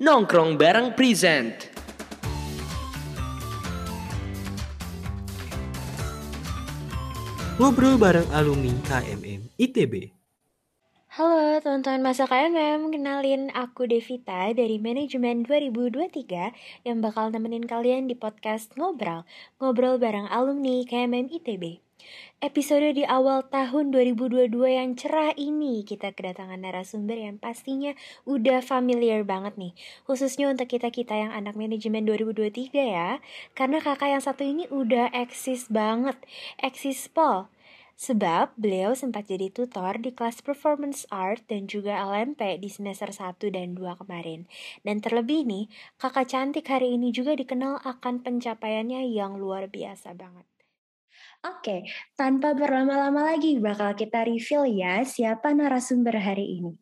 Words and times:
Nongkrong 0.00 0.56
bareng 0.56 0.96
present. 0.96 1.52
Ngobrol 7.60 8.00
bareng 8.00 8.24
alumni 8.32 8.72
KMM 8.88 9.52
ITB. 9.60 10.08
Halo 11.12 11.60
teman-teman 11.60 12.08
masa 12.08 12.24
KMM, 12.24 12.88
kenalin 12.88 13.52
aku 13.52 13.84
Devita 13.84 14.48
dari 14.56 14.80
Manajemen 14.80 15.44
2023 15.44 16.88
yang 16.88 17.04
bakal 17.04 17.28
nemenin 17.28 17.68
kalian 17.68 18.08
di 18.08 18.16
podcast 18.16 18.72
Ngobrol, 18.80 19.28
Ngobrol 19.60 20.00
bareng 20.00 20.24
alumni 20.32 20.88
KMM 20.88 21.28
ITB. 21.28 21.84
Episode 22.42 22.98
di 22.98 23.06
awal 23.06 23.46
tahun 23.46 23.94
2022 23.94 24.50
yang 24.66 24.98
cerah 24.98 25.30
ini 25.38 25.86
kita 25.86 26.10
kedatangan 26.10 26.58
narasumber 26.58 27.14
yang 27.14 27.38
pastinya 27.38 27.94
udah 28.26 28.58
familiar 28.58 29.22
banget 29.22 29.54
nih 29.54 29.72
Khususnya 30.06 30.50
untuk 30.50 30.66
kita-kita 30.66 31.14
yang 31.14 31.30
anak 31.30 31.54
manajemen 31.54 32.02
2023 32.02 32.74
ya 32.74 33.22
Karena 33.54 33.78
kakak 33.78 34.10
yang 34.10 34.22
satu 34.22 34.42
ini 34.42 34.66
udah 34.74 35.14
eksis 35.14 35.70
banget, 35.70 36.18
eksis 36.58 37.06
pol 37.06 37.46
Sebab 38.02 38.58
beliau 38.58 38.98
sempat 38.98 39.30
jadi 39.30 39.52
tutor 39.52 39.94
di 40.02 40.10
kelas 40.10 40.42
Performance 40.42 41.06
Art 41.12 41.46
dan 41.46 41.70
juga 41.70 42.02
LMP 42.02 42.58
di 42.58 42.66
semester 42.66 43.14
1 43.14 43.38
dan 43.54 43.78
2 43.78 44.00
kemarin. 44.02 44.50
Dan 44.82 44.98
terlebih 44.98 45.46
nih, 45.46 45.70
kakak 46.02 46.26
cantik 46.32 46.66
hari 46.66 46.98
ini 46.98 47.14
juga 47.14 47.38
dikenal 47.38 47.78
akan 47.86 48.26
pencapaiannya 48.26 49.06
yang 49.06 49.38
luar 49.38 49.70
biasa 49.70 50.18
banget. 50.18 50.51
Oke, 51.42 51.90
tanpa 52.14 52.54
berlama-lama 52.54 53.34
lagi 53.34 53.58
bakal 53.58 53.98
kita 53.98 54.22
reveal 54.22 54.62
ya 54.62 55.02
siapa 55.02 55.50
narasumber 55.50 56.14
hari 56.14 56.62
ini. 56.62 56.78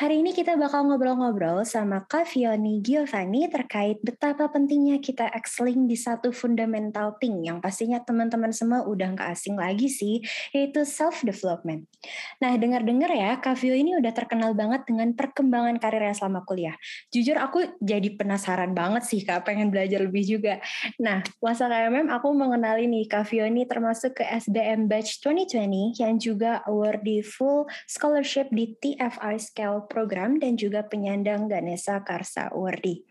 Hari 0.00 0.24
ini 0.24 0.32
kita 0.32 0.56
bakal 0.56 0.88
ngobrol-ngobrol 0.88 1.60
sama 1.68 2.06
Kak 2.08 2.24
Fioni 2.24 2.80
Giovanni 2.80 3.52
terkait 3.52 4.00
betapa 4.00 4.48
pentingnya 4.48 5.02
kita 5.02 5.28
excelling 5.34 5.84
di 5.84 5.98
satu 5.98 6.32
fundamental 6.32 7.20
thing 7.20 7.44
yang 7.44 7.60
pastinya 7.60 8.00
teman-teman 8.00 8.48
semua 8.54 8.86
udah 8.88 9.12
nggak 9.12 9.28
asing 9.34 9.60
lagi 9.60 9.92
sih, 9.92 10.24
yaitu 10.56 10.88
self-development. 10.88 11.84
Nah, 12.40 12.54
dengar-dengar 12.56 13.10
ya, 13.12 13.36
Kak 13.42 13.60
Fio 13.60 13.74
ini 13.76 13.98
udah 13.98 14.14
terkenal 14.14 14.54
banget 14.54 14.88
dengan 14.88 15.12
perkembangan 15.12 15.76
karirnya 15.82 16.14
selama 16.16 16.46
kuliah. 16.48 16.78
Jujur 17.12 17.36
aku 17.36 17.76
jadi 17.82 18.14
penasaran 18.14 18.72
banget 18.72 19.04
sih 19.04 19.20
Kak, 19.26 19.44
pengen 19.44 19.68
belajar 19.68 20.00
lebih 20.00 20.24
juga. 20.24 20.62
Nah, 20.96 21.20
masa 21.42 21.68
KMM 21.68 22.08
aku 22.08 22.32
mengenali 22.32 22.88
nih 22.88 23.04
Kak 23.10 23.28
Fio 23.28 23.44
termasuk 23.44 23.97
ke 24.14 24.22
SBM 24.22 24.86
Batch 24.86 25.18
2020 25.26 25.98
yang 25.98 26.14
juga 26.22 26.62
award 26.70 27.02
di 27.02 27.18
full 27.18 27.66
scholarship 27.90 28.46
di 28.54 28.78
TFI 28.78 29.34
Scale 29.42 29.90
Program 29.90 30.38
dan 30.38 30.54
juga 30.54 30.86
penyandang 30.86 31.50
Ganesha 31.50 31.98
Karsa 32.06 32.54
Awardi. 32.54 33.02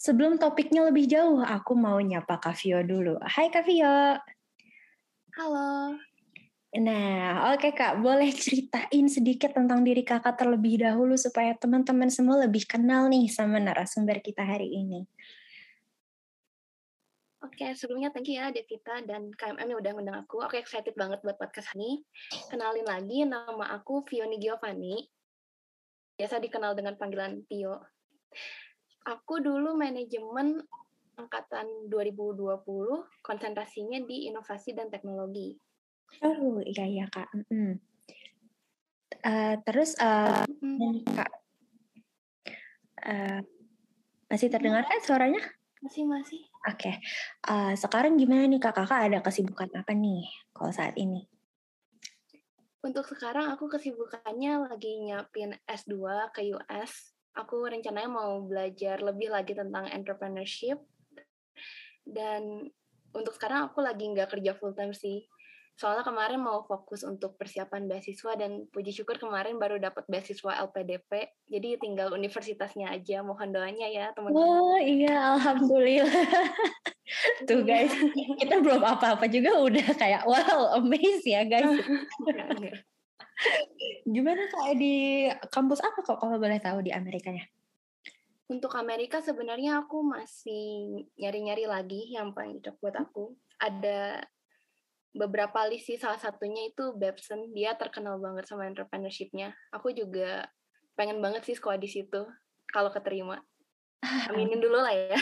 Sebelum 0.00 0.40
topiknya 0.40 0.88
lebih 0.88 1.04
jauh, 1.04 1.44
aku 1.44 1.76
mau 1.76 2.00
nyapa 2.00 2.40
Kavio 2.40 2.80
dulu. 2.80 3.20
Hai 3.20 3.52
Kavio. 3.52 4.16
Halo. 5.36 6.00
Nah, 6.70 7.50
oke 7.50 7.66
okay, 7.66 7.72
Kak, 7.74 7.98
boleh 7.98 8.30
ceritain 8.30 9.10
sedikit 9.10 9.50
tentang 9.50 9.82
diri 9.82 10.06
Kakak 10.06 10.38
terlebih 10.38 10.78
dahulu 10.78 11.18
supaya 11.18 11.50
teman-teman 11.58 12.06
semua 12.06 12.46
lebih 12.46 12.62
kenal 12.62 13.10
nih 13.10 13.26
sama 13.26 13.58
narasumber 13.58 14.22
kita 14.22 14.46
hari 14.46 14.70
ini. 14.70 15.02
Oke, 17.40 17.64
okay, 17.64 17.72
sebelumnya 17.72 18.12
thank 18.12 18.28
you 18.28 18.36
ya 18.36 18.52
Devita 18.52 19.00
dan 19.08 19.32
KMM 19.32 19.64
yang 19.64 19.80
udah 19.80 19.92
ngundang 19.96 20.18
aku. 20.28 20.44
Aku 20.44 20.60
excited 20.60 20.92
banget 20.92 21.24
buat 21.24 21.40
podcast 21.40 21.72
ini. 21.72 22.04
Kenalin 22.52 22.84
lagi, 22.84 23.24
nama 23.24 23.64
aku 23.80 24.04
Fioni 24.04 24.36
Giovanni. 24.36 25.08
Biasa 26.20 26.36
dikenal 26.36 26.76
dengan 26.76 27.00
panggilan 27.00 27.40
Pio. 27.48 27.80
Aku 29.08 29.40
dulu 29.40 29.72
manajemen 29.72 30.60
angkatan 31.16 31.88
2020, 31.88 32.60
konsentrasinya 33.24 34.04
di 34.04 34.28
inovasi 34.28 34.76
dan 34.76 34.92
teknologi. 34.92 35.56
Oh, 36.20 36.60
iya 36.60 36.84
iya 36.84 37.06
Kak. 37.08 37.32
Mm 37.32 37.44
-hmm. 37.48 37.72
uh, 39.24 39.54
terus 39.64 39.96
uh, 39.96 40.44
mm 40.44 40.76
-hmm. 40.76 40.94
Kak, 41.08 41.32
uh, 43.08 43.40
masih 44.28 44.52
terdengar 44.52 44.84
kan 44.84 45.00
suaranya? 45.00 45.40
Masih, 45.80 46.04
masih. 46.04 46.49
Oke, 46.60 47.00
uh, 47.48 47.72
sekarang 47.72 48.20
gimana 48.20 48.44
nih 48.44 48.60
kak? 48.60 48.76
Kakak 48.76 49.08
ada 49.08 49.24
kesibukan 49.24 49.72
apa 49.72 49.96
nih 49.96 50.28
kalau 50.52 50.68
saat 50.68 50.92
ini? 51.00 51.24
Untuk 52.84 53.08
sekarang 53.08 53.48
aku 53.52 53.68
kesibukannya 53.68 54.68
lagi 54.68 55.00
nyiapin 55.00 55.56
S2 55.64 56.28
ke 56.36 56.52
US. 56.52 57.16
Aku 57.32 57.64
rencananya 57.64 58.12
mau 58.12 58.44
belajar 58.44 59.00
lebih 59.00 59.32
lagi 59.32 59.56
tentang 59.56 59.88
entrepreneurship. 59.88 60.76
Dan 62.04 62.68
untuk 63.16 63.32
sekarang 63.36 63.72
aku 63.72 63.80
lagi 63.80 64.04
nggak 64.12 64.28
kerja 64.36 64.52
full 64.52 64.76
time 64.76 64.92
sih 64.92 65.24
soalnya 65.78 66.04
kemarin 66.04 66.40
mau 66.44 66.60
fokus 66.64 67.02
untuk 67.06 67.40
persiapan 67.40 67.88
beasiswa 67.88 68.36
dan 68.36 68.68
puji 68.68 68.92
syukur 68.92 69.16
kemarin 69.16 69.56
baru 69.56 69.80
dapat 69.80 70.04
beasiswa 70.08 70.60
LPDP 70.68 71.32
jadi 71.50 71.80
tinggal 71.82 72.14
universitasnya 72.14 72.94
aja. 72.94 73.26
Mohon 73.26 73.50
doanya 73.50 73.86
ya 73.90 74.06
teman-teman. 74.14 74.38
Oh 74.38 74.78
iya. 74.78 75.34
Alhamdulillah. 75.34 76.06
Tuh 77.48 77.66
guys. 77.66 77.90
Kita 78.38 78.62
belum 78.62 78.86
apa-apa 78.86 79.26
juga. 79.26 79.58
Udah 79.58 79.88
kayak 79.98 80.22
wow 80.30 80.78
amazed 80.78 81.26
ya 81.26 81.42
guys. 81.42 81.66
Gimana 84.14 84.42
kayak 84.46 84.74
di 84.78 85.26
kampus 85.50 85.80
apa 85.82 86.04
kok 86.04 86.22
kalau 86.22 86.36
boleh 86.38 86.60
tahu 86.62 86.86
di 86.86 86.94
Amerikanya? 86.94 87.42
Untuk 88.50 88.74
Amerika 88.74 89.22
sebenarnya 89.22 89.86
aku 89.86 90.02
masih 90.02 91.06
nyari-nyari 91.14 91.70
lagi 91.70 92.14
yang 92.14 92.34
paling 92.34 92.58
cocok 92.58 92.76
buat 92.78 92.96
aku. 92.98 93.24
Ada 93.58 94.26
beberapa 95.10 95.66
list 95.66 95.90
sih 95.90 95.98
salah 95.98 96.18
satunya 96.18 96.70
itu 96.70 96.94
Babson. 96.94 97.50
Dia 97.56 97.74
terkenal 97.74 98.18
banget 98.22 98.46
sama 98.46 98.66
entrepreneurship-nya. 98.70 99.54
Aku 99.74 99.90
juga 99.90 100.46
pengen 100.94 101.18
banget 101.18 101.46
sih 101.46 101.56
sekolah 101.56 101.78
di 101.80 101.88
situ 101.90 102.26
kalau 102.70 102.92
keterima. 102.94 103.42
Aminin 104.32 104.62
dulu 104.62 104.78
lah 104.80 104.94
ya. 104.94 105.18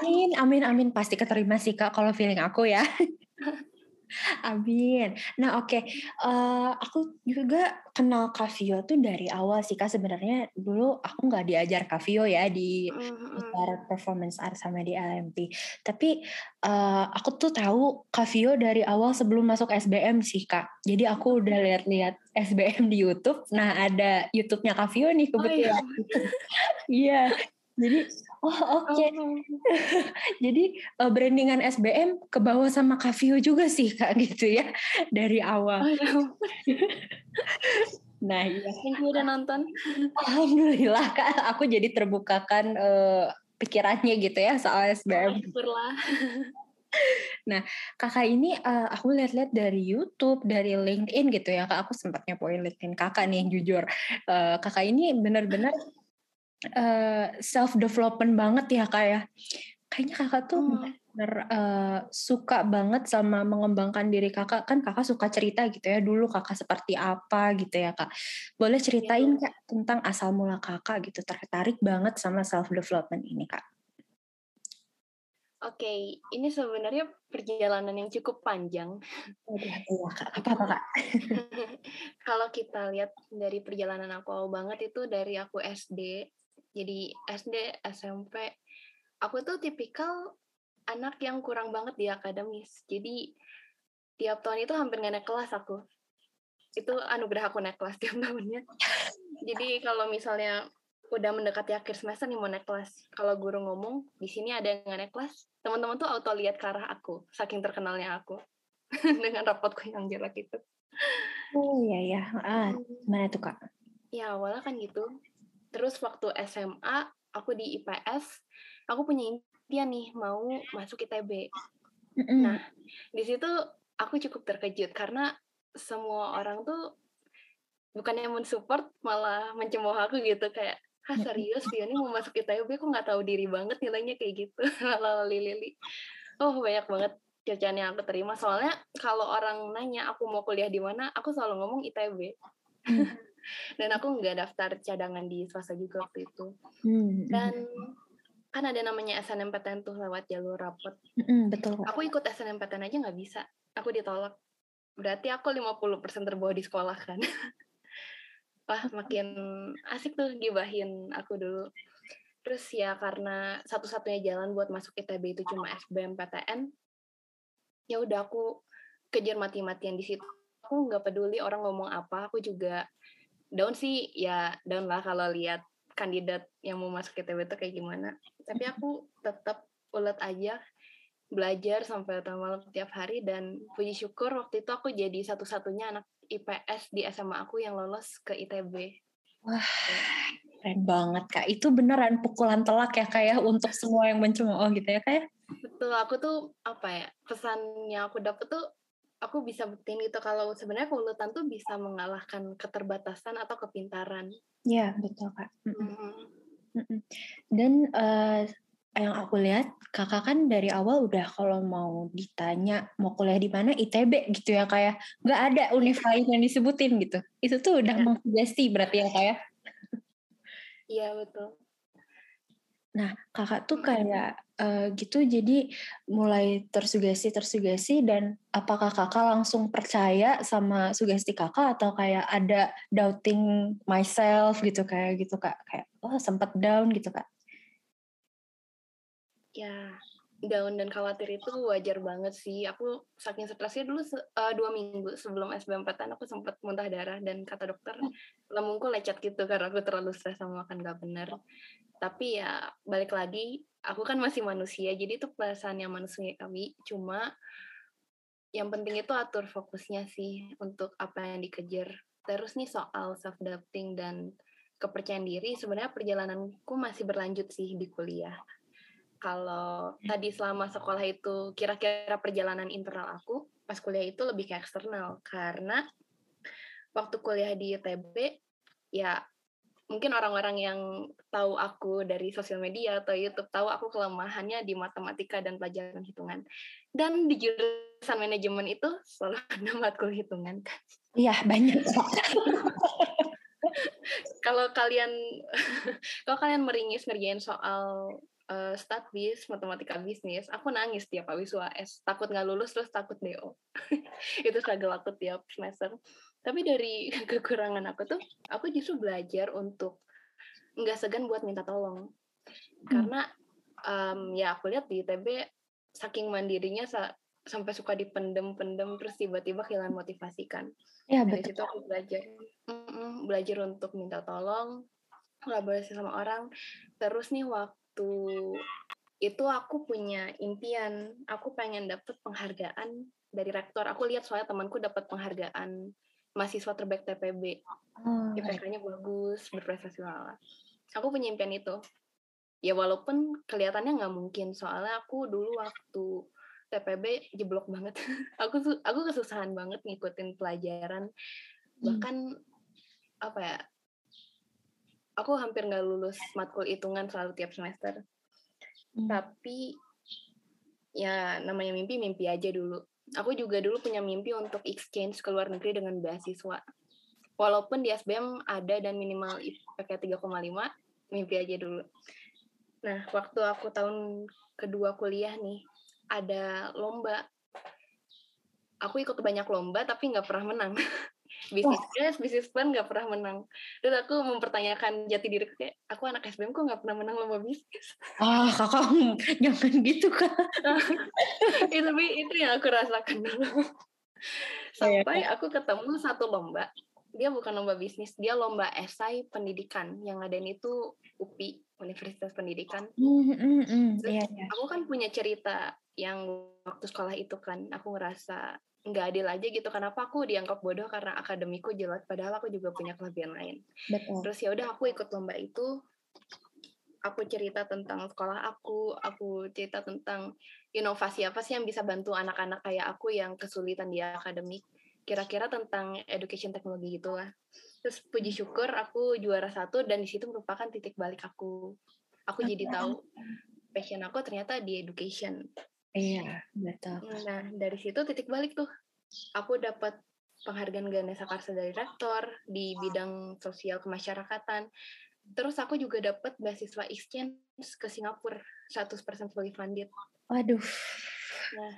Amin 0.00 0.36
amin 0.36 0.62
amin. 0.62 0.88
Pasti 0.92 1.16
keterima 1.16 1.56
sih 1.56 1.72
kak 1.72 1.94
kalau 1.96 2.12
feeling 2.12 2.38
aku 2.38 2.68
ya 2.68 2.84
Amin. 4.42 5.14
Nah 5.38 5.60
oke, 5.62 5.70
okay. 5.70 5.82
uh, 6.24 6.30
eh, 6.30 6.72
aku 6.78 7.20
juga 7.26 7.78
kenal 7.90 8.30
Kavio 8.30 8.82
tuh 8.86 8.98
dari 8.98 9.26
awal 9.30 9.62
sih 9.62 9.74
kak. 9.74 9.90
Sebenarnya 9.90 10.50
dulu 10.54 10.98
aku 10.98 11.20
nggak 11.30 11.46
diajar 11.46 11.82
Kavio 11.86 12.26
ya 12.26 12.46
di 12.50 12.90
mm-hmm. 12.90 13.86
performance 13.86 14.38
art 14.38 14.58
sama 14.58 14.82
di 14.82 14.94
LMP. 14.94 15.50
Tapi 15.82 16.22
uh, 16.66 17.06
aku 17.10 17.38
tuh 17.38 17.52
tahu 17.54 18.06
Kavio 18.10 18.54
dari 18.58 18.82
awal 18.86 19.14
sebelum 19.14 19.46
masuk 19.46 19.70
SBM 19.70 20.22
sih 20.22 20.46
kak. 20.46 20.68
Jadi 20.86 21.06
aku 21.06 21.42
udah 21.42 21.58
lihat-lihat 21.60 22.14
SBM 22.34 22.90
di 22.90 23.02
YouTube. 23.02 23.46
Nah 23.54 23.86
ada 23.86 24.26
YouTube-nya 24.34 24.74
Kavio 24.74 25.10
nih 25.10 25.28
kebetulan. 25.30 25.82
Oh, 25.82 25.84
iya. 26.90 27.30
yeah. 27.30 27.58
Jadi 27.80 27.98
oh 28.44 28.60
oke. 28.82 28.92
Okay. 28.92 29.08
Oh. 29.16 29.36
Jadi 30.44 30.64
uh, 31.00 31.10
brandingan 31.12 31.60
SBM 31.60 32.20
ke 32.32 32.38
bawah 32.40 32.68
sama 32.72 32.96
Kavio 32.96 33.36
juga 33.40 33.68
sih 33.68 33.92
Kak 33.92 34.16
gitu 34.16 34.48
ya 34.48 34.72
dari 35.12 35.40
awal. 35.44 35.84
Oh, 36.14 36.28
nah, 38.20 38.42
iya. 38.44 38.68
Thank 38.84 39.00
you 39.00 39.08
udah 39.12 39.24
nonton. 39.24 39.68
Alhamdulillah 40.26 41.06
Kak, 41.12 41.48
aku 41.52 41.68
jadi 41.68 41.88
terbukakan 41.92 42.76
uh, 42.76 43.26
pikirannya 43.60 44.16
gitu 44.20 44.40
ya 44.40 44.56
soal 44.56 44.92
SBM. 44.96 45.40
Syukurlah. 45.44 45.96
Nah, 47.46 47.62
kakak 47.96 48.26
ini 48.26 48.58
uh, 48.58 48.90
aku 48.90 49.14
lihat-lihat 49.14 49.54
dari 49.54 49.80
YouTube, 49.80 50.42
dari 50.44 50.74
LinkedIn 50.74 51.26
gitu 51.30 51.50
ya. 51.54 51.64
Kak, 51.70 51.86
aku 51.86 51.92
sempat 51.94 52.26
nyapoin 52.26 52.60
LinkedIn 52.60 52.98
kakak 52.98 53.30
nih, 53.30 53.46
jujur. 53.48 53.86
Uh, 54.26 54.58
kakak 54.58 54.90
ini 54.90 55.14
benar-benar 55.16 55.72
uh, 56.68 57.26
self 57.40 57.76
development 57.76 58.36
banget 58.36 58.66
ya 58.82 58.84
kak 58.86 59.04
ya 59.06 59.20
kayaknya 59.90 60.14
kakak 60.14 60.42
tuh 60.46 60.62
hmm. 60.62 60.86
bener 61.10 61.32
uh, 61.50 61.98
suka 62.14 62.62
banget 62.62 63.10
sama 63.10 63.42
mengembangkan 63.42 64.06
diri 64.06 64.30
kakak 64.30 64.62
kan 64.62 64.78
kakak 64.78 65.02
suka 65.02 65.26
cerita 65.26 65.66
gitu 65.66 65.82
ya 65.82 65.98
dulu 65.98 66.30
kakak 66.30 66.54
seperti 66.54 66.94
apa 66.94 67.58
gitu 67.58 67.74
ya 67.74 67.90
kak 67.90 68.06
boleh 68.54 68.78
ceritain 68.78 69.34
ya. 69.34 69.50
kak 69.50 69.54
tentang 69.66 69.98
asal 70.06 70.30
mula 70.30 70.62
kakak 70.62 71.10
gitu 71.10 71.26
tertarik 71.26 71.76
banget 71.82 72.16
sama 72.22 72.46
self 72.46 72.70
development 72.70 73.26
ini 73.26 73.50
kak 73.50 73.66
Oke, 75.60 75.84
okay, 75.84 76.00
ini 76.32 76.48
sebenarnya 76.48 77.04
perjalanan 77.28 77.92
yang 77.92 78.08
cukup 78.08 78.40
panjang. 78.40 78.96
Oh, 79.44 79.56
iya, 79.60 79.84
kak. 80.08 80.32
Apa 80.40 80.56
apa 80.56 80.64
kak? 80.72 80.82
Kalau 82.24 82.48
kita 82.48 82.88
lihat 82.88 83.12
dari 83.28 83.60
perjalanan 83.60 84.08
aku 84.08 84.32
awal 84.32 84.48
banget 84.48 84.88
itu 84.88 85.04
dari 85.04 85.36
aku 85.36 85.60
SD 85.60 86.32
jadi 86.76 87.14
SD 87.30 87.84
SMP 87.86 88.54
aku 89.20 89.42
tuh 89.42 89.58
tipikal 89.58 90.34
anak 90.86 91.18
yang 91.22 91.42
kurang 91.44 91.70
banget 91.70 91.94
di 91.98 92.06
akademis 92.06 92.84
jadi 92.90 93.30
tiap 94.20 94.44
tahun 94.44 94.64
itu 94.68 94.74
hampir 94.76 95.00
nggak 95.00 95.20
naik 95.20 95.26
kelas 95.26 95.52
aku 95.54 95.82
itu 96.76 96.92
anugerah 96.94 97.50
aku 97.50 97.58
naik 97.58 97.78
kelas 97.78 97.98
tiap 98.02 98.16
tahunnya 98.18 98.66
jadi 99.40 99.80
kalau 99.80 100.12
misalnya 100.12 100.68
udah 101.10 101.30
mendekati 101.34 101.74
akhir 101.74 101.98
semester 101.98 102.30
nih 102.30 102.38
mau 102.38 102.46
naik 102.46 102.62
kelas. 102.62 103.10
Kalau 103.10 103.34
guru 103.34 103.58
ngomong 103.58 104.06
di 104.14 104.30
sini 104.30 104.54
ada 104.54 104.70
yang 104.70 104.86
nggak 104.86 105.00
naik 105.02 105.12
kelas, 105.12 105.50
teman-teman 105.60 105.98
tuh 105.98 106.06
auto 106.06 106.30
lihat 106.38 106.54
ke 106.56 106.66
arah 106.70 106.86
aku, 106.86 107.26
saking 107.34 107.58
terkenalnya 107.58 108.22
aku 108.22 108.38
dengan 109.22 109.42
rapotku 109.42 109.90
yang 109.90 110.06
jelek 110.06 110.46
itu. 110.46 110.58
Oh 111.58 111.82
iya 111.82 111.98
ya. 112.18 112.22
Ah, 112.46 112.70
mana 113.10 113.26
tuh 113.26 113.42
kak? 113.42 113.58
Ya 114.14 114.38
awalnya 114.38 114.62
kan 114.62 114.78
gitu. 114.78 115.18
Terus 115.70 115.94
waktu 116.02 116.34
SMA 116.46 117.08
aku 117.30 117.54
di 117.54 117.78
IPS, 117.78 118.42
aku 118.90 119.06
punya 119.06 119.30
impian 119.30 119.88
nih 119.90 120.10
mau 120.14 120.42
masuk 120.74 121.06
ITB. 121.06 121.50
Nah, 122.42 122.58
di 123.14 123.22
situ 123.22 123.46
aku 123.96 124.18
cukup 124.18 124.42
terkejut 124.44 124.90
karena 124.90 125.30
semua 125.72 126.42
orang 126.42 126.66
tuh 126.66 126.98
bukannya 127.94 128.26
mensupport 128.30 128.90
malah 129.02 129.54
mencemooh 129.54 129.94
aku 129.94 130.18
gitu. 130.22 130.50
Kayak 130.50 130.82
ah 131.06 131.16
serius? 131.16 131.64
Dia 131.70 131.86
nih 131.86 131.96
mau 131.96 132.10
masuk 132.10 132.34
ITB 132.34 132.66
kok 132.66 132.88
nggak 132.90 133.06
tahu 133.06 133.22
diri 133.22 133.46
banget 133.46 133.78
nilainya 133.78 134.18
kayak 134.18 134.50
gitu. 134.50 134.62
Lali 135.02 135.38
lili 135.38 135.70
oh 136.40 136.56
banyak 136.56 136.86
banget 136.88 137.12
cercaan 137.44 137.76
yang 137.76 137.92
aku 137.94 138.02
terima. 138.08 138.34
Soalnya 138.34 138.72
kalau 138.96 139.28
orang 139.28 139.70
nanya 139.76 140.08
aku 140.10 140.24
mau 140.26 140.42
kuliah 140.42 140.72
di 140.72 140.80
mana? 140.80 141.12
Aku 141.14 141.30
selalu 141.30 141.54
ngomong 141.60 141.80
ITB 141.86 142.34
Hmm. 142.80 143.04
Dan 143.76 143.90
aku 143.94 144.20
nggak 144.20 144.36
daftar 144.38 144.70
cadangan 144.80 145.26
di 145.26 145.46
swasta 145.48 145.74
juga 145.74 146.04
waktu 146.06 146.28
itu. 146.28 146.54
Hmm, 146.84 147.26
dan 147.28 147.52
kan 148.50 148.66
ada 148.66 148.80
namanya 148.82 149.22
SNMPTN 149.22 149.86
tuh 149.86 149.94
lewat 149.94 150.26
jalur 150.26 150.58
rapot. 150.58 150.98
Mm-mm, 151.14 151.54
betul. 151.54 151.78
Aku 151.86 152.02
ikut 152.02 152.26
SNMPTN 152.26 152.86
aja 152.90 152.96
nggak 152.98 153.18
bisa. 153.18 153.46
Aku 153.78 153.94
ditolak. 153.94 154.34
Berarti 154.98 155.30
aku 155.30 155.54
50% 155.54 156.26
terbawah 156.26 156.54
di 156.54 156.66
sekolah 156.66 156.98
kan. 156.98 157.18
Wah 158.68 158.82
makin 158.90 159.26
asik 159.94 160.18
tuh 160.18 160.34
gibahin 160.34 161.14
aku 161.14 161.38
dulu. 161.38 161.64
Terus 162.42 162.66
ya 162.74 162.98
karena 162.98 163.62
satu-satunya 163.68 164.34
jalan 164.34 164.50
buat 164.56 164.72
masuk 164.72 164.98
ITB 164.98 165.38
itu 165.38 165.42
cuma 165.46 165.70
SBMPTN 165.70 166.70
ya 167.90 167.98
udah 167.98 168.26
aku 168.26 168.62
kejar 169.10 169.38
mati-matian 169.38 169.98
di 169.98 170.06
situ. 170.06 170.26
Aku 170.66 170.86
nggak 170.86 171.10
peduli 171.10 171.42
orang 171.42 171.66
ngomong 171.66 171.90
apa 171.90 172.30
aku 172.30 172.38
juga 172.38 172.86
down 173.50 173.74
sih 173.74 174.08
ya 174.14 174.54
down 174.62 174.86
lah 174.86 175.02
kalau 175.02 175.28
lihat 175.34 175.60
kandidat 175.98 176.46
yang 176.64 176.80
mau 176.80 176.88
masuk 176.88 177.18
ITB 177.18 177.44
itu 177.44 177.56
kayak 177.58 177.74
gimana 177.76 178.08
tapi 178.46 178.64
aku 178.64 179.04
tetap 179.20 179.66
ulet 179.90 180.16
aja 180.22 180.56
belajar 181.30 181.86
sampai 181.86 182.26
tengah 182.26 182.42
malam 182.42 182.62
tiap 182.74 182.90
hari 182.90 183.22
dan 183.22 183.62
puji 183.78 183.94
syukur 183.94 184.34
waktu 184.34 184.66
itu 184.66 184.70
aku 184.74 184.90
jadi 184.90 185.20
satu-satunya 185.22 185.94
anak 185.94 186.04
IPS 186.26 186.90
di 186.90 187.06
SMA 187.06 187.46
aku 187.46 187.62
yang 187.62 187.78
lolos 187.78 188.18
ke 188.26 188.34
ITB. 188.34 188.74
Wah, 189.46 189.70
keren 190.58 190.82
banget 190.82 191.24
kak. 191.30 191.46
Itu 191.46 191.70
beneran 191.70 192.18
pukulan 192.18 192.66
telak 192.66 192.98
ya 192.98 193.06
kak 193.06 193.24
ya 193.24 193.36
untuk 193.38 193.70
semua 193.70 194.10
yang 194.10 194.18
mencemooh 194.18 194.68
gitu 194.74 194.90
ya 194.90 195.00
kak 195.02 195.14
ya? 195.22 195.24
Betul, 195.62 195.90
aku 195.94 196.14
tuh 196.18 196.36
apa 196.66 196.88
ya 196.90 197.06
pesan 197.26 197.58
yang 197.90 198.10
aku 198.10 198.18
dapet 198.22 198.46
tuh 198.50 198.66
aku 199.20 199.44
bisa 199.44 199.68
buktiin 199.68 200.00
gitu 200.00 200.16
kalau 200.18 200.56
sebenarnya 200.56 200.88
keuletan 200.88 201.30
tuh 201.36 201.44
bisa 201.44 201.76
mengalahkan 201.76 202.56
keterbatasan 202.56 203.36
atau 203.36 203.60
kepintaran. 203.60 204.32
Iya 204.64 204.96
betul 204.96 205.28
kak. 205.36 205.48
Mm-mm, 205.68 205.86
Mhm. 205.86 206.12
mm-mm. 206.76 206.98
Dan 207.52 207.72
eh, 207.92 208.48
yang 208.96 209.14
aku 209.14 209.38
lihat 209.38 209.70
kakak 209.94 210.26
kan 210.26 210.50
dari 210.50 210.66
awal 210.72 211.06
udah 211.06 211.22
kalau 211.30 211.62
mau 211.62 212.10
ditanya 212.10 212.90
mau 212.98 213.14
kuliah 213.14 213.38
di 213.38 213.46
mana 213.46 213.70
ITB 213.70 214.34
gitu 214.34 214.56
ya 214.58 214.66
kayak 214.66 214.98
nggak 215.22 215.40
ada 215.52 215.64
univ 215.78 216.00
lain 216.02 216.26
yang 216.26 216.42
disebutin 216.42 216.98
gitu. 216.98 217.20
Itu 217.38 217.62
tuh 217.62 217.84
udah 217.84 217.96
Iya. 218.00 218.04
mengsugesti 218.04 218.64
berarti 218.72 218.96
ya 219.04 219.08
kayak. 219.12 219.36
Iya 220.90 221.08
betul. 221.14 221.54
Nah, 222.90 223.14
kakak 223.30 223.70
tuh 223.70 223.78
kayak 223.78 224.34
eh, 224.58 224.90
gitu 224.98 225.22
jadi 225.22 225.70
mulai 226.10 226.66
tersugesti 226.74 227.30
tersugesti 227.30 228.02
dan 228.02 228.34
apakah 228.50 228.90
kakak 228.90 229.30
langsung 229.30 229.70
percaya 229.70 230.42
sama 230.42 230.90
sugesti 230.90 231.30
kakak 231.30 231.78
atau 231.78 231.94
kayak 231.94 232.26
ada 232.26 232.74
doubting 232.90 233.74
myself 233.86 234.58
gitu 234.66 234.82
kayak 234.82 235.22
gitu 235.22 235.38
kak 235.38 235.54
kayak 235.70 235.86
oh 236.02 236.18
sempat 236.18 236.50
down 236.58 236.90
gitu 236.90 237.14
kak. 237.14 237.30
Ya 239.54 239.94
down 240.40 240.80
dan 240.80 240.88
khawatir 240.88 241.36
itu 241.36 241.52
wajar 241.68 242.00
banget 242.00 242.32
sih. 242.32 242.64
Aku 242.64 243.04
saking 243.20 243.44
stresnya 243.44 243.84
dulu 243.84 244.00
eh, 244.16 244.52
dua 244.56 244.72
minggu 244.72 245.14
sebelum 245.14 245.52
SBMPTN 245.52 246.16
aku 246.16 246.24
sempat 246.24 246.56
muntah 246.64 246.88
darah 246.88 247.20
dan 247.20 247.44
kata 247.44 247.76
dokter 247.76 248.00
lambungku 248.48 248.88
lecet 248.88 249.20
gitu 249.20 249.44
karena 249.44 249.68
aku 249.68 249.84
terlalu 249.84 250.16
stres 250.16 250.40
sama 250.40 250.64
makan 250.64 250.80
gak 250.80 250.98
benar. 250.98 251.28
Tapi 252.00 252.40
ya 252.40 252.64
balik 252.88 253.12
lagi, 253.12 253.60
aku 253.84 254.02
kan 254.08 254.16
masih 254.16 254.40
manusia, 254.40 254.96
jadi 254.96 255.20
itu 255.20 255.28
perasaan 255.36 255.84
yang 255.84 255.92
manusiawi. 255.92 256.72
Cuma 256.88 257.28
yang 258.50 258.72
penting 258.72 258.98
itu 258.98 259.12
atur 259.12 259.46
fokusnya 259.46 260.08
sih 260.10 260.56
untuk 260.58 260.96
apa 260.96 261.22
yang 261.22 261.44
dikejar. 261.44 261.92
Terus 262.24 262.56
nih 262.56 262.66
soal 262.66 263.14
self 263.20 263.36
doubting 263.38 263.94
dan 263.94 264.32
kepercayaan 264.80 265.28
diri, 265.28 265.54
sebenarnya 265.54 265.92
perjalananku 265.92 266.74
masih 266.74 267.04
berlanjut 267.04 267.52
sih 267.52 267.76
di 267.76 267.86
kuliah. 267.92 268.34
Kalau 269.20 270.00
tadi 270.00 270.32
selama 270.32 270.72
sekolah 270.72 271.04
itu 271.04 271.52
kira-kira 271.52 272.16
perjalanan 272.16 272.72
internal 272.72 273.20
aku, 273.20 273.44
pas 273.68 273.76
kuliah 273.76 274.08
itu 274.08 274.24
lebih 274.24 274.48
ke 274.48 274.56
eksternal 274.56 275.20
karena 275.20 275.84
waktu 276.96 277.20
kuliah 277.20 277.52
di 277.52 277.76
ITB 277.76 278.40
ya 278.90 279.20
mungkin 279.90 280.14
orang-orang 280.14 280.56
yang 280.56 280.80
tahu 281.34 281.58
aku 281.58 282.06
dari 282.06 282.30
sosial 282.30 282.62
media 282.62 283.02
atau 283.02 283.10
YouTube 283.10 283.50
tahu 283.50 283.66
aku 283.66 283.90
kelemahannya 283.90 284.62
di 284.62 284.78
matematika 284.78 285.42
dan 285.42 285.58
pelajaran 285.58 286.06
hitungan. 286.06 286.46
Dan 286.94 287.26
di 287.26 287.36
jurusan 287.42 288.18
manajemen 288.22 288.70
itu 288.70 288.86
selalu 289.02 289.36
ada 289.58 289.72
matkul 289.76 290.14
hitungan. 290.14 290.62
Iya 291.18 291.42
banyak. 291.42 291.82
Kalau 294.40 294.72
kalian 294.72 295.12
kalau 296.24 296.38
kalian 296.40 296.64
meringis 296.64 297.04
ngerjain 297.04 297.38
soal 297.38 298.16
eh, 298.48 298.74
stat 298.74 299.04
bis, 299.12 299.46
matematika 299.52 300.00
bisnis, 300.00 300.48
aku 300.48 300.72
nangis 300.72 301.06
tiap 301.06 301.28
habis 301.28 301.52
UAS. 301.52 302.00
Takut 302.02 302.32
nggak 302.32 302.48
lulus 302.48 302.72
terus 302.72 302.88
takut 302.88 303.20
DO. 303.20 303.54
itu 304.48 304.58
struggle 304.64 304.96
aku 304.96 305.12
tiap 305.20 305.44
semester. 305.52 305.92
Tapi 306.40 306.60
dari 306.64 307.08
kekurangan 307.30 307.84
aku 307.92 308.02
tuh, 308.08 308.20
aku 308.48 308.72
justru 308.72 309.00
belajar 309.00 309.52
untuk 309.52 310.00
nggak 310.76 310.96
segan 310.96 311.28
buat 311.28 311.44
minta 311.44 311.66
tolong. 311.66 312.10
Karena 312.88 313.26
em, 313.84 314.34
ya 314.36 314.56
aku 314.56 314.72
lihat 314.72 314.88
di 314.88 315.04
ITB 315.04 315.26
saking 315.92 316.30
mandirinya 316.30 316.86
sa- 316.86 317.14
sampai 317.44 317.72
suka 317.72 317.96
dipendem-pendem 317.96 319.00
terus 319.00 319.16
tiba-tiba 319.16 319.64
kehilangan 319.64 319.96
motivasi 319.96 320.44
kan. 320.46 320.68
Iya 321.10 321.26
Dari 321.26 321.42
betul. 321.42 321.48
situ 321.52 321.60
aku 321.60 321.78
belajar, 321.88 322.22
Mm-mm, 322.70 323.26
belajar 323.26 323.56
untuk 323.66 323.90
minta 323.96 324.22
tolong, 324.22 324.86
kolaborasi 325.42 325.96
sama 325.96 326.14
orang. 326.20 326.52
Terus 327.00 327.32
nih 327.34 327.48
waktu 327.48 328.12
itu 329.20 329.44
aku 329.44 329.84
punya 329.84 330.32
impian, 330.40 331.12
aku 331.28 331.52
pengen 331.52 331.90
dapet 331.90 332.16
penghargaan 332.24 333.08
dari 333.28 333.50
rektor. 333.52 333.84
Aku 333.88 334.08
lihat 334.08 334.24
soalnya 334.24 334.48
temanku 334.48 334.80
dapat 334.80 335.04
penghargaan 335.10 335.92
mahasiswa 336.34 336.72
terbaik 336.74 337.02
TPB. 337.06 337.64
Oh, 338.00 338.32
IPK-nya 338.38 338.80
bagus, 338.80 339.50
berprestasi 339.50 340.00
lala. 340.00 340.38
Aku 340.96 341.10
punya 341.10 341.30
impian 341.30 341.52
itu. 341.52 341.82
Ya 342.60 342.76
walaupun 342.76 343.40
kelihatannya 343.48 344.00
nggak 344.00 344.14
mungkin, 344.14 344.52
soalnya 344.52 345.00
aku 345.00 345.24
dulu 345.28 345.56
waktu 345.58 346.04
TPB 346.70 347.34
jeblok 347.34 347.66
banget. 347.66 347.98
aku 348.42 348.62
aku 348.84 349.00
kesusahan 349.10 349.52
banget 349.52 349.82
ngikutin 349.82 350.38
pelajaran. 350.38 351.10
Bahkan 351.82 352.16
apa 353.20 353.40
ya? 353.40 353.58
Aku 355.18 355.36
hampir 355.36 355.66
nggak 355.66 355.84
lulus 355.84 356.16
matkul 356.38 356.64
hitungan 356.64 357.10
selalu 357.10 357.34
tiap 357.34 357.52
semester. 357.52 358.06
Hmm. 358.94 359.08
Tapi 359.10 359.74
ya 360.94 361.38
namanya 361.42 361.74
mimpi 361.74 361.98
mimpi 361.98 362.30
aja 362.30 362.48
dulu. 362.50 362.80
Aku 363.18 363.34
juga 363.34 363.58
dulu 363.58 363.82
punya 363.82 363.98
mimpi 363.98 364.30
untuk 364.30 364.62
exchange 364.62 365.18
ke 365.18 365.28
luar 365.34 365.50
negeri 365.50 365.82
dengan 365.82 365.98
beasiswa. 365.98 366.62
Walaupun 367.34 367.82
di 367.82 367.90
SBM 367.90 368.44
ada 368.46 368.76
dan 368.78 368.94
minimal 369.00 369.40
IPK 369.42 369.90
3,5, 370.20 370.20
mimpi 371.10 371.34
aja 371.40 371.56
dulu. 371.58 371.82
Nah, 372.86 373.08
waktu 373.10 373.40
aku 373.42 373.72
tahun 373.74 374.28
kedua 374.54 374.94
kuliah 374.94 375.34
nih, 375.40 375.64
ada 376.06 376.70
lomba. 376.78 377.26
Aku 378.80 379.02
ikut 379.02 379.18
banyak 379.18 379.44
lomba 379.48 379.82
tapi 379.82 380.14
nggak 380.14 380.26
pernah 380.28 380.54
menang. 380.54 380.72
bisnis 381.48 382.16
bisnis 382.20 382.48
plan 382.52 382.68
nggak 382.68 382.86
pernah 382.86 383.16
menang. 383.16 383.38
Terus 383.80 384.04
aku 384.04 384.20
mempertanyakan 384.20 385.08
jati 385.08 385.26
diri 385.32 385.46
kayak, 385.56 385.80
aku 385.88 386.04
anak 386.06 386.28
SBM 386.28 386.52
kok 386.52 386.68
nggak 386.68 386.80
pernah 386.84 386.96
menang 387.00 387.16
lomba 387.16 387.40
bisnis. 387.40 387.86
Ah 388.20 388.52
kakak 388.52 388.92
jangan 389.44 389.72
gitu 389.80 390.08
kak. 390.12 390.28
itu 391.72 391.80
tapi 391.80 392.04
itu 392.20 392.34
yang 392.36 392.60
aku 392.60 392.68
rasakan 392.68 393.24
dulu 393.24 393.64
sampai 394.80 395.24
aku 395.24 395.48
ketemu 395.48 395.96
satu 395.96 396.28
lomba 396.28 396.68
dia 397.10 397.28
bukan 397.30 397.50
lomba 397.50 397.74
bisnis, 397.74 398.14
dia 398.14 398.38
lomba 398.38 398.70
esai 398.78 399.26
pendidikan 399.26 399.98
yang 400.06 400.22
ngadain 400.22 400.46
itu 400.46 400.94
UPI, 401.18 401.58
Universitas 401.82 402.30
Pendidikan. 402.30 402.86
Hmm, 402.94 403.22
hmm, 403.26 403.62
hmm. 403.66 403.90
Terus 403.98 404.14
Iya, 404.14 404.24
iya. 404.30 404.46
aku 404.46 404.64
kan 404.70 404.86
punya 404.86 405.10
cerita 405.10 405.74
yang 405.98 406.46
waktu 406.62 406.86
sekolah 406.86 407.14
itu 407.18 407.34
kan, 407.42 407.66
aku 407.74 407.98
ngerasa 407.98 408.56
nggak 408.80 409.04
adil 409.12 409.26
aja 409.28 409.46
gitu. 409.46 409.68
Kenapa 409.68 410.08
aku 410.08 410.24
dianggap 410.24 410.64
bodoh 410.64 410.88
karena 410.88 411.16
akademiku 411.20 411.76
jelek, 411.76 412.08
padahal 412.08 412.40
aku 412.40 412.48
juga 412.48 412.72
punya 412.72 412.96
kelebihan 412.96 413.36
lain. 413.36 413.56
Betul. 413.92 414.24
Terus 414.24 414.38
ya 414.40 414.48
udah 414.56 414.66
aku 414.72 414.88
ikut 414.88 415.08
lomba 415.12 415.36
itu, 415.36 415.84
aku 417.04 417.20
cerita 417.28 417.64
tentang 417.68 418.08
sekolah 418.08 418.44
aku, 418.44 418.96
aku 418.96 419.48
cerita 419.52 419.84
tentang 419.84 420.36
inovasi 420.72 421.24
apa 421.24 421.40
sih 421.40 421.56
yang 421.56 421.64
bisa 421.64 421.84
bantu 421.84 422.12
anak-anak 422.12 422.60
kayak 422.64 422.86
aku 422.88 423.12
yang 423.12 423.36
kesulitan 423.36 423.92
di 423.92 424.00
akademik. 424.00 424.64
Kira-kira 425.04 425.48
tentang 425.48 425.96
education 426.06 426.52
teknologi 426.52 427.00
gitu 427.00 427.16
lah. 427.16 427.28
Terus 427.80 428.04
puji 428.04 428.30
syukur 428.30 428.68
aku 428.68 429.16
juara 429.16 429.48
satu 429.48 429.82
dan 429.82 430.04
di 430.04 430.08
situ 430.08 430.28
merupakan 430.28 430.68
titik 430.68 430.94
balik 430.94 431.24
aku. 431.24 431.72
Aku 432.28 432.40
jadi 432.44 432.68
tahu 432.68 433.00
passion 433.72 434.04
aku 434.04 434.20
ternyata 434.20 434.60
di 434.60 434.84
education. 434.84 435.40
Iya, 435.90 436.46
betul. 436.54 437.02
Nah, 437.26 437.42
dari 437.50 437.78
situ 437.82 437.98
titik 438.06 438.30
balik 438.30 438.54
tuh. 438.54 438.70
Aku 439.34 439.58
dapat 439.58 439.98
penghargaan 440.46 440.86
Ganesha 440.86 441.26
Karsa 441.26 441.50
dari 441.50 441.74
rektor 441.74 442.30
di 442.46 442.78
bidang 442.78 443.42
sosial 443.42 443.82
kemasyarakatan. 443.82 444.70
Terus 445.34 445.58
aku 445.58 445.74
juga 445.76 445.98
dapat 445.98 446.38
beasiswa 446.38 446.86
exchange 446.86 447.36
ke 447.58 447.90
Singapura 447.90 448.38
100% 448.70 449.34
fully 449.34 449.50
funded. 449.50 449.90
Waduh. 450.30 450.62
Nah. 451.58 451.74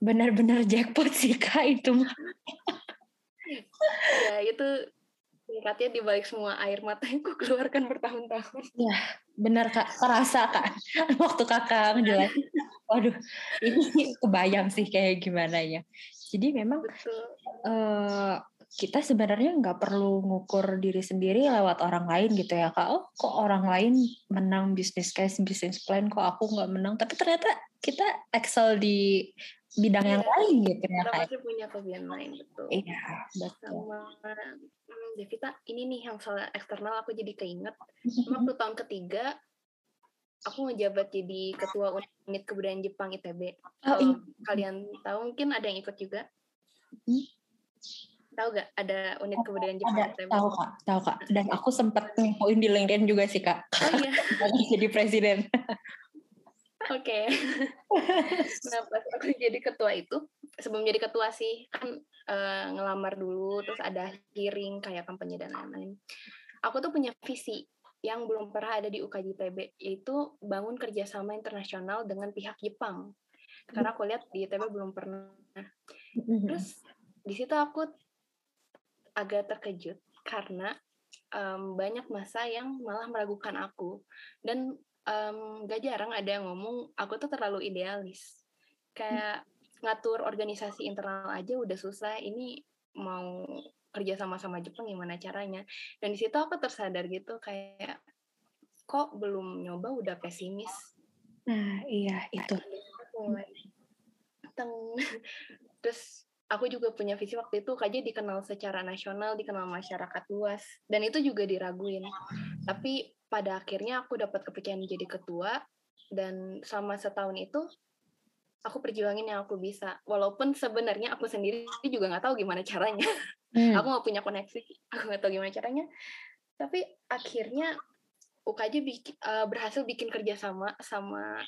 Benar-benar 0.00 0.64
jackpot 0.64 1.12
sih 1.12 1.36
Kak 1.36 1.64
itu. 1.68 1.92
Ya, 4.30 4.46
itu 4.46 4.68
singkatnya 5.50 5.88
di 5.90 6.00
balik 6.00 6.24
semua 6.24 6.54
air 6.62 6.78
mata 6.80 7.04
yang 7.10 7.20
aku 7.20 7.34
keluarkan 7.42 7.90
bertahun-tahun. 7.90 8.64
Benar 9.34 9.74
Kak, 9.74 9.98
terasa 9.98 10.46
Kak. 10.46 10.66
Waktu 11.18 11.44
Kakak 11.44 11.98
ngejelasin. 11.98 12.46
Waduh, 12.86 13.14
ini 13.62 14.14
kebayang 14.22 14.70
sih 14.70 14.86
kayak 14.86 15.22
gimana 15.22 15.58
ya. 15.62 15.82
Jadi 16.30 16.54
memang 16.54 16.86
Betul. 16.86 17.22
eh, 17.66 18.36
kita 18.70 19.02
sebenarnya 19.02 19.58
nggak 19.58 19.82
perlu 19.82 20.22
ngukur 20.22 20.78
diri 20.78 21.02
sendiri 21.02 21.50
lewat 21.50 21.82
orang 21.82 22.06
lain 22.06 22.30
gitu 22.38 22.54
ya 22.54 22.70
kak. 22.70 22.86
Oh 22.86 23.10
kok 23.18 23.34
orang 23.34 23.66
lain 23.66 23.98
menang 24.30 24.78
bisnis 24.78 25.10
case, 25.10 25.42
bisnis 25.42 25.82
plan, 25.82 26.06
kok 26.06 26.22
aku 26.22 26.46
nggak 26.54 26.70
menang. 26.70 26.94
Tapi 26.94 27.18
ternyata 27.18 27.50
kita 27.82 28.06
excel 28.30 28.78
di 28.78 29.26
bidang 29.70 30.02
yang 30.02 30.22
Iya. 30.22 30.30
lain 30.34 30.56
gitu 30.66 30.84
ya 30.84 31.02
Kita 31.02 31.12
pasti 31.14 31.36
punya 31.38 31.66
kelebihan 31.70 32.04
lain, 32.06 32.30
betul. 32.34 32.66
Iya 32.70 33.00
betul. 33.30 33.70
Sama 33.70 34.00
hmm, 34.26 35.08
Devita, 35.14 35.50
ini 35.64 35.82
nih 35.86 36.00
yang 36.10 36.18
soal 36.18 36.42
eksternal 36.50 36.98
aku 36.98 37.14
jadi 37.14 37.32
keinget. 37.32 37.76
Waktu 38.34 38.52
tahun 38.56 38.74
ketiga, 38.74 39.38
aku 40.42 40.58
ngejabat 40.66 41.12
jadi 41.12 41.54
ketua 41.54 41.94
unit 42.26 42.42
kebudayaan 42.42 42.82
Jepang 42.82 43.12
ITB. 43.12 43.54
Oh, 43.86 43.94
Kalau 43.94 44.00
iya. 44.02 44.14
kalian 44.42 44.74
tahu, 45.00 45.18
mungkin 45.30 45.54
ada 45.54 45.66
yang 45.66 45.78
ikut 45.78 45.94
juga. 45.94 46.26
Hmm. 47.06 47.24
Tahu 48.30 48.46
gak 48.56 48.68
ada 48.74 49.20
unit 49.20 49.38
kebudayaan 49.38 49.78
Jepang 49.78 49.98
Ada 50.00 50.14
ITB? 50.16 50.30
tahu 50.30 50.48
kak, 50.50 50.70
tahu 50.82 51.00
kak. 51.04 51.18
Dan 51.28 51.46
aku 51.46 51.68
sempat 51.70 52.04
ngepoin 52.16 52.58
di 52.58 52.66
LinkedIn 52.66 53.06
juga 53.06 53.22
sih 53.26 53.38
kak. 53.38 53.70
Oh 53.70 53.90
iya, 54.00 54.10
jadi 54.74 54.86
presiden. 54.88 55.46
Oke. 56.90 57.20
nah, 58.70 58.80
pas 58.86 59.04
aku 59.18 59.32
jadi 59.38 59.58
ketua 59.62 59.94
itu, 59.94 60.16
sebelum 60.58 60.82
jadi 60.82 61.00
ketua 61.00 61.30
sih, 61.30 61.70
kan 61.70 61.98
eh, 62.26 62.66
ngelamar 62.74 63.14
dulu, 63.16 63.62
terus 63.62 63.80
ada 63.80 64.10
hearing, 64.34 64.82
kayak 64.82 65.06
kampanye 65.06 65.38
dan 65.38 65.54
lain-lain. 65.54 65.96
Aku 66.66 66.82
tuh 66.82 66.92
punya 66.92 67.14
visi 67.24 67.64
yang 68.00 68.24
belum 68.24 68.48
pernah 68.48 68.80
ada 68.80 68.88
di 68.88 69.04
UKJ 69.04 69.36
ITB, 69.36 69.58
yaitu 69.76 70.36
bangun 70.40 70.76
kerjasama 70.76 71.36
internasional 71.36 72.08
dengan 72.08 72.32
pihak 72.32 72.56
Jepang. 72.60 73.12
Karena 73.68 73.92
aku 73.92 74.08
lihat 74.08 74.26
di 74.32 74.48
ITB 74.48 74.72
belum 74.72 74.90
pernah. 74.96 75.28
Terus 76.16 76.80
di 77.24 77.34
situ 77.36 77.52
aku 77.52 77.84
agak 79.12 79.52
terkejut 79.52 80.00
karena 80.24 80.72
em, 81.34 81.76
banyak 81.76 82.06
masa 82.08 82.46
yang 82.48 82.80
malah 82.80 83.10
meragukan 83.10 83.52
aku 83.60 84.00
dan 84.40 84.78
em, 85.10 85.66
gak 85.66 85.82
jarang 85.82 86.14
ada 86.14 86.30
yang 86.38 86.46
ngomong 86.46 86.94
aku 86.94 87.18
tuh 87.18 87.26
terlalu 87.26 87.66
idealis. 87.66 88.46
Kayak 88.94 89.42
ngatur 89.82 90.22
organisasi 90.22 90.86
internal 90.86 91.32
aja 91.34 91.58
udah 91.58 91.74
susah 91.74 92.20
ini 92.22 92.62
mau 92.94 93.42
kerja 93.90 94.14
sama 94.14 94.38
sama 94.38 94.62
Jepang 94.62 94.86
gimana 94.86 95.18
caranya? 95.18 95.66
Dan 95.98 96.14
di 96.14 96.18
situ 96.20 96.34
aku 96.38 96.54
tersadar 96.62 97.10
gitu 97.10 97.42
kayak 97.42 97.98
kok 98.86 99.18
belum 99.18 99.66
nyoba 99.66 99.90
udah 99.90 100.16
pesimis. 100.22 100.72
Nah 101.50 101.82
iya 101.90 102.30
itu. 102.30 102.54
mulai 103.20 103.44
teng 104.56 104.72
terus 105.84 106.24
aku 106.50 106.66
juga 106.66 106.90
punya 106.90 107.14
visi 107.14 107.38
waktu 107.38 107.62
itu 107.62 107.78
KJ 107.78 108.02
dikenal 108.02 108.42
secara 108.42 108.82
nasional 108.82 109.38
dikenal 109.38 109.70
masyarakat 109.70 110.26
luas. 110.34 110.60
Dan 110.90 111.06
itu 111.06 111.22
juga 111.22 111.46
diraguin. 111.46 112.02
Tapi 112.66 113.14
pada 113.30 113.62
akhirnya 113.62 114.02
aku 114.02 114.18
dapat 114.18 114.42
kepercayaan 114.42 114.82
jadi 114.82 115.06
ketua 115.06 115.62
dan 116.10 116.58
selama 116.66 116.98
setahun 116.98 117.38
itu 117.38 117.60
aku 118.66 118.82
perjuangin 118.82 119.30
yang 119.30 119.46
aku 119.46 119.56
bisa. 119.62 120.02
Walaupun 120.02 120.52
sebenarnya 120.58 121.14
aku 121.14 121.30
sendiri 121.30 121.70
juga 121.86 122.10
nggak 122.10 122.26
tahu 122.26 122.34
gimana 122.34 122.66
caranya. 122.66 123.06
Hmm. 123.50 123.74
aku 123.74 123.86
nggak 123.90 124.06
punya 124.06 124.22
koneksi 124.22 124.62
aku 124.94 125.10
nggak 125.10 125.22
tahu 125.22 125.30
gimana 125.38 125.50
caranya. 125.54 125.86
Tapi 126.54 126.86
akhirnya 127.10 127.78
UKJ 128.46 128.74
bikin, 128.82 129.14
eh, 129.22 129.46
berhasil 129.46 129.82
bikin 129.86 130.10
kerjasama 130.10 130.74
sama 130.82 131.38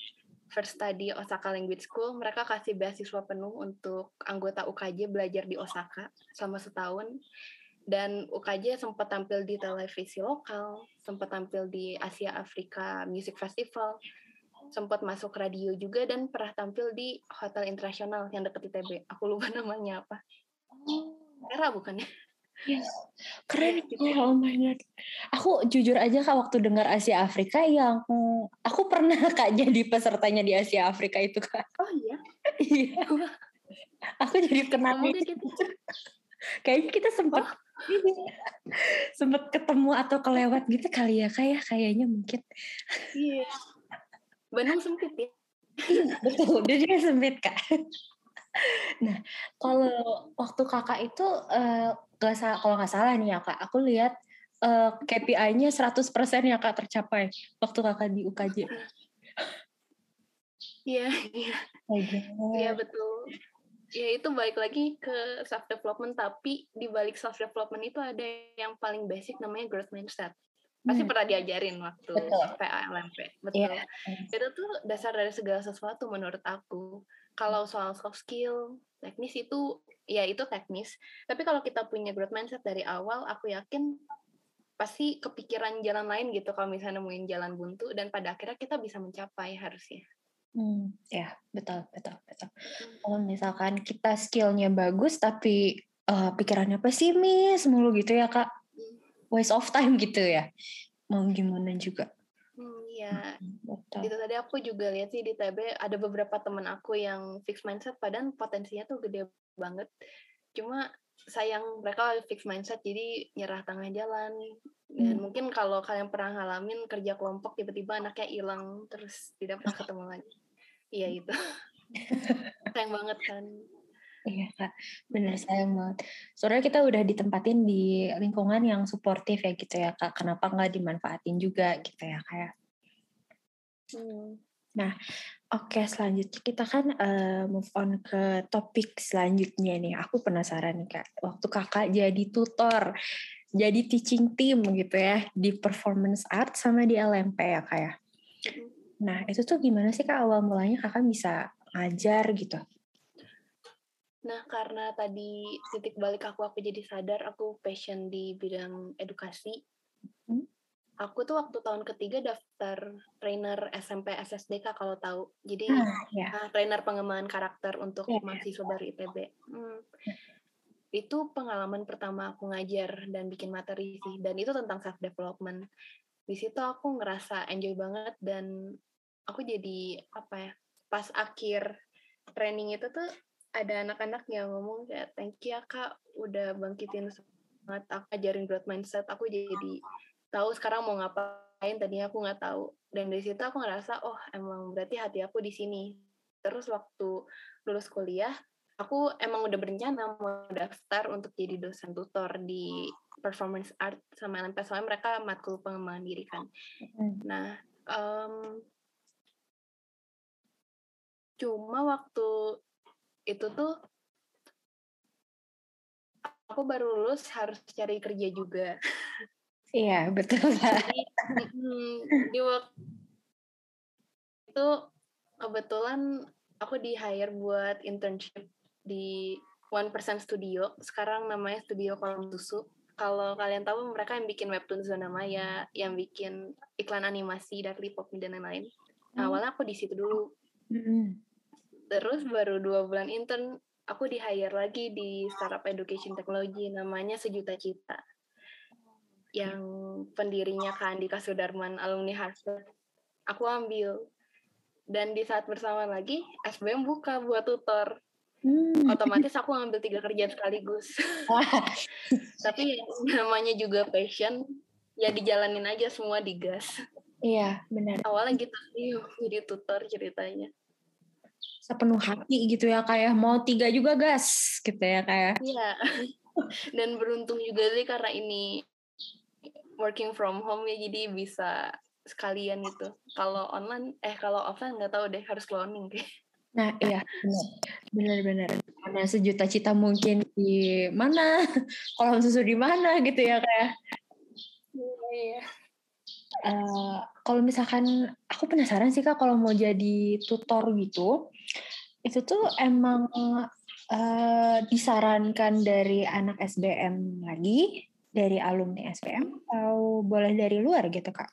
First 0.52 0.76
Study 0.76 1.16
Osaka 1.16 1.48
Language 1.48 1.88
School 1.88 2.20
mereka 2.20 2.44
kasih 2.44 2.76
beasiswa 2.76 3.24
penuh 3.24 3.56
untuk 3.56 4.12
anggota 4.28 4.68
UKJ 4.68 5.08
belajar 5.08 5.48
di 5.48 5.56
Osaka 5.56 6.12
selama 6.36 6.60
setahun. 6.60 7.08
Dan 7.82 8.30
UKJ 8.30 8.78
sempat 8.78 9.10
tampil 9.10 9.42
di 9.42 9.58
televisi 9.58 10.22
lokal 10.22 10.86
sempat 11.02 11.34
tampil 11.34 11.66
di 11.66 11.98
Asia 11.98 12.30
Afrika 12.30 13.02
Music 13.10 13.34
Festival 13.34 13.98
sempat 14.70 15.02
masuk 15.02 15.34
radio 15.34 15.74
juga 15.74 16.06
dan 16.06 16.30
pernah 16.30 16.54
tampil 16.54 16.94
di 16.94 17.18
hotel 17.42 17.66
internasional 17.66 18.30
yang 18.30 18.46
dekat 18.46 18.70
ITB 18.70 19.10
aku 19.10 19.26
lupa 19.26 19.50
namanya 19.58 20.06
apa. 20.06 20.22
Era 21.50 21.74
bukan 21.74 21.98
ya 21.98 22.06
Yes. 22.62 22.86
Keren 23.50 23.82
ya, 23.86 24.22
oh 24.22 24.34
my 24.34 24.54
god. 24.54 24.78
Aku 25.34 25.62
jujur 25.66 25.94
aja 25.98 26.22
kak 26.22 26.36
waktu 26.38 26.56
dengar 26.62 26.86
Asia 26.90 27.22
Afrika 27.22 27.62
yang 27.62 28.02
aku 28.62 28.80
pernah 28.86 29.18
kak 29.38 29.54
jadi 29.54 29.82
pesertanya 29.86 30.42
di 30.42 30.54
Asia 30.54 30.86
Afrika 30.90 31.18
itu 31.22 31.38
kak. 31.42 31.66
oh 31.78 31.90
iya 31.90 32.16
Iya. 32.62 33.02
aku 34.18 34.42
jadi 34.42 34.66
kenal 34.66 34.98
gitu 35.14 35.34
Kayaknya 36.66 36.90
kita 36.90 37.10
sempet 37.14 37.46
sempet 39.14 39.42
ketemu 39.54 39.90
atau 39.94 40.18
kelewat 40.18 40.66
gitu 40.66 40.90
kali 40.90 41.22
ya 41.22 41.30
kak 41.30 41.46
ya 41.46 41.58
kayaknya 41.62 42.06
mungkin. 42.10 42.40
Iya. 43.14 43.46
Bandung 44.50 44.82
sempit 44.82 45.10
ya. 45.14 45.30
Betul, 46.20 46.66
dia 46.66 46.76
juga 46.82 46.96
sempit 46.98 47.38
kak. 47.38 47.54
Nah, 49.00 49.16
kalau 49.56 50.32
waktu 50.36 50.62
kakak 50.68 51.00
itu 51.02 51.26
eh, 51.50 51.90
nggak 52.20 52.34
sa- 52.36 52.58
kalau 52.60 52.76
nggak 52.76 52.92
salah 52.92 53.16
nih 53.16 53.34
ya 53.34 53.40
kak, 53.40 53.58
aku 53.58 53.80
lihat 53.80 54.12
eh, 54.62 54.90
KPI-nya 55.08 55.72
100% 55.74 56.44
ya 56.46 56.60
kak 56.60 56.84
tercapai 56.84 57.32
waktu 57.58 57.78
kakak 57.82 58.08
di 58.12 58.22
UKJ. 58.28 58.58
Iya, 60.82 61.08
iya. 61.32 61.56
Iya 62.54 62.70
betul. 62.74 63.30
Ya 63.92 64.08
itu 64.16 64.28
balik 64.32 64.56
lagi 64.56 64.96
ke 64.96 65.44
self 65.44 65.68
development 65.68 66.16
tapi 66.16 66.64
di 66.72 66.88
balik 66.88 67.14
self 67.20 67.36
development 67.36 67.82
itu 67.84 67.98
ada 68.00 68.24
yang 68.56 68.74
paling 68.80 69.04
basic 69.04 69.36
namanya 69.38 69.68
growth 69.68 69.92
mindset. 69.92 70.32
Pasti 70.82 71.02
Hmm. 71.06 71.10
pernah 71.10 71.26
diajarin 71.28 71.78
waktu 71.78 72.14
Betul. 72.18 72.46
PALMP. 72.58 73.18
Betul. 73.38 73.62
Iya. 73.70 73.84
Itu 74.26 74.46
tuh 74.56 74.70
dasar 74.82 75.14
dari 75.14 75.30
segala 75.30 75.62
sesuatu 75.62 76.10
menurut 76.10 76.42
aku. 76.42 77.06
Kalau 77.32 77.64
soal 77.64 77.96
soft 77.96 78.20
skill, 78.20 78.76
teknis 79.00 79.34
itu 79.34 79.80
ya 80.06 80.26
itu 80.28 80.44
teknis. 80.46 80.94
Tapi 81.24 81.42
kalau 81.42 81.64
kita 81.64 81.88
punya 81.88 82.12
growth 82.12 82.34
mindset 82.34 82.60
dari 82.62 82.84
awal, 82.84 83.24
aku 83.26 83.50
yakin 83.50 83.96
pasti 84.76 85.22
kepikiran 85.22 85.78
jalan 85.86 86.10
lain 86.10 86.34
gitu 86.34 86.50
kalau 86.58 86.66
misalnya 86.66 86.98
nemuin 86.98 87.30
jalan 87.30 87.54
buntu 87.54 87.94
dan 87.94 88.10
pada 88.10 88.34
akhirnya 88.34 88.58
kita 88.58 88.82
bisa 88.82 88.98
mencapai 88.98 89.54
harusnya. 89.54 90.02
Hmm, 90.52 90.92
ya 91.08 91.32
betul 91.54 91.86
betul 91.94 92.18
betul. 92.28 92.48
Kalau 93.00 93.18
misalkan 93.22 93.80
kita 93.80 94.18
skillnya 94.18 94.68
bagus 94.68 95.16
tapi 95.16 95.80
eh, 95.86 96.30
pikirannya 96.34 96.82
pesimis 96.82 97.64
mulu 97.70 97.94
gitu 97.96 98.18
ya 98.18 98.28
kak, 98.28 98.50
waste 99.32 99.54
of 99.54 99.70
time 99.70 99.96
gitu 99.96 100.20
ya. 100.20 100.50
Mau 101.08 101.24
gimana 101.30 101.72
juga. 101.78 102.10
Hmm, 103.12 103.60
ya, 103.68 103.76
Betul. 103.76 104.00
itu 104.08 104.16
tadi 104.16 104.34
aku 104.40 104.56
juga 104.64 104.86
lihat 104.88 105.12
sih 105.12 105.20
di 105.20 105.36
TB 105.36 105.76
ada 105.76 105.96
beberapa 106.00 106.36
teman 106.40 106.64
aku 106.64 106.96
yang 106.96 107.44
fixed 107.44 107.68
mindset 107.68 107.96
padahal 108.00 108.32
potensinya 108.32 108.88
tuh 108.88 109.02
gede 109.04 109.28
banget. 109.60 109.88
Cuma 110.56 110.88
sayang 111.28 111.84
mereka 111.84 112.18
fix 112.26 112.42
mindset 112.48 112.82
jadi 112.82 113.30
nyerah 113.38 113.62
tengah 113.62 113.88
jalan 113.94 114.32
dan 114.92 115.16
Hmm. 115.16 115.24
mungkin 115.24 115.48
kalau 115.48 115.80
kalian 115.80 116.12
pernah 116.12 116.36
ngalamin 116.36 116.84
kerja 116.84 117.16
kelompok 117.16 117.56
tiba-tiba 117.56 117.96
anaknya 117.96 118.28
hilang 118.28 118.84
terus 118.92 119.32
tidak 119.40 119.64
pernah 119.64 119.76
ketemu 119.80 120.02
lagi 120.04 120.32
iya 120.92 121.08
itu 121.08 121.32
sayang 122.76 122.92
banget 122.92 123.18
kan 123.24 123.44
Iya 124.22 124.46
kak, 124.54 124.70
bener 125.10 125.34
sayang 125.34 125.74
banget. 125.74 126.06
Soalnya 126.38 126.62
kita 126.62 126.86
udah 126.86 127.02
ditempatin 127.02 127.66
di 127.66 128.06
lingkungan 128.22 128.62
yang 128.62 128.86
suportif 128.86 129.42
ya 129.42 129.50
gitu 129.58 129.82
ya 129.82 129.98
kak. 129.98 130.14
Kenapa 130.14 130.46
nggak 130.46 130.78
dimanfaatin 130.78 131.42
juga 131.42 131.74
gitu 131.82 132.06
ya 132.06 132.22
kak? 132.22 132.54
Hmm. 133.96 134.40
Oke 135.52 135.84
selanjutnya 135.84 136.40
kita 136.40 136.64
kan 136.64 136.96
eh, 136.96 137.44
move 137.44 137.68
on 137.76 138.00
ke 138.00 138.48
topik 138.48 138.96
selanjutnya 138.96 139.76
nih. 139.76 139.94
Aku 140.00 140.24
penasaran 140.24 140.80
nih 140.80 140.88
kak. 140.88 141.06
Waktu 141.20 141.46
kakak 141.52 141.86
jadi 141.92 142.24
tutor, 142.32 142.96
jadi 143.52 143.80
teaching 143.84 144.32
team 144.32 144.64
gitu 144.72 144.96
ya 144.96 145.28
di 145.36 145.52
performance 145.52 146.24
art 146.32 146.56
sama 146.56 146.88
di 146.88 146.96
LMP 146.96 147.36
ya 147.36 147.60
kak 147.68 147.78
ya. 147.78 147.92
Nah 149.04 149.28
itu 149.28 149.44
tuh 149.44 149.60
gimana 149.60 149.92
sih 149.92 150.08
kak 150.08 150.24
awal 150.24 150.40
mulanya 150.40 150.80
kakak 150.88 151.04
bisa 151.04 151.52
ngajar 151.76 152.32
gitu? 152.32 152.56
Nah, 154.22 154.46
karena 154.46 154.94
tadi 154.94 155.58
titik 155.74 155.98
balik 155.98 156.22
aku, 156.22 156.46
aku 156.46 156.62
jadi 156.62 156.78
sadar 156.86 157.26
aku 157.26 157.58
passion 157.58 158.06
di 158.06 158.38
bidang 158.38 158.94
edukasi. 158.94 159.66
Hmm. 160.30 160.46
Aku 161.02 161.26
tuh 161.26 161.34
waktu 161.42 161.58
tahun 161.58 161.82
ketiga 161.82 162.22
daftar 162.22 162.78
trainer 163.18 163.58
SMP 163.74 164.14
SSDK 164.14 164.70
kalau 164.78 164.94
tahu. 165.02 165.34
Jadi 165.42 165.66
Ah 165.66 166.06
ya. 166.14 166.28
nah, 166.30 166.46
trainer 166.54 166.80
pengembangan 166.86 167.26
karakter 167.26 167.74
untuk 167.82 168.06
Iya, 168.06 168.22
iya. 168.22 168.26
mahasiswa 168.26 168.64
baru 168.64 168.84
ITB. 168.94 169.16
Hmm. 169.50 169.78
Itu 170.92 171.32
pengalaman 171.34 171.82
pertama 171.88 172.30
aku 172.36 172.52
ngajar 172.54 173.10
dan 173.10 173.26
bikin 173.26 173.50
materi 173.50 173.98
sih. 173.98 174.22
Dan 174.22 174.38
itu 174.38 174.54
tentang 174.54 174.78
self 174.78 175.00
development. 175.02 175.66
Di 176.22 176.38
situ 176.38 176.62
aku 176.62 177.02
ngerasa 177.02 177.50
enjoy 177.50 177.74
banget 177.74 178.14
dan 178.22 178.76
aku 179.26 179.42
jadi 179.42 180.06
apa 180.14 180.36
ya? 180.38 180.52
Pas 180.86 181.10
akhir 181.16 181.82
training 182.36 182.78
itu 182.78 182.86
tuh 182.92 183.08
ada 183.52 183.84
anak-anak 183.84 184.24
yang 184.32 184.48
ngomong 184.48 184.88
kayak 184.88 185.12
thank 185.12 185.36
you 185.44 185.52
ya 185.52 185.60
kak 185.68 186.00
udah 186.16 186.56
bangkitin 186.56 187.12
semangat 187.12 187.84
aku 187.92 188.06
ajarin 188.16 188.48
growth 188.48 188.64
mindset 188.64 189.04
aku 189.12 189.28
jadi 189.28 189.74
tahu 190.32 190.48
sekarang 190.56 190.82
mau 190.88 190.96
ngapain 190.96 191.76
tadinya 191.76 192.08
aku 192.08 192.24
nggak 192.24 192.40
tahu 192.40 192.72
dan 192.88 193.12
dari 193.12 193.20
situ 193.20 193.38
aku 193.38 193.60
ngerasa 193.60 194.00
oh 194.02 194.16
emang 194.32 194.72
berarti 194.72 194.96
hati 194.96 195.20
aku 195.20 195.44
di 195.44 195.52
sini 195.52 195.92
terus 196.40 196.66
waktu 196.72 197.28
lulus 197.68 197.86
kuliah 197.92 198.32
aku 198.80 199.12
emang 199.20 199.46
udah 199.46 199.58
berencana 199.60 200.16
mau 200.16 200.48
daftar 200.48 201.12
untuk 201.12 201.36
jadi 201.36 201.60
dosen 201.60 201.92
tutor 201.92 202.40
di 202.42 202.88
performance 203.20 203.70
art 203.78 204.00
sama 204.16 204.40
LMP 204.42 204.64
soalnya 204.64 204.96
mereka 204.96 205.20
matkul 205.22 205.60
pengembangan 205.60 206.02
diri 206.02 206.24
kan 206.26 206.44
Hmm. 206.98 207.14
nah 207.22 207.54
em, 207.86 208.58
cuma 211.38 211.78
waktu 211.86 212.30
itu 213.28 213.46
tuh 213.54 213.78
aku 216.52 216.62
baru 216.68 216.84
lulus 216.84 217.32
harus 217.32 217.56
cari 217.72 217.96
kerja 217.96 218.28
juga. 218.28 218.76
Iya 219.72 220.12
betul. 220.12 220.52
Jadi 220.52 221.00
di 222.28 222.40
waktu 222.44 222.76
itu 224.52 224.68
kebetulan 225.40 226.00
aku 226.60 226.76
di 226.76 226.92
hire 226.92 227.32
buat 227.32 227.80
internship 227.80 228.44
di 228.84 229.40
One 229.72 229.88
Percent 229.88 230.20
Studio. 230.20 230.76
Sekarang 230.76 231.32
namanya 231.32 231.64
Studio 231.64 231.96
Kolam 231.96 232.28
Susu. 232.28 232.68
Kalau 232.92 233.32
kalian 233.40 233.64
tahu 233.64 233.96
mereka 233.96 234.20
yang 234.20 234.28
bikin 234.28 234.52
webtoon 234.52 234.84
Zona 234.84 235.08
Maya, 235.08 235.64
yang 235.72 235.96
bikin 235.96 236.52
iklan 236.76 237.08
animasi 237.08 237.64
dari 237.64 237.88
pop 237.96 238.12
dan 238.12 238.36
lain-lain. 238.36 238.68
Nah, 239.16 239.26
Oh. 239.26 239.32
awalnya 239.32 239.56
aku 239.56 239.64
di 239.64 239.72
situ 239.72 239.96
dulu. 239.96 240.28
Mm-mm. 240.68 241.16
Terus 241.88 242.28
baru 242.28 242.60
dua 242.60 242.84
bulan 242.84 243.08
intern, 243.08 243.56
aku 243.88 244.12
di 244.12 244.20
hire 244.20 244.52
lagi 244.52 244.92
di 244.92 245.24
startup 245.32 245.64
education 245.64 246.12
technology 246.12 246.68
namanya 246.68 247.16
Sejuta 247.16 247.56
Cita. 247.56 247.96
Yang 249.32 249.60
pendirinya 250.12 250.76
Kak 250.76 250.96
Andika 250.96 251.18
Sudarman, 251.18 251.80
alumni 251.80 252.12
Harvard. 252.12 252.68
Aku 253.28 253.48
ambil. 253.48 253.96
Dan 254.84 255.16
di 255.16 255.24
saat 255.24 255.48
bersamaan 255.48 255.88
lagi, 255.88 256.20
SBM 256.44 256.84
buka 256.84 257.16
buat 257.24 257.48
tutor. 257.48 257.96
Hmm. 258.42 258.90
Otomatis 258.90 259.32
aku 259.38 259.54
ngambil 259.54 259.78
tiga 259.78 260.02
kerjaan 260.02 260.34
sekaligus. 260.34 260.98
Tapi 262.44 262.82
namanya 263.08 263.54
juga 263.54 263.86
passion, 263.86 264.44
ya 264.98 265.14
dijalanin 265.14 265.64
aja 265.64 265.86
semua 265.88 266.18
digas. 266.18 266.66
Iya 267.22 267.62
benar. 267.70 268.02
Awalnya 268.02 268.34
gitu 268.42 268.58
sih, 268.74 268.98
jadi 269.22 269.46
tutor 269.46 269.86
ceritanya. 269.86 270.50
Sepenuh 271.62 272.02
hati 272.02 272.50
gitu 272.50 272.66
ya 272.66 272.82
kayak 272.82 273.14
mau 273.14 273.38
tiga 273.46 273.70
juga 273.70 273.94
gas 273.94 274.58
gitu 274.58 274.82
ya 274.82 275.06
kayak. 275.06 275.38
Iya. 275.38 275.70
Dan 276.76 276.98
beruntung 276.98 277.38
juga 277.38 277.70
sih 277.70 277.86
karena 277.86 278.10
ini 278.10 278.66
working 279.82 280.14
from 280.14 280.38
home 280.46 280.62
ya 280.70 280.78
jadi 280.78 281.10
bisa 281.10 281.74
sekalian 282.06 282.62
gitu. 282.62 282.94
Kalau 283.18 283.50
online 283.50 283.98
eh 284.02 284.14
kalau 284.14 284.38
offline 284.38 284.78
nggak 284.78 284.94
tahu 284.94 285.10
deh 285.10 285.22
harus 285.26 285.42
cloning 285.42 285.90
deh. 285.90 286.06
Nah 286.54 286.76
iya 286.78 287.00
benar 287.96 288.18
benar 288.22 288.48
Mana 288.84 289.08
sejuta 289.08 289.48
cita 289.48 289.72
mungkin 289.74 290.22
di 290.38 290.86
mana 290.94 291.42
kolam 291.98 292.22
susu 292.22 292.46
di 292.46 292.54
mana 292.54 293.02
gitu 293.02 293.18
ya 293.18 293.42
kayak. 293.42 293.70
Iya. 295.12 295.42
Eh, 296.42 296.98
kalau 297.22 297.44
misalkan 297.44 298.08
aku 298.26 298.48
penasaran 298.48 298.90
sih 298.90 299.04
kak 299.04 299.20
kalau 299.20 299.36
mau 299.36 299.52
jadi 299.52 300.18
tutor 300.24 300.72
gitu 300.74 301.30
itu 302.02 302.18
tuh 302.26 302.50
emang 302.58 303.06
eh, 303.92 304.58
disarankan 304.66 305.62
dari 305.62 306.02
anak 306.02 306.40
SBM 306.42 307.22
lagi 307.22 307.91
dari 308.12 308.36
alumni 308.36 308.92
SBM 308.92 309.48
atau 309.48 310.04
boleh 310.04 310.36
dari 310.36 310.60
luar 310.60 310.92
gitu 310.92 311.08
kak? 311.08 311.32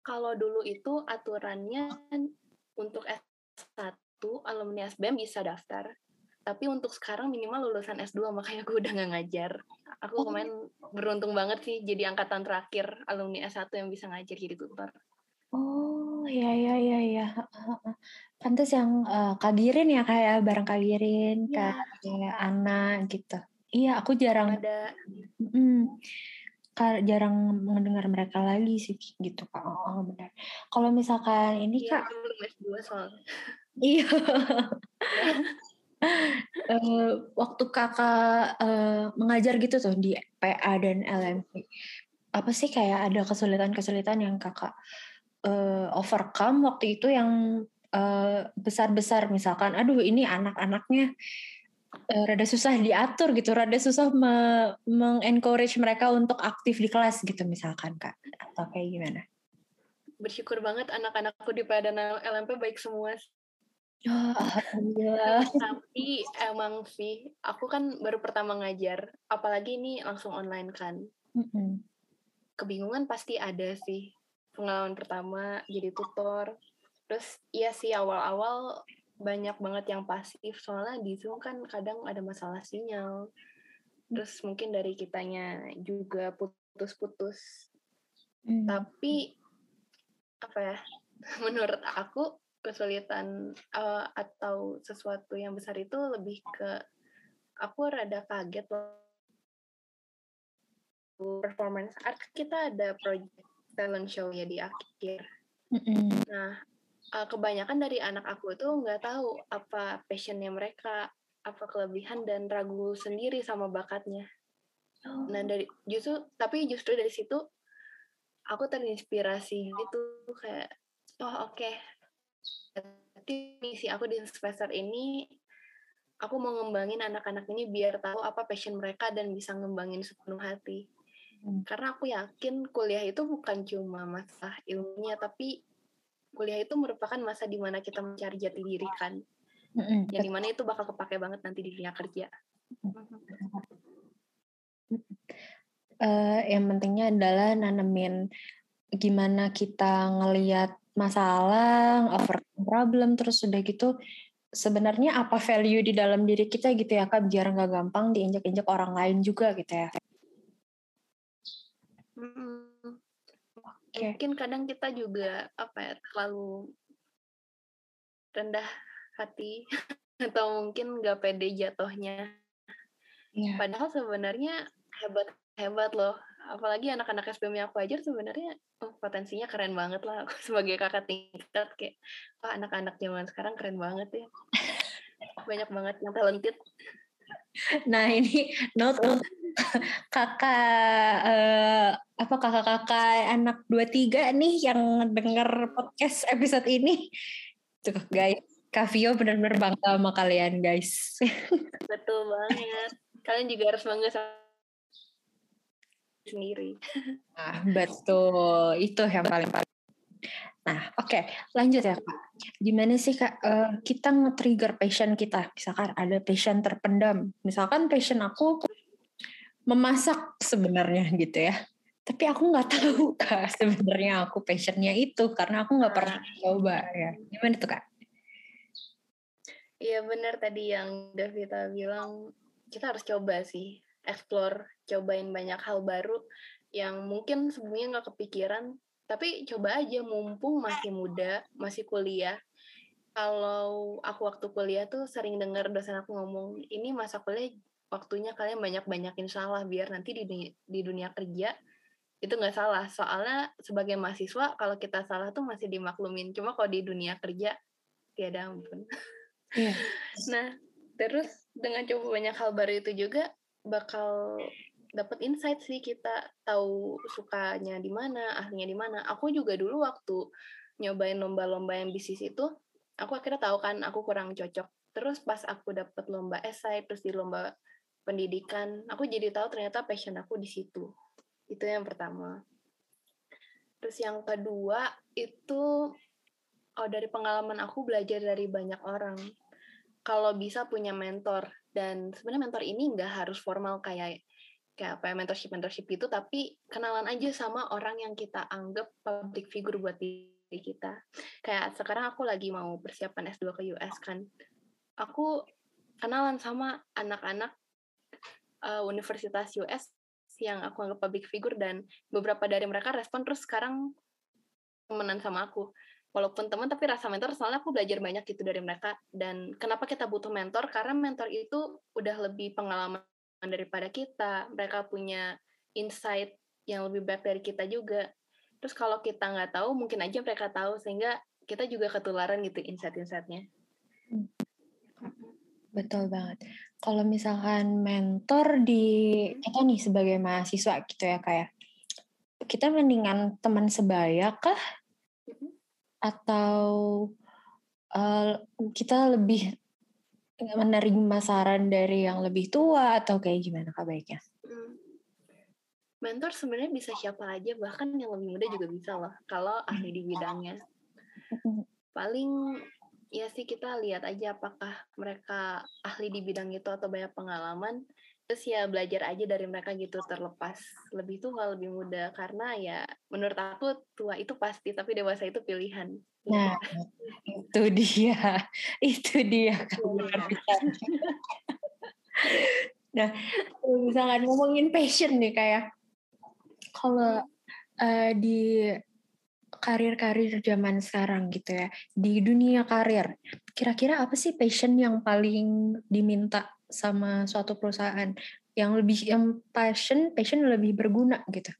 Kalau 0.00 0.32
dulu 0.36 0.64
itu 0.64 1.04
aturannya 1.04 1.92
untuk 2.76 3.04
S1 3.04 3.92
alumni 4.44 4.88
SBM 4.88 5.20
bisa 5.20 5.44
daftar. 5.44 5.92
Tapi 6.44 6.68
untuk 6.68 6.92
sekarang 6.92 7.32
minimal 7.32 7.72
lulusan 7.72 8.00
S2 8.04 8.28
makanya 8.28 8.68
aku 8.68 8.76
udah 8.76 8.90
nggak 8.92 9.10
ngajar. 9.16 9.52
Aku 10.04 10.28
kemarin 10.28 10.68
beruntung 10.92 11.32
banget 11.32 11.64
sih 11.64 11.80
jadi 11.84 12.12
angkatan 12.12 12.44
terakhir 12.44 13.00
alumni 13.08 13.48
S1 13.48 13.72
yang 13.72 13.88
bisa 13.88 14.12
ngajar 14.12 14.36
jadi 14.36 14.56
tutor. 14.56 14.92
Oh 15.56 16.28
ya 16.28 16.52
ya 16.52 16.76
ya 16.76 17.00
ya. 17.00 17.26
Pantes 18.36 18.76
yang 18.76 19.08
eh, 19.08 19.32
Kak 19.40 19.56
Girin 19.56 19.88
ya 19.88 20.04
kayak 20.04 20.44
bareng 20.44 20.68
Kak 20.68 20.80
Girin, 20.84 21.48
Iya. 21.48 21.80
kayak 22.04 22.34
Ana 22.36 23.00
gitu. 23.08 23.40
Iya 23.74 23.90
aku 24.00 24.14
jarang 24.14 24.54
Ada 24.54 24.94
Mm, 25.42 26.00
jarang 27.06 27.34
mendengar 27.62 28.06
mereka 28.10 28.42
lagi 28.42 28.82
sih 28.82 28.98
gitu 28.98 29.46
kak. 29.46 29.62
Oh, 29.62 29.78
oh, 29.86 30.02
benar. 30.02 30.30
Kalau 30.66 30.90
misalkan 30.90 31.62
ini 31.62 31.86
Iya, 31.86 32.02
kak, 32.02 32.10
aku 32.10 32.14
belum 32.18 32.38
S2 32.50 32.66
soalnya. 32.82 33.20
iya. 33.78 34.06
Eh, 36.68 37.10
waktu 37.32 37.64
kakak 37.72 38.60
eh, 38.60 39.08
mengajar 39.16 39.56
gitu 39.56 39.76
tuh 39.80 39.96
di 39.96 40.12
PA 40.36 40.76
dan 40.76 41.00
LMP, 41.00 41.64
apa 42.36 42.50
sih 42.52 42.68
kayak 42.68 43.08
ada 43.08 43.24
kesulitan-kesulitan 43.24 44.20
yang 44.20 44.36
kakak 44.36 44.76
eh, 45.48 45.88
overcome 45.96 46.60
waktu 46.68 47.00
itu 47.00 47.08
yang 47.08 47.64
eh, 47.92 48.40
besar-besar 48.52 49.32
misalkan, 49.32 49.72
aduh 49.72 49.96
ini 50.04 50.28
anak-anaknya 50.28 51.16
eh, 52.10 52.24
rada 52.28 52.46
susah 52.46 52.76
diatur 52.78 53.32
gitu, 53.32 53.50
rada 53.54 53.78
susah 53.78 54.10
me- 54.12 54.74
mengencourage 54.86 55.76
mereka 55.80 56.10
untuk 56.10 56.38
aktif 56.40 56.78
di 56.78 56.88
kelas 56.90 57.22
gitu 57.22 57.42
misalkan 57.48 57.96
kak, 57.96 58.14
atau 58.38 58.68
kayak 58.70 58.88
gimana? 58.90 59.20
Bersyukur 60.20 60.62
banget 60.62 60.88
anak-anakku 60.92 61.50
di 61.50 61.66
PA 61.66 61.90
dan 61.90 61.98
LMP 62.22 62.56
baik 62.56 62.78
semua. 62.78 63.18
Oh, 64.04 64.36
alhamdulillah. 64.36 65.48
Tapi 65.64 66.28
emang 66.44 66.84
sih, 66.84 67.24
aku 67.40 67.64
kan 67.66 67.96
baru 68.04 68.20
pertama 68.20 68.60
ngajar. 68.60 69.08
Apalagi 69.32 69.80
ini 69.80 70.04
langsung 70.04 70.36
online 70.36 70.70
kan. 70.76 71.00
Mm-mm. 71.32 71.80
Kebingungan 72.54 73.08
pasti 73.08 73.40
ada 73.40 73.72
sih. 73.80 74.12
Pengalaman 74.52 74.92
pertama 74.92 75.64
jadi 75.66 75.90
tutor. 75.96 76.60
Terus 77.08 77.40
iya 77.50 77.72
sih 77.72 77.96
awal-awal 77.96 78.84
banyak 79.18 79.56
banget 79.58 79.84
yang 79.94 80.02
pasif. 80.04 80.58
Soalnya 80.58 81.00
di 81.02 81.18
Zoom 81.18 81.38
kan 81.38 81.62
kadang 81.66 82.02
ada 82.06 82.20
masalah 82.20 82.62
sinyal. 82.62 83.30
Terus 84.10 84.42
mungkin 84.42 84.74
dari 84.74 84.94
kitanya 84.94 85.74
juga 85.80 86.34
putus-putus. 86.34 87.70
Mm. 88.44 88.66
Tapi 88.68 89.34
apa 90.42 90.58
ya? 90.60 90.76
Menurut 91.44 91.80
aku 91.82 92.38
kesulitan 92.64 93.52
uh, 93.76 94.08
atau 94.16 94.80
sesuatu 94.80 95.36
yang 95.36 95.52
besar 95.52 95.76
itu 95.76 96.00
lebih 96.00 96.40
ke 96.56 96.80
aku 97.60 97.92
rada 97.92 98.24
kaget 98.24 98.64
loh 98.72 99.04
performance 101.44 101.94
art 102.02 102.18
kita 102.34 102.72
ada 102.72 102.96
project 102.98 103.30
talent 103.74 104.08
show 104.10 104.30
ya 104.30 104.46
di 104.46 104.58
akhir. 104.58 105.22
Mm-mm. 105.70 106.24
Nah, 106.30 106.58
uh, 107.12 107.26
kebanyakan 107.28 107.76
dari 107.82 108.00
anak 108.00 108.24
aku 108.24 108.56
tuh 108.56 108.80
nggak 108.80 109.04
tahu 109.04 109.36
apa 109.52 110.00
passionnya 110.08 110.48
mereka, 110.48 111.12
apa 111.44 111.64
kelebihan 111.68 112.24
dan 112.24 112.48
ragu 112.48 112.96
sendiri 112.96 113.44
sama 113.44 113.68
bakatnya. 113.68 114.24
Nah 115.04 115.42
dari 115.44 115.68
justru 115.84 116.16
tapi 116.40 116.64
justru 116.64 116.96
dari 116.96 117.12
situ 117.12 117.36
aku 118.48 118.64
terinspirasi 118.68 119.60
gitu 119.68 120.02
kayak 120.40 120.72
oh 121.20 121.48
oke 121.52 121.70
berarti 122.74 123.56
misi 123.60 123.86
aku 123.88 124.08
di 124.08 124.20
semester 124.24 124.68
ini 124.72 125.24
aku 126.20 126.34
mau 126.40 126.52
ngembangin 126.56 127.04
anak-anak 127.04 127.44
ini 127.52 127.68
biar 127.68 128.00
tahu 128.00 128.20
apa 128.24 128.48
passion 128.48 128.80
mereka 128.80 129.12
dan 129.12 129.32
bisa 129.32 129.52
ngembangin 129.52 130.00
sepenuh 130.00 130.40
hati. 130.40 130.88
Hmm. 131.44 131.60
Karena 131.68 131.92
aku 131.92 132.08
yakin 132.08 132.68
kuliah 132.72 133.04
itu 133.04 133.20
bukan 133.28 133.64
cuma 133.68 134.08
masalah 134.08 134.56
ilmunya 134.64 135.20
tapi 135.20 135.60
kuliah 136.34 136.60
itu 136.60 136.74
merupakan 136.74 137.16
masa 137.22 137.46
di 137.46 137.56
mana 137.56 137.78
kita 137.80 138.02
mencari 138.02 138.36
jati 138.36 138.60
diri 138.60 138.88
kan. 138.98 139.16
Mm-mm. 139.74 140.10
Yang 140.10 140.24
di 140.26 140.32
mana 140.34 140.46
itu 140.50 140.62
bakal 140.66 140.90
kepake 140.90 141.18
banget 141.18 141.40
nanti 141.42 141.60
di 141.62 141.70
dunia 141.74 141.94
kerja. 141.94 142.26
Eh, 145.98 146.40
yang 146.50 146.66
pentingnya 146.66 147.10
adalah 147.14 147.54
nanemin 147.54 148.26
gimana 148.90 149.50
kita 149.54 150.10
ngelihat 150.10 150.74
masalah, 150.94 152.10
overcome 152.14 152.66
problem, 152.66 153.10
terus 153.18 153.42
udah 153.42 153.62
gitu 153.62 153.98
sebenarnya 154.54 155.18
apa 155.18 155.42
value 155.42 155.82
di 155.82 155.90
dalam 155.90 156.22
diri 156.22 156.46
kita 156.46 156.70
gitu 156.78 156.94
ya 156.94 157.10
kak 157.10 157.26
biar 157.26 157.50
nggak 157.50 157.70
gampang 157.74 158.14
diinjak-injak 158.14 158.66
orang 158.70 158.94
lain 158.94 159.18
juga 159.22 159.50
gitu 159.58 159.74
ya. 159.74 159.90
Mm-mm. 162.14 162.73
Oke. 163.94 164.02
Mungkin 164.02 164.30
kadang 164.34 164.66
kita 164.66 164.90
juga 164.90 165.46
apa 165.54 165.78
ya 165.78 165.94
terlalu 166.10 166.74
rendah 168.34 168.66
hati 169.14 169.62
atau 170.26 170.66
mungkin 170.66 170.98
nggak 170.98 171.22
pede 171.22 171.54
jatuhnya. 171.54 172.34
Iya. 173.34 173.54
Padahal 173.54 173.88
sebenarnya 173.94 174.66
hebat 174.98 175.28
hebat 175.54 175.94
loh. 175.94 176.18
Apalagi 176.44 176.92
anak-anak 176.92 177.24
SPM 177.30 177.56
yang 177.56 177.66
aku 177.70 177.80
ajar 177.80 178.02
sebenarnya 178.02 178.58
oh, 178.82 178.92
potensinya 178.98 179.46
keren 179.46 179.78
banget 179.78 180.02
lah. 180.02 180.26
Aku 180.26 180.34
sebagai 180.50 180.74
kakak 180.74 181.06
tingkat 181.06 181.70
kayak 181.78 181.94
wah 182.42 182.50
anak-anak 182.50 182.98
zaman 182.98 183.30
sekarang 183.30 183.54
keren 183.54 183.78
banget 183.78 184.10
ya. 184.10 184.26
Banyak 185.46 185.70
banget 185.70 185.96
yang 186.02 186.12
talented. 186.14 186.56
Nah 187.86 188.10
ini 188.10 188.50
note 188.74 188.98
kakak 190.14 191.14
eh, 191.30 191.90
apa 191.94 192.34
kakak-kakak 192.38 193.30
anak 193.30 193.62
23 193.70 194.34
nih 194.34 194.54
yang 194.66 194.80
denger 195.14 195.74
podcast 195.74 196.26
episode 196.30 196.66
ini. 196.66 197.10
Tuh 197.84 197.94
guys, 198.10 198.42
Kavio 198.74 199.14
benar-benar 199.14 199.60
bangga 199.60 199.94
sama 199.94 200.10
kalian 200.10 200.58
guys. 200.58 201.22
Betul 201.90 202.20
banget. 202.26 202.90
Kalian 203.22 203.46
juga 203.46 203.64
harus 203.74 203.82
bangga 203.86 204.08
sama 204.10 204.42
sendiri. 206.24 206.80
Nah, 207.36 207.60
betul. 207.68 208.80
Itu 208.80 209.04
yang 209.04 209.28
paling 209.28 209.48
paling. 209.52 209.72
Nah, 210.64 210.80
oke, 210.96 211.28
lanjut 211.52 211.84
ya 211.84 211.96
kak. 211.96 212.18
Gimana 212.56 212.96
sih 212.96 213.12
kak 213.12 213.36
eh, 213.44 213.70
kita 213.84 214.08
nge-trigger 214.16 214.80
passion 214.80 215.12
kita? 215.12 215.52
Misalkan 215.52 215.92
ada 215.92 216.18
passion 216.24 216.64
terpendam. 216.64 217.36
Misalkan 217.44 217.92
passion 217.92 218.24
aku 218.24 218.64
memasak 219.68 220.40
sebenarnya 220.40 221.12
gitu 221.20 221.52
ya. 221.52 221.54
Tapi 222.04 222.24
aku 222.28 222.48
nggak 222.48 222.68
tahu 222.80 223.16
kak 223.16 223.52
sebenarnya 223.56 224.28
aku 224.28 224.40
passionnya 224.40 224.96
itu 224.96 225.32
karena 225.36 225.68
aku 225.68 225.76
nggak 225.76 225.94
pernah 225.94 226.18
coba 226.40 226.76
ya. 226.96 227.10
Gimana 227.28 227.54
tuh 227.60 227.68
kak? 227.68 227.84
Iya 229.84 230.00
benar 230.00 230.40
tadi 230.40 230.72
yang 230.72 231.12
Davita 231.12 231.68
bilang 231.68 232.32
kita 232.72 232.96
harus 232.96 233.04
coba 233.04 233.44
sih, 233.44 233.84
explore, 234.08 234.64
cobain 234.88 235.28
banyak 235.28 235.60
hal 235.60 235.84
baru 235.84 236.24
yang 236.72 237.04
mungkin 237.04 237.52
sebelumnya 237.52 238.00
nggak 238.00 238.08
kepikiran. 238.16 238.80
Tapi 239.04 239.44
coba 239.44 239.84
aja 239.84 240.00
mumpung 240.00 240.64
masih 240.64 240.90
muda, 240.90 241.44
masih 241.54 241.84
kuliah. 241.84 242.40
Kalau 243.14 244.00
aku 244.02 244.26
waktu 244.26 244.46
kuliah 244.50 244.84
tuh 244.90 245.06
sering 245.06 245.38
dengar 245.38 245.70
dosen 245.70 245.94
aku 245.94 246.16
ngomong, 246.16 246.64
ini 246.72 246.90
masa 246.90 247.20
kuliah 247.20 247.52
waktunya 247.92 248.34
kalian 248.34 248.58
banyak-banyakin 248.58 249.30
salah 249.30 249.62
biar 249.62 249.94
nanti 249.94 250.10
di 250.16 250.24
dunia, 250.26 250.50
di 250.66 250.80
dunia 250.82 251.08
kerja 251.14 251.54
itu 252.18 252.32
nggak 252.34 252.56
salah. 252.56 252.88
Soalnya 252.88 253.52
sebagai 253.60 253.94
mahasiswa 254.00 254.56
kalau 254.56 254.80
kita 254.80 255.04
salah 255.04 255.30
tuh 255.30 255.44
masih 255.44 255.68
dimaklumin. 255.68 256.32
Cuma 256.32 256.56
kalau 256.56 256.72
di 256.72 256.80
dunia 256.80 257.20
kerja 257.20 257.54
tiada 258.16 258.50
ampun. 258.50 258.88
Iya. 259.54 259.74
Nah, 260.34 260.54
terus 260.94 261.26
dengan 261.54 261.86
coba 261.90 262.06
banyak 262.14 262.34
hal 262.38 262.50
baru 262.54 262.78
itu 262.78 262.94
juga 262.94 263.34
bakal 263.66 264.38
dapat 264.94 265.18
insight 265.26 265.58
sih 265.66 265.82
kita 265.82 266.30
tahu 266.46 267.02
sukanya 267.10 267.82
di 267.82 267.90
mana, 267.90 268.38
ahlinya 268.38 268.66
di 268.70 268.76
mana. 268.78 268.98
Aku 269.10 269.28
juga 269.34 269.58
dulu 269.58 269.82
waktu 269.82 270.30
nyobain 270.78 271.18
lomba-lomba 271.18 271.74
yang 271.74 271.90
bisnis 271.90 272.22
itu, 272.22 272.46
aku 272.94 273.12
akhirnya 273.18 273.42
tahu 273.42 273.58
kan 273.58 273.82
aku 273.82 274.06
kurang 274.06 274.32
cocok. 274.38 274.70
Terus 274.94 275.18
pas 275.26 275.42
aku 275.42 275.74
dapat 275.74 276.06
lomba 276.06 276.38
esai, 276.46 276.86
terus 276.86 277.02
di 277.02 277.10
lomba 277.10 277.50
pendidikan, 278.06 278.86
aku 278.86 279.10
jadi 279.10 279.34
tahu 279.34 279.50
ternyata 279.50 279.82
passion 279.82 280.14
aku 280.14 280.38
di 280.38 280.46
situ. 280.46 280.94
Itu 281.50 281.64
yang 281.66 281.82
pertama. 281.82 282.38
Terus 283.82 283.98
yang 283.98 284.22
kedua 284.22 284.86
itu 285.18 285.90
oh 286.74 286.88
dari 286.90 287.06
pengalaman 287.10 287.58
aku 287.62 287.86
belajar 287.86 288.22
dari 288.22 288.46
banyak 288.50 288.80
orang 288.82 289.18
kalau 290.04 290.36
bisa 290.36 290.66
punya 290.66 290.92
mentor 290.92 291.48
dan 291.72 292.12
sebenarnya 292.12 292.42
mentor 292.50 292.62
ini 292.62 292.92
nggak 292.92 293.24
harus 293.24 293.38
formal 293.40 293.80
kayak 293.80 294.20
kayak 294.74 295.00
apa 295.00 295.10
ya, 295.10 295.14
mentorship 295.14 295.50
mentorship 295.54 295.86
itu 295.86 296.06
tapi 296.10 296.58
kenalan 296.66 297.06
aja 297.06 297.30
sama 297.30 297.70
orang 297.70 298.02
yang 298.02 298.14
kita 298.18 298.42
anggap 298.50 298.90
public 299.06 299.46
figure 299.50 299.78
buat 299.78 299.94
diri 299.98 300.58
kita. 300.58 300.98
Kayak 301.42 301.78
sekarang 301.78 302.10
aku 302.10 302.26
lagi 302.26 302.50
mau 302.50 302.78
persiapan 302.82 303.30
S2 303.34 303.54
ke 303.54 303.62
US 303.74 303.94
kan. 304.02 304.26
Aku 304.98 305.42
kenalan 306.02 306.42
sama 306.42 306.82
anak-anak 306.98 307.54
uh, 308.66 308.82
universitas 308.82 309.54
US 309.62 309.94
yang 310.42 310.66
aku 310.66 310.82
anggap 310.82 310.98
public 310.98 311.30
figure 311.30 311.54
dan 311.54 311.86
beberapa 312.10 312.50
dari 312.50 312.66
mereka 312.66 312.90
respon 312.90 313.22
terus 313.22 313.46
sekarang 313.46 313.94
temenan 314.90 315.22
sama 315.22 315.46
aku. 315.46 315.70
Walaupun 316.14 316.46
teman 316.46 316.70
tapi 316.70 316.86
rasa 316.86 317.10
mentor 317.10 317.34
soalnya 317.34 317.58
aku 317.58 317.74
belajar 317.74 317.98
banyak 317.98 318.22
gitu 318.26 318.42
dari 318.46 318.62
mereka. 318.62 318.94
Dan 319.10 319.54
kenapa 319.58 319.86
kita 319.86 320.06
butuh 320.06 320.30
mentor? 320.30 320.70
Karena 320.70 320.94
mentor 320.94 321.26
itu 321.30 321.78
udah 321.94 322.30
lebih 322.30 322.54
pengalaman 322.54 323.02
daripada 323.48 323.88
kita 323.88 324.48
mereka 324.52 324.86
punya 324.86 325.36
insight 325.74 326.36
yang 326.64 326.88
lebih 326.88 327.04
baik 327.04 327.22
dari 327.24 327.40
kita 327.44 327.64
juga. 327.68 328.08
Terus 328.60 328.72
kalau 328.72 329.00
kita 329.04 329.28
nggak 329.28 329.52
tahu 329.52 329.76
mungkin 329.76 330.00
aja 330.00 330.24
mereka 330.24 330.48
tahu 330.48 330.80
sehingga 330.80 331.20
kita 331.44 331.68
juga 331.68 331.92
ketularan 331.92 332.40
gitu 332.40 332.64
insight-insightnya. 332.64 333.48
Betul 335.74 336.08
banget. 336.08 336.40
Kalau 336.80 337.02
misalkan 337.04 337.82
mentor 337.82 338.62
di 338.62 339.28
kita 339.42 339.60
nih 339.66 339.80
sebagai 339.80 340.16
mahasiswa 340.22 340.80
gitu 340.86 341.04
ya 341.04 341.18
kayak 341.20 341.50
kita 342.44 342.70
mendingan 342.70 343.36
teman 343.40 343.68
sebaya 343.68 344.36
kah? 344.38 344.60
Atau 346.00 346.62
uh, 347.92 348.32
kita 348.72 349.12
lebih 349.16 349.56
menerima 350.40 351.18
saran 351.22 351.70
dari 351.70 352.06
yang 352.06 352.18
lebih 352.18 352.50
tua 352.50 352.98
atau 352.98 353.22
kayak 353.22 353.40
gimana 353.46 353.70
kak 353.70 353.86
baiknya? 353.86 354.18
Hmm. 354.42 354.74
mentor 356.04 356.36
sebenarnya 356.36 356.68
bisa 356.68 356.92
siapa 356.92 357.24
aja 357.32 357.56
bahkan 357.56 357.88
yang 357.96 358.12
lebih 358.12 358.36
muda 358.36 358.46
juga 358.52 358.66
bisa 358.68 358.92
loh 358.92 359.14
kalau 359.24 359.56
ahli 359.64 359.88
di 359.88 360.04
bidangnya 360.04 360.60
paling 361.96 362.60
ya 363.08 363.30
sih 363.32 363.48
kita 363.48 363.78
lihat 363.80 364.04
aja 364.04 364.36
apakah 364.36 364.74
mereka 365.00 365.64
ahli 365.80 366.12
di 366.12 366.20
bidang 366.20 366.52
itu 366.52 366.66
atau 366.66 366.90
banyak 366.92 367.08
pengalaman 367.16 367.86
terus 368.24 368.42
ya 368.48 368.64
belajar 368.64 369.12
aja 369.12 369.24
dari 369.28 369.44
mereka 369.44 369.76
gitu 369.76 370.00
terlepas 370.08 370.56
lebih 370.96 371.20
tua 371.20 371.52
lebih 371.52 371.70
muda. 371.70 372.08
Karena 372.16 372.56
ya 372.56 372.80
menurut 373.12 373.36
aku 373.36 373.84
tua 373.92 374.16
itu 374.16 374.32
pasti 374.40 374.72
tapi 374.72 374.96
dewasa 374.96 375.28
itu 375.28 375.44
pilihan. 375.44 375.92
Nah, 376.24 376.56
itu 377.28 377.62
dia. 377.68 378.48
Itu 378.80 379.20
dia 379.24 379.60
kamu 379.68 380.08
Iya. 380.08 380.28
Nah, 382.94 383.10
kalau 383.58 383.90
misalkan 383.90 384.22
ngomongin 384.22 384.70
passion 384.70 385.18
nih 385.18 385.34
kayak 385.34 385.74
kalau 386.70 387.26
eh, 387.82 388.14
di 388.14 388.70
karir-karir 389.50 390.38
zaman 390.38 390.78
sekarang 390.78 391.26
gitu 391.34 391.58
ya 391.58 391.68
di 391.90 392.22
dunia 392.22 392.62
karir 392.62 393.18
kira-kira 393.50 393.98
apa 393.98 394.14
sih 394.14 394.38
passion 394.38 394.78
yang 394.78 395.02
paling 395.02 395.74
diminta 395.90 396.53
sama 396.74 397.30
suatu 397.30 397.54
perusahaan 397.54 398.10
yang 398.58 398.74
lebih 398.74 398.98
yang 399.06 399.38
passion 399.54 400.10
passion 400.14 400.42
lebih 400.46 400.74
berguna 400.74 401.22
gitu 401.30 401.54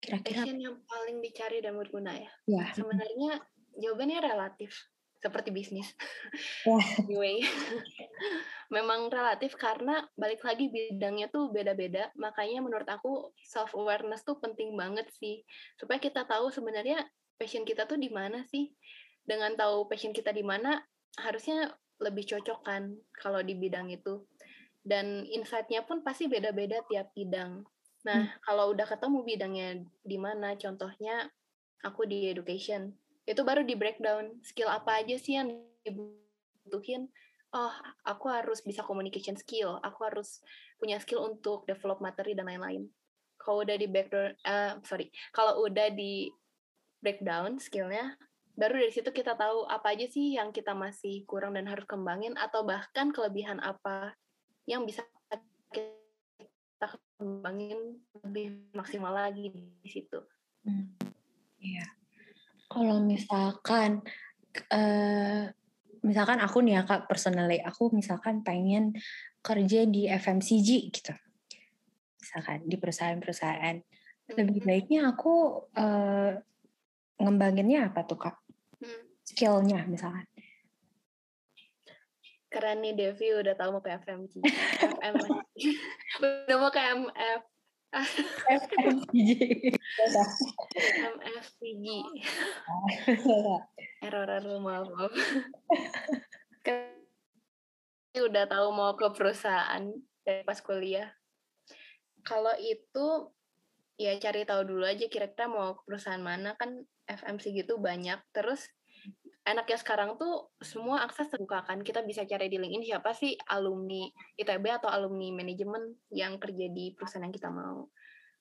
kira-kira 0.00 0.48
Passion 0.48 0.58
yang 0.58 0.76
paling 0.88 1.20
dicari 1.20 1.60
dan 1.60 1.76
berguna 1.76 2.16
ya. 2.16 2.32
ya 2.48 2.64
Sebenarnya 2.72 3.36
jawabannya 3.76 4.18
relatif 4.24 4.72
seperti 5.20 5.52
bisnis. 5.52 5.92
Wah. 6.64 6.80
anyway, 7.04 7.44
memang 8.74 9.12
relatif 9.12 9.52
karena 9.60 10.08
balik 10.16 10.40
lagi 10.40 10.72
bidangnya 10.72 11.28
tuh 11.28 11.52
beda-beda. 11.52 12.08
Makanya 12.16 12.64
menurut 12.64 12.88
aku 12.88 13.28
self 13.44 13.76
awareness 13.76 14.24
tuh 14.24 14.40
penting 14.40 14.72
banget 14.72 15.12
sih 15.20 15.44
supaya 15.76 16.00
kita 16.00 16.24
tahu 16.24 16.48
sebenarnya 16.48 17.04
passion 17.36 17.68
kita 17.68 17.84
tuh 17.84 18.00
di 18.00 18.08
mana 18.08 18.42
sih. 18.48 18.72
Dengan 19.20 19.52
tahu 19.52 19.84
passion 19.86 20.16
kita 20.16 20.32
di 20.32 20.40
mana, 20.40 20.80
harusnya 21.20 21.76
lebih 22.00 22.24
cocok 22.26 22.64
kan 22.64 22.96
kalau 23.12 23.44
di 23.44 23.54
bidang 23.54 23.92
itu. 23.92 24.24
Dan 24.80 25.28
insight-nya 25.28 25.84
pun 25.84 26.00
pasti 26.00 26.24
beda-beda 26.24 26.80
tiap 26.88 27.12
bidang. 27.12 27.62
Nah, 28.00 28.32
kalau 28.40 28.72
udah 28.72 28.88
ketemu 28.88 29.18
bidangnya 29.28 29.68
di 30.00 30.16
mana, 30.16 30.56
contohnya 30.56 31.28
aku 31.84 32.08
di 32.08 32.32
education, 32.32 32.88
itu 33.28 33.44
baru 33.44 33.60
di 33.60 33.76
breakdown 33.76 34.40
skill 34.40 34.72
apa 34.72 35.04
aja 35.04 35.20
sih 35.20 35.36
yang 35.36 35.52
dibutuhin. 35.84 37.12
Oh, 37.52 37.74
aku 38.08 38.30
harus 38.32 38.64
bisa 38.64 38.80
communication 38.86 39.36
skill, 39.36 39.76
aku 39.84 40.06
harus 40.06 40.40
punya 40.80 40.96
skill 41.02 41.28
untuk 41.28 41.68
develop 41.68 42.00
materi 42.00 42.32
dan 42.32 42.48
lain-lain. 42.48 42.88
Kalau 43.36 43.66
udah 43.66 43.76
di 43.76 43.88
backdown, 43.90 44.32
eh, 44.32 44.72
sorry, 44.86 45.12
kalau 45.34 45.60
udah 45.68 45.92
di 45.92 46.30
breakdown 47.04 47.60
skillnya, 47.60 48.16
baru 48.60 48.76
dari 48.84 48.92
situ 48.92 49.08
kita 49.08 49.32
tahu 49.40 49.64
apa 49.64 49.96
aja 49.96 50.04
sih 50.04 50.36
yang 50.36 50.52
kita 50.52 50.76
masih 50.76 51.24
kurang 51.24 51.56
dan 51.56 51.64
harus 51.64 51.88
kembangin, 51.88 52.36
atau 52.36 52.60
bahkan 52.60 53.08
kelebihan 53.08 53.56
apa 53.64 54.12
yang 54.68 54.84
bisa 54.84 55.00
kita 55.72 56.86
kembangin 57.16 58.04
lebih 58.20 58.68
maksimal 58.76 59.16
lagi 59.16 59.48
di 59.52 59.88
situ. 59.88 60.20
Hmm, 60.68 60.92
Iya. 61.60 61.84
Kalau 62.68 63.00
misalkan 63.04 64.00
eh 64.72 65.52
misalkan 66.00 66.40
aku 66.40 66.64
nih 66.64 66.80
ya 66.80 66.82
Kak 66.88 67.04
personally 67.12 67.60
aku 67.60 67.92
misalkan 67.92 68.40
pengen 68.40 68.96
kerja 69.44 69.84
di 69.84 70.08
FMCG 70.08 70.88
gitu. 70.88 71.12
Misalkan 72.20 72.64
di 72.64 72.76
perusahaan-perusahaan. 72.80 73.76
Lebih 74.30 74.64
Mhm. 74.64 74.66
baiknya 74.68 75.00
aku 75.12 75.34
eh 75.76 76.40
ngembanginnya 77.20 77.92
apa 77.92 78.08
tuh 78.08 78.16
Kak? 78.16 78.39
Skillnya 79.30 79.86
misalkan. 79.86 80.26
Keren 82.50 82.82
nih 82.82 82.98
Devi 82.98 83.30
udah 83.30 83.54
tahu 83.54 83.78
mau 83.78 83.82
ke 83.82 83.94
FMG. 83.94 84.42
FM. 84.82 85.14
udah 86.50 86.56
mau 86.58 86.74
ke 86.74 86.82
MF. 86.82 87.42
FMCG. 88.50 89.30
MFCG. 91.14 91.86
Error 94.06 94.26
error 94.26 94.58
maaf. 94.58 94.90
maaf. 94.90 95.14
Kan 96.66 96.98
udah 98.18 98.44
tahu 98.50 98.66
mau 98.74 98.98
ke 98.98 99.06
perusahaan 99.14 99.86
dari 100.26 100.42
pas 100.42 100.58
kuliah. 100.58 101.06
Kalau 102.26 102.58
itu 102.58 103.30
ya 103.94 104.18
cari 104.18 104.42
tahu 104.42 104.74
dulu 104.74 104.90
aja 104.90 105.06
kira-kira 105.06 105.46
mau 105.46 105.78
ke 105.78 105.86
perusahaan 105.86 106.18
mana 106.18 106.58
kan 106.58 106.82
FMC 107.06 107.62
gitu 107.62 107.78
banyak. 107.78 108.18
Terus 108.34 108.66
enaknya 109.50 109.78
sekarang 109.78 110.16
tuh 110.16 110.54
semua 110.62 111.02
akses 111.04 111.28
terbuka 111.28 111.66
kan. 111.66 111.82
Kita 111.82 112.06
bisa 112.06 112.22
cari 112.24 112.46
di 112.46 112.56
LinkedIn 112.56 112.86
siapa 112.86 113.10
sih 113.12 113.34
alumni 113.50 114.06
ITB 114.38 114.64
atau 114.70 114.88
alumni 114.88 115.30
manajemen 115.34 115.98
yang 116.14 116.38
kerja 116.38 116.66
di 116.70 116.94
perusahaan 116.94 117.26
yang 117.26 117.34
kita 117.34 117.50
mau. 117.50 117.90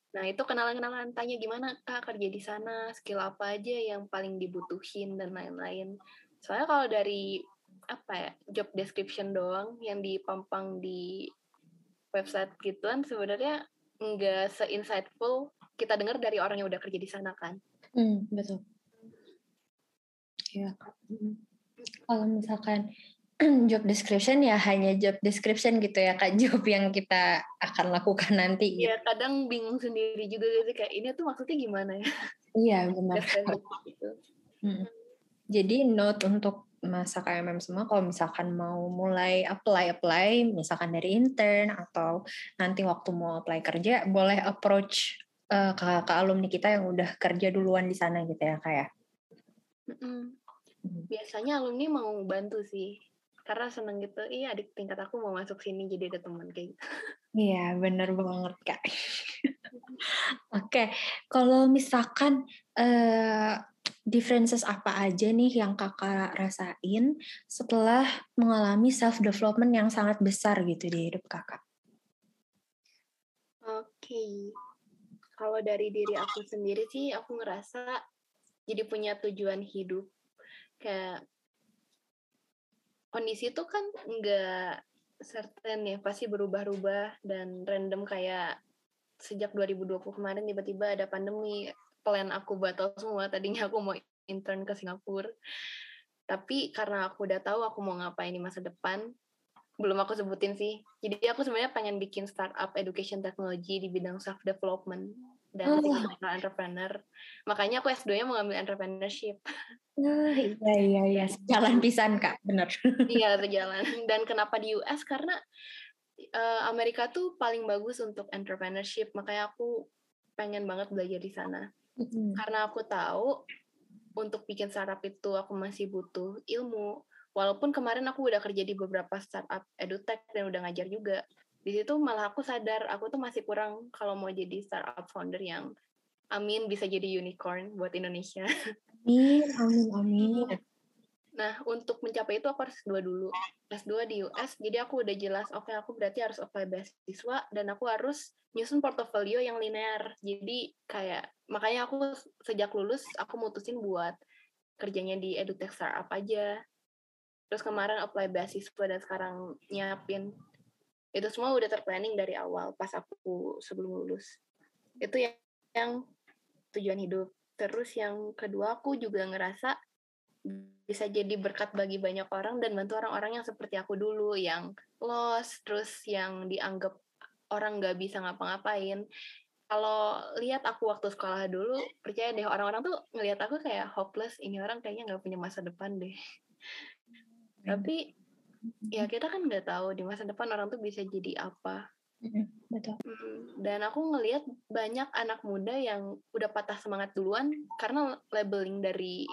Nah, 0.10 0.26
itu 0.26 0.42
kenalan-kenalan 0.42 1.14
tanya 1.14 1.38
gimana 1.38 1.78
Kak 1.86 2.10
kerja 2.10 2.28
di 2.34 2.42
sana, 2.42 2.90
skill 2.98 3.22
apa 3.22 3.58
aja 3.58 3.94
yang 3.94 4.10
paling 4.10 4.42
dibutuhin 4.42 5.22
dan 5.22 5.34
lain-lain. 5.34 6.02
Soalnya 6.42 6.66
kalau 6.66 6.86
dari 6.90 7.44
apa 7.90 8.14
ya, 8.14 8.32
job 8.50 8.70
description 8.74 9.34
doang 9.34 9.78
yang 9.82 10.02
dipampang 10.02 10.82
di 10.82 11.30
website 12.10 12.50
gituan 12.66 13.06
sebenarnya 13.06 13.70
nggak 14.02 14.50
se-insightful 14.50 15.54
kita 15.78 15.94
dengar 15.94 16.18
dari 16.18 16.42
orang 16.42 16.58
yang 16.58 16.70
udah 16.72 16.82
kerja 16.82 16.98
di 16.98 17.10
sana 17.10 17.38
kan. 17.38 17.62
Hmm, 17.94 18.26
betul. 18.34 18.66
Iya. 20.54 20.70
Mm. 21.10 21.34
Kalau 22.06 22.26
misalkan 22.28 22.92
job 23.72 23.84
description 23.88 24.44
ya 24.44 24.60
hanya 24.60 25.00
job 25.00 25.16
description 25.24 25.80
gitu 25.80 26.00
ya 26.00 26.20
Kak, 26.20 26.36
job 26.42 26.62
yang 26.66 26.92
kita 26.92 27.44
akan 27.62 27.94
lakukan 27.94 28.36
nanti 28.36 28.76
gitu. 28.76 28.90
Ya 28.92 29.00
kadang 29.00 29.48
bingung 29.48 29.80
sendiri 29.80 30.28
juga 30.28 30.48
gitu 30.50 30.72
kayak 30.76 30.92
ini 30.92 31.08
tuh 31.16 31.24
maksudnya 31.28 31.56
gimana 31.56 31.92
ya? 31.96 32.10
Iya, 32.58 32.80
benar. 32.96 33.16
Deskripsi 33.22 33.78
gitu. 33.88 34.10
Mm. 34.66 34.86
Jadi 35.50 35.78
note 35.88 36.22
untuk 36.30 36.70
masa 36.80 37.20
KMM 37.20 37.60
semua 37.60 37.84
kalau 37.84 38.08
misalkan 38.08 38.56
mau 38.56 38.88
mulai 38.88 39.44
apply-apply 39.44 40.48
misalkan 40.56 40.96
dari 40.96 41.12
intern 41.12 41.76
atau 41.76 42.24
nanti 42.56 42.88
waktu 42.88 43.12
mau 43.12 43.44
apply 43.44 43.60
kerja 43.60 44.08
boleh 44.08 44.40
approach 44.40 45.20
eh, 45.52 45.76
ke, 45.76 46.08
ke 46.08 46.14
alumni 46.16 46.48
kita 46.48 46.80
yang 46.80 46.88
udah 46.88 47.20
kerja 47.20 47.52
duluan 47.52 47.92
di 47.92 47.96
sana 48.00 48.24
gitu 48.24 48.40
ya 48.40 48.56
kayak. 48.64 48.96
Mm-mm. 49.92 50.00
Hmm. 50.00 50.39
Biasanya 50.86 51.60
alumni 51.60 51.86
mau 51.90 52.14
bantu 52.24 52.62
sih. 52.64 53.02
Karena 53.44 53.66
seneng 53.74 53.98
gitu, 53.98 54.22
iya 54.30 54.54
adik 54.54 54.78
tingkat 54.78 55.02
aku 55.02 55.18
mau 55.18 55.34
masuk 55.34 55.58
sini 55.58 55.90
jadi 55.90 56.14
ada 56.14 56.20
teman 56.22 56.54
kayak 56.54 56.76
gitu. 56.76 56.82
Iya, 57.30 57.78
bener 57.78 58.10
banget 58.18 58.58
Kak. 58.66 58.82
Oke, 60.58 60.90
kalau 61.30 61.70
misalkan 61.70 62.50
eh, 62.74 63.54
differences 64.02 64.66
apa 64.66 64.98
aja 64.98 65.30
nih 65.30 65.62
yang 65.62 65.78
kakak 65.78 66.34
rasain 66.34 67.22
setelah 67.46 68.06
mengalami 68.34 68.90
self 68.90 69.22
development 69.22 69.70
yang 69.78 69.90
sangat 69.94 70.18
besar 70.18 70.66
gitu 70.66 70.90
di 70.90 71.14
hidup 71.14 71.22
kakak? 71.30 71.62
Oke. 73.70 74.50
Kalau 75.38 75.62
dari 75.62 75.94
diri 75.94 76.18
aku 76.18 76.44
sendiri 76.44 76.90
sih, 76.90 77.14
aku 77.14 77.38
ngerasa 77.40 78.02
jadi 78.66 78.84
punya 78.90 79.16
tujuan 79.22 79.62
hidup. 79.62 80.10
Kayak 80.80 81.28
kondisi 83.12 83.52
itu 83.52 83.64
kan 83.68 83.84
nggak 84.08 84.74
certain 85.20 85.80
ya, 85.84 85.98
pasti 86.00 86.32
berubah-ubah 86.32 87.20
dan 87.22 87.68
random 87.68 88.08
kayak 88.08 88.64
sejak 89.20 89.52
2020 89.52 90.00
kemarin 90.16 90.48
tiba-tiba 90.48 90.96
ada 90.96 91.06
pandemi, 91.06 91.68
plan 92.02 92.32
aku 92.32 92.56
batal 92.56 92.96
semua. 92.96 93.28
Tadinya 93.28 93.68
aku 93.68 93.78
mau 93.84 93.96
intern 94.32 94.64
ke 94.64 94.74
Singapura. 94.74 95.28
Tapi 96.24 96.72
karena 96.72 97.10
aku 97.12 97.28
udah 97.28 97.42
tahu 97.44 97.66
aku 97.66 97.80
mau 97.84 98.00
ngapain 98.00 98.32
di 98.32 98.40
masa 98.40 98.64
depan, 98.64 99.12
belum 99.76 99.98
aku 100.00 100.16
sebutin 100.16 100.56
sih. 100.56 100.80
Jadi 101.04 101.26
aku 101.28 101.44
sebenarnya 101.44 101.74
pengen 101.76 102.00
bikin 102.00 102.30
startup 102.30 102.72
education 102.80 103.20
technology 103.20 103.82
di 103.84 103.90
bidang 103.92 104.22
self 104.22 104.40
development 104.46 105.12
dan 105.50 105.82
Oh. 105.82 106.30
entrepreneur. 106.30 106.92
Makanya 107.50 107.82
aku 107.82 107.90
S2-nya 107.90 108.26
mau 108.26 108.38
ngambil 108.38 108.62
entrepreneurship. 108.62 109.42
Nah, 110.00 110.32
iya 110.38 110.74
iya 110.80 111.04
iya, 111.10 111.26
jalan 111.50 111.82
pisan 111.84 112.22
kak, 112.22 112.40
bener. 112.46 112.70
Iya, 113.10 113.36
berjalan. 113.42 113.84
Dan 114.06 114.24
kenapa 114.30 114.62
di 114.62 114.78
US? 114.78 115.02
Karena 115.04 115.36
eh, 116.20 116.62
Amerika 116.70 117.10
tuh 117.10 117.36
paling 117.36 117.66
bagus 117.66 118.00
untuk 118.00 118.30
entrepreneurship. 118.32 119.12
Makanya 119.18 119.52
aku 119.52 119.90
pengen 120.38 120.64
banget 120.70 120.94
belajar 120.94 121.20
di 121.20 121.32
sana. 121.34 121.68
Mm. 122.00 122.32
Karena 122.38 122.70
aku 122.70 122.80
tahu 122.88 123.44
untuk 124.16 124.48
bikin 124.48 124.72
startup 124.72 125.04
itu 125.04 125.36
aku 125.36 125.52
masih 125.58 125.92
butuh 125.92 126.40
ilmu. 126.48 127.04
Walaupun 127.36 127.76
kemarin 127.76 128.08
aku 128.10 128.26
udah 128.26 128.42
kerja 128.42 128.64
di 128.64 128.74
beberapa 128.74 129.20
startup 129.20 129.68
edutech 129.76 130.24
dan 130.32 130.48
udah 130.48 130.64
ngajar 130.66 130.88
juga. 130.88 131.20
Di 131.60 131.72
situ 131.76 131.94
malah 132.00 132.32
aku 132.32 132.40
sadar 132.40 132.88
aku 132.88 133.12
tuh 133.12 133.20
masih 133.20 133.44
kurang 133.44 133.92
kalau 133.92 134.16
mau 134.16 134.32
jadi 134.32 134.64
startup 134.64 135.06
founder 135.12 135.44
yang 135.44 135.76
amin 136.32 136.70
bisa 136.70 136.86
jadi 136.86 137.20
unicorn 137.20 137.76
buat 137.76 137.92
Indonesia. 137.98 138.46
Amin, 139.04 139.48
amin, 139.58 139.88
amin. 139.96 140.48
Nah, 141.40 141.56
untuk 141.64 142.04
mencapai 142.04 142.44
itu 142.44 142.48
aku 142.52 142.68
harus 142.68 142.76
S2 142.84 143.00
dulu. 143.00 143.30
S2 143.72 143.94
di 144.10 144.28
US, 144.28 144.60
jadi 144.60 144.84
aku 144.84 145.08
udah 145.08 145.16
jelas, 145.16 145.48
oke 145.56 145.72
aku 145.72 145.96
berarti 145.96 146.20
harus 146.20 146.36
apply 146.42 146.68
beasiswa, 146.68 147.48
dan 147.54 147.72
aku 147.72 147.88
harus 147.88 148.36
nyusun 148.52 148.84
portofolio 148.84 149.40
yang 149.40 149.56
linear. 149.56 150.20
Jadi 150.20 150.76
kayak, 150.90 151.32
makanya 151.48 151.88
aku 151.88 152.12
sejak 152.44 152.74
lulus, 152.76 153.08
aku 153.16 153.40
mutusin 153.40 153.80
buat 153.80 154.20
kerjanya 154.76 155.16
di 155.16 155.40
edutech 155.40 155.72
startup 155.72 156.12
aja. 156.12 156.60
Terus 157.48 157.64
kemarin 157.64 158.04
apply 158.04 158.28
beasiswa 158.30 158.84
dan 158.84 159.00
sekarang 159.00 159.56
nyiapin. 159.72 160.36
Itu 161.10 161.28
semua 161.34 161.54
udah 161.58 161.70
terplanning 161.70 162.14
dari 162.14 162.38
awal 162.38 162.74
pas 162.78 162.92
aku 162.94 163.58
sebelum 163.62 164.04
lulus. 164.04 164.38
Itu 165.02 165.18
yang, 165.18 165.36
yang 165.74 165.92
tujuan 166.76 167.00
hidup. 167.02 167.30
terus 167.60 167.92
yang 167.92 168.32
kedua 168.40 168.80
aku 168.80 168.96
juga 168.96 169.28
ngerasa 169.28 169.76
bisa 170.88 171.06
jadi 171.12 171.36
berkat 171.36 171.76
bagi 171.76 172.00
banyak 172.00 172.32
orang 172.32 172.64
dan 172.64 172.72
bantu 172.72 172.96
orang-orang 172.98 173.36
yang 173.36 173.46
seperti 173.46 173.76
aku 173.76 174.00
dulu 174.00 174.34
yang 174.40 174.72
lost 175.04 175.62
terus 175.68 175.92
yang 176.08 176.48
dianggap 176.48 176.96
orang 177.52 177.84
nggak 177.84 178.00
bisa 178.00 178.24
ngapa-ngapain 178.24 179.06
kalau 179.70 180.18
lihat 180.42 180.66
aku 180.66 180.90
waktu 180.90 181.14
sekolah 181.14 181.46
dulu 181.46 181.78
percaya 182.02 182.34
deh 182.34 182.48
orang-orang 182.48 182.82
tuh 182.82 182.98
ngelihat 183.14 183.38
aku 183.46 183.62
kayak 183.62 183.92
hopeless 183.94 184.40
ini 184.42 184.58
orang 184.58 184.82
kayaknya 184.82 185.14
nggak 185.14 185.22
punya 185.22 185.38
masa 185.38 185.62
depan 185.62 186.00
deh 186.02 186.16
tapi 187.70 188.18
ya 188.92 189.08
kita 189.08 189.32
kan 189.32 189.46
nggak 189.46 189.68
tahu 189.68 189.96
di 189.96 190.04
masa 190.04 190.28
depan 190.28 190.50
orang 190.52 190.68
tuh 190.68 190.82
bisa 190.82 191.04
jadi 191.06 191.50
apa. 191.52 191.88
Betul. 192.68 193.00
Dan 193.64 193.80
aku 193.88 194.12
ngelihat 194.12 194.44
banyak 194.68 195.08
anak 195.16 195.40
muda 195.48 195.72
yang 195.80 196.20
udah 196.36 196.50
patah 196.52 196.76
semangat 196.76 197.16
duluan 197.16 197.52
karena 197.80 198.20
labeling 198.36 198.84
dari 198.84 199.24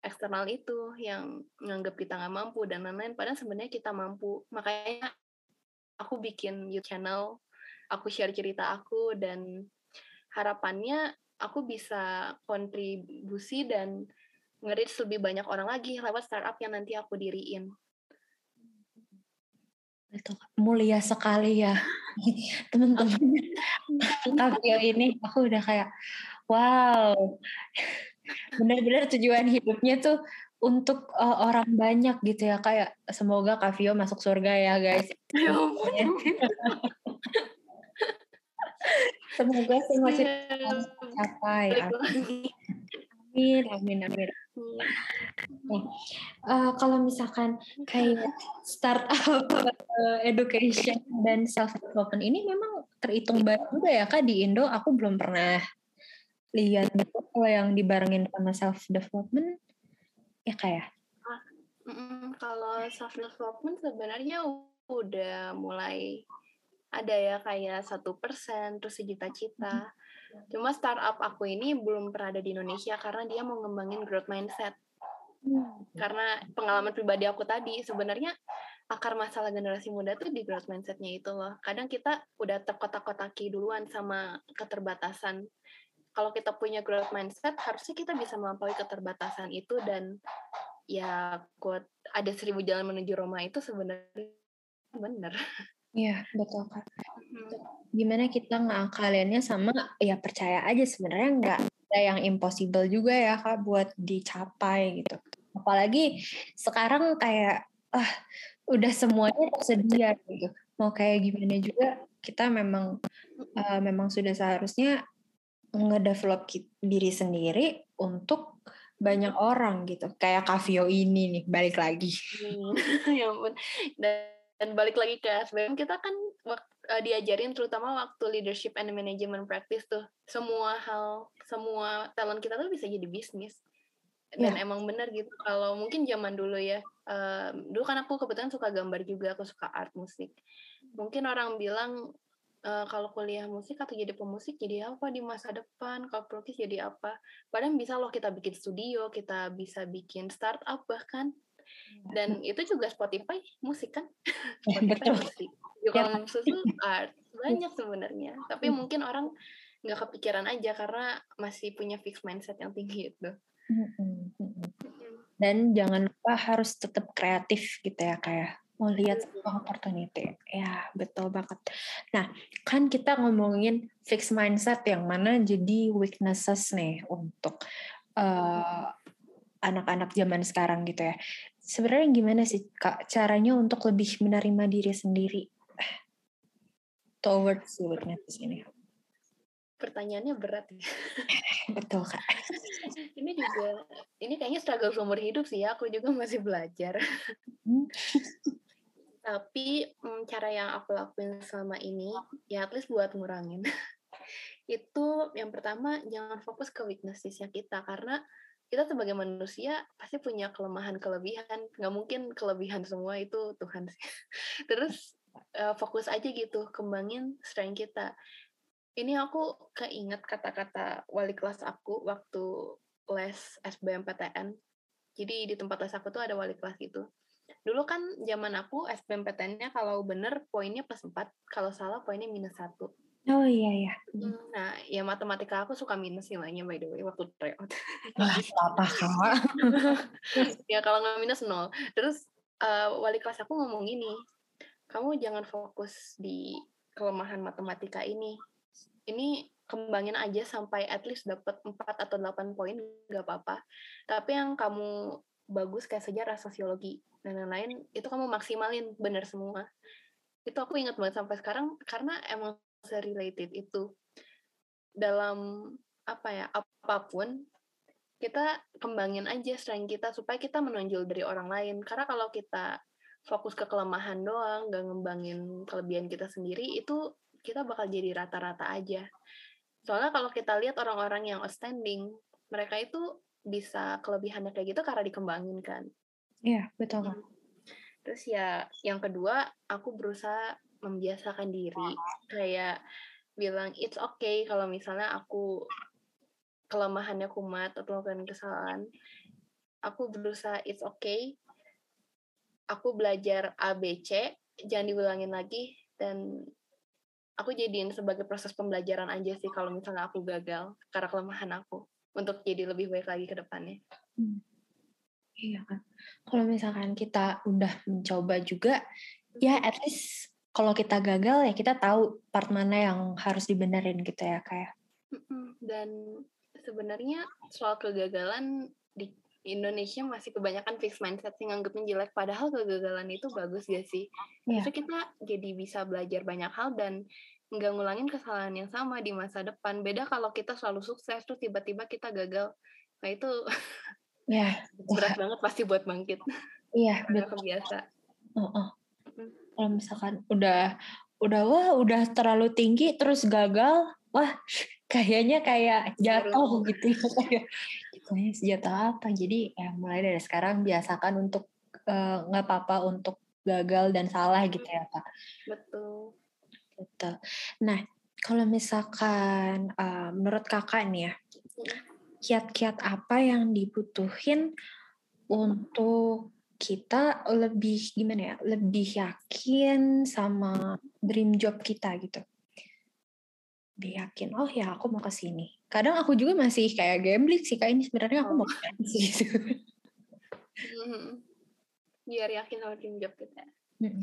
eksternal 0.00 0.48
itu 0.48 0.96
yang 0.96 1.44
nganggap 1.60 1.98
kita 2.00 2.16
nggak 2.16 2.32
mampu 2.32 2.64
dan 2.64 2.86
lain-lain 2.86 3.12
padahal 3.12 3.36
sebenarnya 3.36 3.68
kita 3.68 3.92
mampu. 3.92 4.40
Makanya 4.48 5.12
aku 6.00 6.16
bikin 6.22 6.72
YouTube 6.72 6.88
channel 6.88 7.42
aku 7.88 8.12
share 8.12 8.32
cerita 8.32 8.76
aku 8.76 9.16
dan 9.16 9.64
harapannya 10.36 11.16
aku 11.40 11.64
bisa 11.64 12.36
kontribusi 12.44 13.64
dan 13.64 14.04
ngerit 14.60 14.90
lebih 15.06 15.18
banyak 15.22 15.46
orang 15.48 15.70
lagi 15.70 15.96
lewat 15.98 16.26
startup 16.26 16.58
yang 16.60 16.76
nanti 16.76 16.94
aku 16.98 17.16
diriin 17.16 17.70
betul 20.08 20.36
mulia 20.56 20.98
sekali 21.00 21.60
ya 21.60 21.76
teman-teman 22.72 23.20
Kavio 24.38 24.76
ini 24.80 25.20
aku 25.20 25.46
udah 25.46 25.60
kayak 25.60 25.88
wow 26.48 27.14
benar-benar 28.56 29.08
tujuan 29.08 29.46
hidupnya 29.46 30.00
tuh 30.00 30.18
untuk 30.58 31.06
uh, 31.14 31.46
orang 31.46 31.70
banyak 31.70 32.18
gitu 32.24 32.50
ya 32.50 32.58
kayak 32.58 32.96
semoga 33.06 33.56
Kavio 33.56 33.94
masuk 33.94 34.18
surga 34.18 34.52
ya 34.58 34.74
guys 34.78 35.06
Ya 35.30 35.54
ampun. 35.54 35.92
semoga 39.36 39.76
semua 39.86 40.10
Iya. 40.10 40.16
cerita 40.18 40.66
tercapai 40.98 41.66
lagi. 41.78 42.50
amin 43.70 43.98
amin 44.02 44.28
amin 44.58 45.82
Eh, 46.48 46.70
kalau 46.80 46.96
misalkan 47.04 47.60
kayak 47.84 48.32
startup 48.64 49.44
eh, 49.52 50.32
education 50.32 50.96
dan 51.20 51.44
self 51.44 51.76
development 51.76 52.24
ini 52.24 52.48
memang 52.48 52.88
terhitung 53.04 53.44
baru 53.44 53.68
juga 53.68 53.90
ya 53.92 54.04
kak 54.08 54.24
di 54.24 54.48
Indo. 54.48 54.64
Aku 54.64 54.96
belum 54.96 55.20
pernah 55.20 55.60
lihat 56.56 56.88
gitu 56.96 57.20
kalau 57.28 57.44
yang 57.44 57.76
dibarengin 57.76 58.24
sama 58.32 58.56
self 58.56 58.80
development 58.88 59.60
ya? 60.48 60.56
Kayak 60.56 60.88
Mm, 61.88 62.36
kalau 62.36 62.84
self 62.92 63.16
development 63.16 63.80
sebenarnya 63.80 64.44
udah 64.92 65.56
mulai 65.56 66.20
ada 66.92 67.16
ya 67.16 67.36
kayak 67.40 67.80
satu 67.80 68.12
persen 68.20 68.76
terus 68.76 69.00
sejuta 69.00 69.32
cita. 69.32 69.88
Cuma 70.48 70.72
startup 70.72 71.16
aku 71.20 71.48
ini 71.48 71.76
belum 71.76 72.12
pernah 72.12 72.34
ada 72.36 72.42
di 72.44 72.52
Indonesia 72.52 72.96
karena 73.00 73.24
dia 73.28 73.40
mau 73.44 73.60
ngembangin 73.60 74.02
growth 74.04 74.28
mindset. 74.28 74.74
Karena 75.94 76.42
pengalaman 76.52 76.92
pribadi 76.92 77.24
aku 77.24 77.46
tadi 77.46 77.80
sebenarnya 77.80 78.34
akar 78.88 79.14
masalah 79.14 79.52
generasi 79.52 79.92
muda 79.92 80.16
tuh 80.16 80.32
di 80.32 80.42
growth 80.44 80.66
mindsetnya 80.66 81.20
itu 81.20 81.30
loh. 81.32 81.60
Kadang 81.60 81.86
kita 81.92 82.24
udah 82.40 82.64
terkotak-kotaki 82.64 83.52
duluan 83.52 83.84
sama 83.88 84.40
keterbatasan. 84.56 85.44
Kalau 86.16 86.34
kita 86.34 86.56
punya 86.56 86.82
growth 86.82 87.12
mindset, 87.14 87.54
harusnya 87.62 87.94
kita 87.94 88.16
bisa 88.18 88.34
melampaui 88.40 88.74
keterbatasan 88.74 89.52
itu 89.54 89.78
dan 89.86 90.18
ya 90.88 91.36
quote 91.60 91.84
ada 92.16 92.32
seribu 92.32 92.64
jalan 92.64 92.96
menuju 92.96 93.12
Roma 93.12 93.44
itu 93.44 93.60
sebenarnya 93.60 94.32
benar. 94.96 95.36
Iya 95.92 96.24
betul 96.32 96.64
kak 96.68 96.84
gimana 97.94 98.28
kita 98.28 98.60
ngakalinnya 98.60 99.40
sama 99.40 99.72
ya 99.98 100.20
percaya 100.20 100.64
aja 100.64 100.84
sebenarnya 100.84 101.30
nggak 101.40 101.60
ada 101.88 101.98
yang 101.98 102.18
impossible 102.20 102.84
juga 102.84 103.16
ya 103.16 103.40
kak 103.40 103.64
buat 103.64 103.88
dicapai 103.96 105.02
gitu. 105.02 105.16
Apalagi 105.56 106.20
sekarang 106.54 107.16
kayak 107.16 107.64
ah 107.96 108.10
udah 108.68 108.92
semuanya 108.92 109.48
tersedia 109.56 110.12
gitu. 110.28 110.52
Mau 110.76 110.92
kayak 110.92 111.24
gimana 111.24 111.56
juga 111.58 111.88
kita 112.20 112.52
memang 112.52 113.00
eh, 113.56 113.80
memang 113.80 114.12
sudah 114.12 114.36
seharusnya 114.36 115.02
ngedevelop 115.72 116.48
diri 116.80 117.10
sendiri 117.12 117.66
untuk 118.00 118.60
banyak 118.98 119.32
orang 119.38 119.86
gitu. 119.86 120.10
Kayak 120.18 120.50
Kavio 120.50 120.90
ini 120.90 121.30
nih 121.32 121.44
balik 121.46 121.78
lagi. 121.78 122.12
Hmm, 122.42 122.74
ya 123.18 123.30
ampun. 123.30 123.54
Dan, 123.94 124.34
dan 124.58 124.68
balik 124.74 124.98
lagi 124.98 125.22
ke 125.22 125.30
SBM 125.48 125.78
kita 125.78 125.96
kan 126.02 126.14
eh, 126.88 127.02
diajarin 127.04 127.52
terutama 127.52 128.06
waktu 128.06 128.40
leadership 128.40 128.76
and 128.78 128.92
management 128.92 129.44
practice 129.48 129.84
tuh. 129.88 130.04
Semua 130.24 130.78
hal 130.78 131.28
semua 131.48 132.12
talent 132.14 132.40
kita 132.40 132.60
tuh 132.60 132.70
bisa 132.70 132.86
jadi 132.86 133.06
bisnis. 133.08 133.58
Dan 134.28 134.60
emang 134.60 134.84
benar 134.84 135.08
gitu 135.08 135.32
kalau 135.40 135.72
mungkin 135.80 136.04
zaman 136.04 136.36
dulu 136.36 136.60
ya 136.60 136.84
eh, 137.08 137.50
dulu 137.56 137.80
kan 137.80 137.96
aku 138.04 138.20
kebetulan 138.20 138.52
suka 138.52 138.68
gambar 138.68 139.00
juga 139.08 139.32
aku 139.32 139.48
suka 139.48 139.72
art 139.72 139.92
musik. 139.96 140.36
Mungkin 140.92 141.24
orang 141.24 141.56
bilang 141.56 142.12
eh, 142.60 142.84
kalau 142.92 143.08
kuliah 143.16 143.48
musik 143.48 143.80
atau 143.80 143.96
jadi 143.96 144.12
pemusik 144.12 144.60
jadi 144.60 144.92
apa 144.92 145.08
di 145.08 145.24
masa 145.24 145.48
depan? 145.56 146.04
Kalau 146.12 146.28
pelukis 146.28 146.60
jadi 146.60 146.92
apa? 146.92 147.16
Padahal 147.48 147.72
bisa 147.80 147.96
loh 147.96 148.12
kita 148.12 148.28
bikin 148.28 148.52
studio 148.52 149.08
kita 149.08 149.48
bisa 149.56 149.88
bikin 149.88 150.28
startup 150.28 150.84
bahkan 150.84 151.32
dan 152.14 152.40
itu 152.44 152.60
juga 152.64 152.88
Spotify 152.88 153.40
musik 153.60 153.96
kan? 153.96 154.06
Spotify 154.64 155.08
betul. 155.08 155.14
musik. 155.18 155.50
Yukon 155.86 156.26
susu 156.26 156.56
art. 156.82 157.14
Banyak 157.38 157.72
sebenarnya. 157.74 158.34
Tapi 158.50 158.68
mungkin 158.72 159.06
orang 159.06 159.30
nggak 159.86 160.10
kepikiran 160.10 160.46
aja 160.50 160.74
karena 160.74 161.22
masih 161.38 161.70
punya 161.78 162.02
fixed 162.02 162.26
mindset 162.26 162.58
yang 162.58 162.74
tinggi 162.74 163.14
itu 163.14 163.30
dan 165.38 165.70
jangan 165.76 166.10
lupa 166.10 166.34
harus 166.34 166.74
tetap 166.74 167.14
kreatif 167.14 167.78
gitu 167.84 168.00
ya 168.00 168.18
kayak 168.18 168.58
mau 168.78 168.94
lihat 168.94 169.26
sebuah 169.26 169.66
opportunity. 169.66 170.38
Ya 170.46 170.86
betul 170.94 171.34
banget. 171.34 171.58
Nah 172.14 172.30
kan 172.62 172.86
kita 172.86 173.18
ngomongin 173.18 173.90
fixed 174.06 174.30
mindset 174.30 174.86
yang 174.86 175.02
mana 175.06 175.38
jadi 175.42 175.90
weaknesses 175.90 176.70
nih 176.74 177.02
untuk 177.10 177.58
eh, 178.14 178.86
anak-anak 179.58 180.14
zaman 180.14 180.46
sekarang 180.46 180.86
gitu 180.86 181.10
ya 181.10 181.14
sebenarnya 181.68 182.08
gimana 182.16 182.42
sih 182.48 182.64
kak 182.72 183.04
caranya 183.12 183.52
untuk 183.52 183.84
lebih 183.84 184.24
menerima 184.24 184.64
diri 184.72 184.92
sendiri? 184.96 185.42
Towards 187.20 187.76
weaknesses 187.84 188.40
ini 188.40 188.64
pertanyaannya 189.78 190.34
berat. 190.34 190.66
Ya. 190.74 190.82
betul 191.78 192.02
kak. 192.02 192.20
Ini 193.14 193.30
juga 193.38 193.86
ini 194.18 194.34
kayaknya 194.36 194.60
struggle 194.60 194.90
seumur 194.90 195.16
hidup 195.16 195.46
sih 195.46 195.62
ya 195.62 195.78
aku 195.78 195.86
juga 195.88 196.10
masih 196.10 196.42
belajar. 196.42 196.98
Hmm. 197.62 197.86
tapi 199.28 199.84
mm, 199.84 200.24
cara 200.24 200.48
yang 200.48 200.72
aku 200.72 200.96
lakuin 200.96 201.36
selama 201.44 201.76
ini 201.76 202.16
ya 202.48 202.64
at 202.64 202.72
least 202.72 202.88
buat 202.88 203.12
ngurangin. 203.12 203.60
Itu 204.64 205.32
yang 205.36 205.52
pertama 205.52 206.00
jangan 206.08 206.40
fokus 206.40 206.72
ke 206.72 206.80
weaknessesnya 206.84 207.52
kita 207.52 207.84
karena 207.84 208.24
kita 208.68 208.84
sebagai 208.84 209.16
manusia 209.16 209.80
pasti 209.96 210.20
punya 210.20 210.52
kelemahan 210.52 211.00
kelebihan. 211.00 211.68
Nggak 211.80 211.92
mungkin 211.92 212.20
kelebihan 212.36 212.84
semua 212.84 213.16
itu 213.16 213.56
Tuhan 213.56 213.88
sih. 213.88 214.00
Terus 214.70 215.16
eh, 215.56 215.74
fokus 215.76 216.06
aja 216.06 216.28
gitu 216.28 216.68
kembangin 216.72 217.40
strength 217.40 217.80
kita. 217.80 218.12
Ini 218.98 219.16
aku 219.20 219.72
keinget 219.72 220.20
kata-kata 220.26 221.06
wali 221.08 221.32
kelas 221.32 221.62
aku 221.62 222.02
waktu 222.02 222.44
les 223.08 223.38
SBMPTN 223.64 224.52
jadi 225.18 225.50
di 225.50 225.54
tempat 225.58 225.82
les 225.82 225.94
aku 225.94 226.14
tuh 226.14 226.22
ada 226.22 226.38
wali 226.38 226.54
kelas 226.54 226.78
gitu. 226.78 227.02
Dulu 227.66 227.82
kan 227.88 227.98
zaman 228.22 228.54
aku 228.54 228.86
SBMPTN-nya 228.86 229.74
kalau 229.74 230.06
bener 230.06 230.46
poinnya 230.52 230.86
plus 230.86 231.02
4 231.02 231.26
kalau 231.50 231.74
salah 231.74 232.04
poinnya 232.06 232.30
minus 232.30 232.54
satu 232.54 232.94
oh 233.28 233.46
iya 233.46 233.72
ya 233.88 233.94
Nah, 234.50 234.74
ya 234.88 235.06
matematika 235.06 235.62
aku 235.62 235.76
suka 235.76 235.94
minus 235.94 236.32
nilainya 236.32 236.66
by 236.66 236.80
the 236.80 236.88
way 236.90 237.04
waktu 237.06 237.30
tryout. 237.38 237.70
Wah, 238.18 238.34
apa 238.34 238.84
kak 238.88 239.36
ya 240.72 240.82
kalau 240.82 240.98
nggak 241.04 241.22
minus 241.22 241.44
nol. 241.46 241.70
Terus 241.94 242.26
eh, 242.58 242.88
wali 242.90 243.22
kelas 243.22 243.38
aku 243.44 243.54
ngomong 243.54 243.86
gini, 243.86 244.10
kamu 244.90 245.20
jangan 245.22 245.44
fokus 245.46 246.18
di 246.18 246.58
kelemahan 246.98 247.38
matematika 247.38 248.02
ini. 248.02 248.34
Ini 249.06 249.46
kembangin 249.68 250.16
aja 250.16 250.42
sampai 250.42 250.88
at 250.88 251.04
least 251.04 251.28
dapat 251.28 251.60
4 251.62 251.76
atau 252.08 252.16
8 252.18 252.56
poin 252.56 252.74
nggak 253.06 253.24
apa-apa. 253.24 253.62
Tapi 254.08 254.34
yang 254.34 254.56
kamu 254.58 255.20
bagus 255.48 255.86
kayak 255.86 256.04
sejarah, 256.04 256.36
sosiologi 256.40 257.00
dan 257.22 257.36
lain-lain 257.36 257.84
itu 257.92 258.08
kamu 258.08 258.26
maksimalin 258.26 258.96
bener 258.98 259.28
semua. 259.28 259.68
Itu 260.42 260.58
aku 260.64 260.80
ingat 260.80 260.96
banget 260.96 261.20
sampai 261.20 261.36
sekarang 261.36 261.76
karena 261.84 262.16
emang 262.32 262.56
related 262.86 263.50
itu 263.52 263.92
dalam 264.94 265.70
apa 266.08 266.28
ya 266.32 266.46
apa 266.50 266.96
pun 267.10 267.44
kita 268.18 268.58
kembangin 268.82 269.30
aja 269.30 269.54
strength 269.54 269.92
kita 269.94 270.10
supaya 270.10 270.40
kita 270.40 270.58
menonjol 270.58 271.06
dari 271.06 271.22
orang 271.22 271.46
lain 271.46 271.76
karena 271.84 272.08
kalau 272.08 272.32
kita 272.34 272.82
fokus 273.28 273.54
ke 273.54 273.68
kelemahan 273.68 274.24
doang 274.24 274.72
gak 274.72 274.82
ngembangin 274.82 275.68
kelebihan 275.68 276.10
kita 276.10 276.26
sendiri 276.26 276.80
itu 276.80 277.14
kita 277.44 277.62
bakal 277.62 277.86
jadi 277.86 278.16
rata-rata 278.16 278.72
aja 278.74 279.06
soalnya 279.86 280.10
kalau 280.10 280.32
kita 280.32 280.58
lihat 280.58 280.74
orang-orang 280.80 281.30
yang 281.30 281.38
outstanding 281.44 282.10
mereka 282.50 282.80
itu 282.80 283.20
bisa 283.46 284.02
kelebihannya 284.02 284.50
kayak 284.50 284.74
gitu 284.74 284.80
karena 284.82 285.02
dikembangin 285.06 285.60
kan 285.62 285.86
Iya, 286.42 286.70
betul. 286.78 287.02
Kak. 287.02 287.18
Terus 288.06 288.22
ya 288.30 288.66
yang 288.86 289.02
kedua, 289.02 289.50
aku 289.66 289.94
berusaha 289.98 290.54
membiasakan 290.78 291.50
diri 291.50 291.90
kayak 292.30 292.78
bilang 293.34 293.74
it's 293.78 293.98
okay 293.98 294.46
kalau 294.46 294.66
misalnya 294.66 295.14
aku 295.14 295.66
kelemahannya 296.68 297.30
kumat 297.32 297.72
atau 297.74 298.02
melakukan 298.02 298.28
kesalahan. 298.28 298.80
Aku 299.80 300.10
berusaha 300.10 300.58
it's 300.66 300.82
okay. 300.82 301.38
Aku 302.68 302.92
belajar 302.92 303.56
A 303.56 303.72
B 303.72 304.04
C, 304.04 304.36
jangan 304.66 304.90
diulangin 304.90 305.32
lagi 305.32 305.78
dan 305.96 306.44
aku 307.38 307.54
jadiin 307.54 307.94
sebagai 307.94 308.26
proses 308.26 308.52
pembelajaran 308.52 309.08
aja 309.08 309.38
sih 309.38 309.48
kalau 309.54 309.70
misalnya 309.70 310.10
aku 310.10 310.20
gagal 310.26 310.74
karena 310.90 311.08
kelemahan 311.08 311.50
aku 311.62 311.86
untuk 312.18 312.42
jadi 312.42 312.66
lebih 312.68 312.90
baik 312.90 313.06
lagi 313.06 313.24
ke 313.30 313.38
depannya. 313.38 313.78
Hmm. 314.18 314.42
Iya 315.38 315.62
kan. 315.62 315.86
Kalau 316.26 316.44
misalkan 316.50 316.98
kita 316.98 317.46
udah 317.46 317.86
mencoba 317.86 318.42
juga, 318.42 318.82
ya 319.38 319.62
at 319.62 319.78
least 319.86 320.34
kalau 320.58 320.74
kita 320.74 320.98
gagal 320.98 321.46
ya 321.46 321.54
kita 321.54 321.78
tahu 321.78 322.18
part 322.34 322.50
mana 322.50 322.90
yang 322.90 322.98
harus 323.14 323.46
dibenerin 323.46 324.02
gitu 324.02 324.26
ya 324.26 324.42
kayak. 324.42 324.74
Dan 325.62 326.18
sebenarnya 326.58 327.22
soal 327.54 327.78
kegagalan 327.78 328.66
di 328.90 329.14
Indonesia 329.46 330.02
masih 330.02 330.34
kebanyakan 330.34 330.82
fixed 330.82 330.98
mindset 330.98 331.38
sih 331.38 331.46
nganggepnya 331.46 331.86
jelek. 331.86 332.10
Padahal 332.10 332.50
kegagalan 332.50 333.06
itu 333.06 333.30
bagus 333.30 333.70
gak 333.70 333.86
sih? 333.86 334.10
Terus 334.50 334.74
kita 334.82 335.14
jadi 335.22 335.48
bisa 335.54 335.86
belajar 335.86 336.26
banyak 336.26 336.50
hal 336.50 336.74
dan 336.74 337.06
nggak 337.54 337.72
ngulangin 337.78 338.10
kesalahan 338.10 338.58
yang 338.58 338.70
sama 338.74 338.98
di 338.98 339.14
masa 339.14 339.46
depan. 339.46 339.86
Beda 339.86 340.10
kalau 340.10 340.34
kita 340.34 340.58
selalu 340.58 340.82
sukses 340.82 341.22
terus 341.22 341.38
tiba-tiba 341.38 341.86
kita 341.86 342.10
gagal. 342.10 342.50
Nah 342.98 343.10
itu 343.14 343.30
Ya, 344.28 344.60
berat 344.92 345.16
banget 345.16 345.38
pasti 345.38 345.62
buat 345.62 345.86
bangkit. 345.86 346.18
iya 346.74 347.06
betul. 347.14 347.38
kebiasa. 347.38 347.78
Heeh. 348.34 348.66
Mm. 348.66 348.77
Kalau 349.58 349.74
misalkan 349.74 350.22
udah 350.30 350.78
udah 351.18 351.42
wah 351.50 351.68
udah 351.74 352.06
terlalu 352.14 352.54
tinggi 352.54 352.94
terus 352.94 353.26
gagal, 353.26 353.90
wah 354.14 354.30
kayaknya 354.92 355.42
kayak 355.42 355.98
jatuh 355.98 356.62
gitu 356.62 356.94
ya 356.94 357.42
kayak 358.06 358.34
senjata 358.38 358.94
apa. 358.94 359.10
Jadi 359.10 359.50
ya 359.58 359.74
mulai 359.74 360.06
dari 360.06 360.22
sekarang 360.22 360.62
biasakan 360.62 361.26
untuk 361.26 361.50
eh, 361.90 362.22
nggak 362.22 362.44
apa-apa 362.46 362.86
untuk 362.86 363.18
gagal 363.42 363.90
dan 363.90 364.06
salah 364.06 364.46
gitu 364.46 364.62
ya 364.62 364.86
Kak. 364.94 365.06
Betul. 365.50 366.14
Betul. 366.78 367.18
Nah, 367.66 367.82
kalau 368.22 368.46
misalkan 368.46 369.74
eh, 369.74 370.10
menurut 370.14 370.46
kakak 370.46 370.86
nih 370.86 371.10
ya, 371.10 371.12
kiat-kiat 372.22 372.78
apa 372.78 373.18
yang 373.18 373.50
dibutuhin 373.50 374.54
untuk 375.26 376.37
kita 376.58 377.22
lebih 377.30 377.94
gimana 377.94 378.34
ya, 378.34 378.36
lebih 378.42 378.98
yakin 378.98 380.02
sama 380.02 380.74
dream 380.98 381.38
job 381.38 381.62
kita 381.62 381.94
gitu. 382.02 382.18
Lebih 383.78 383.92
yakin, 384.02 384.28
oh 384.34 384.50
ya 384.50 384.74
aku 384.74 384.90
mau 384.90 384.98
ke 384.98 385.08
sini. 385.14 385.54
Kadang 385.70 385.94
aku 386.02 386.18
juga 386.18 386.34
masih 386.34 386.74
kayak 386.74 386.98
gambling 387.06 387.46
sih, 387.46 387.54
kayak 387.54 387.78
ini 387.78 387.82
sebenarnya 387.86 388.26
aku 388.26 388.32
Oh. 388.34 388.38
mau 388.42 388.46
ke 388.50 388.58
sini 388.58 389.06
gitu. 389.06 389.24
Mhm. 390.58 391.22
Biar 392.08 392.30
yakin 392.42 392.58
sama 392.58 392.74
tim 392.74 392.98
job 392.98 393.14
kita. 393.14 393.46
Mm-mm. 393.78 394.02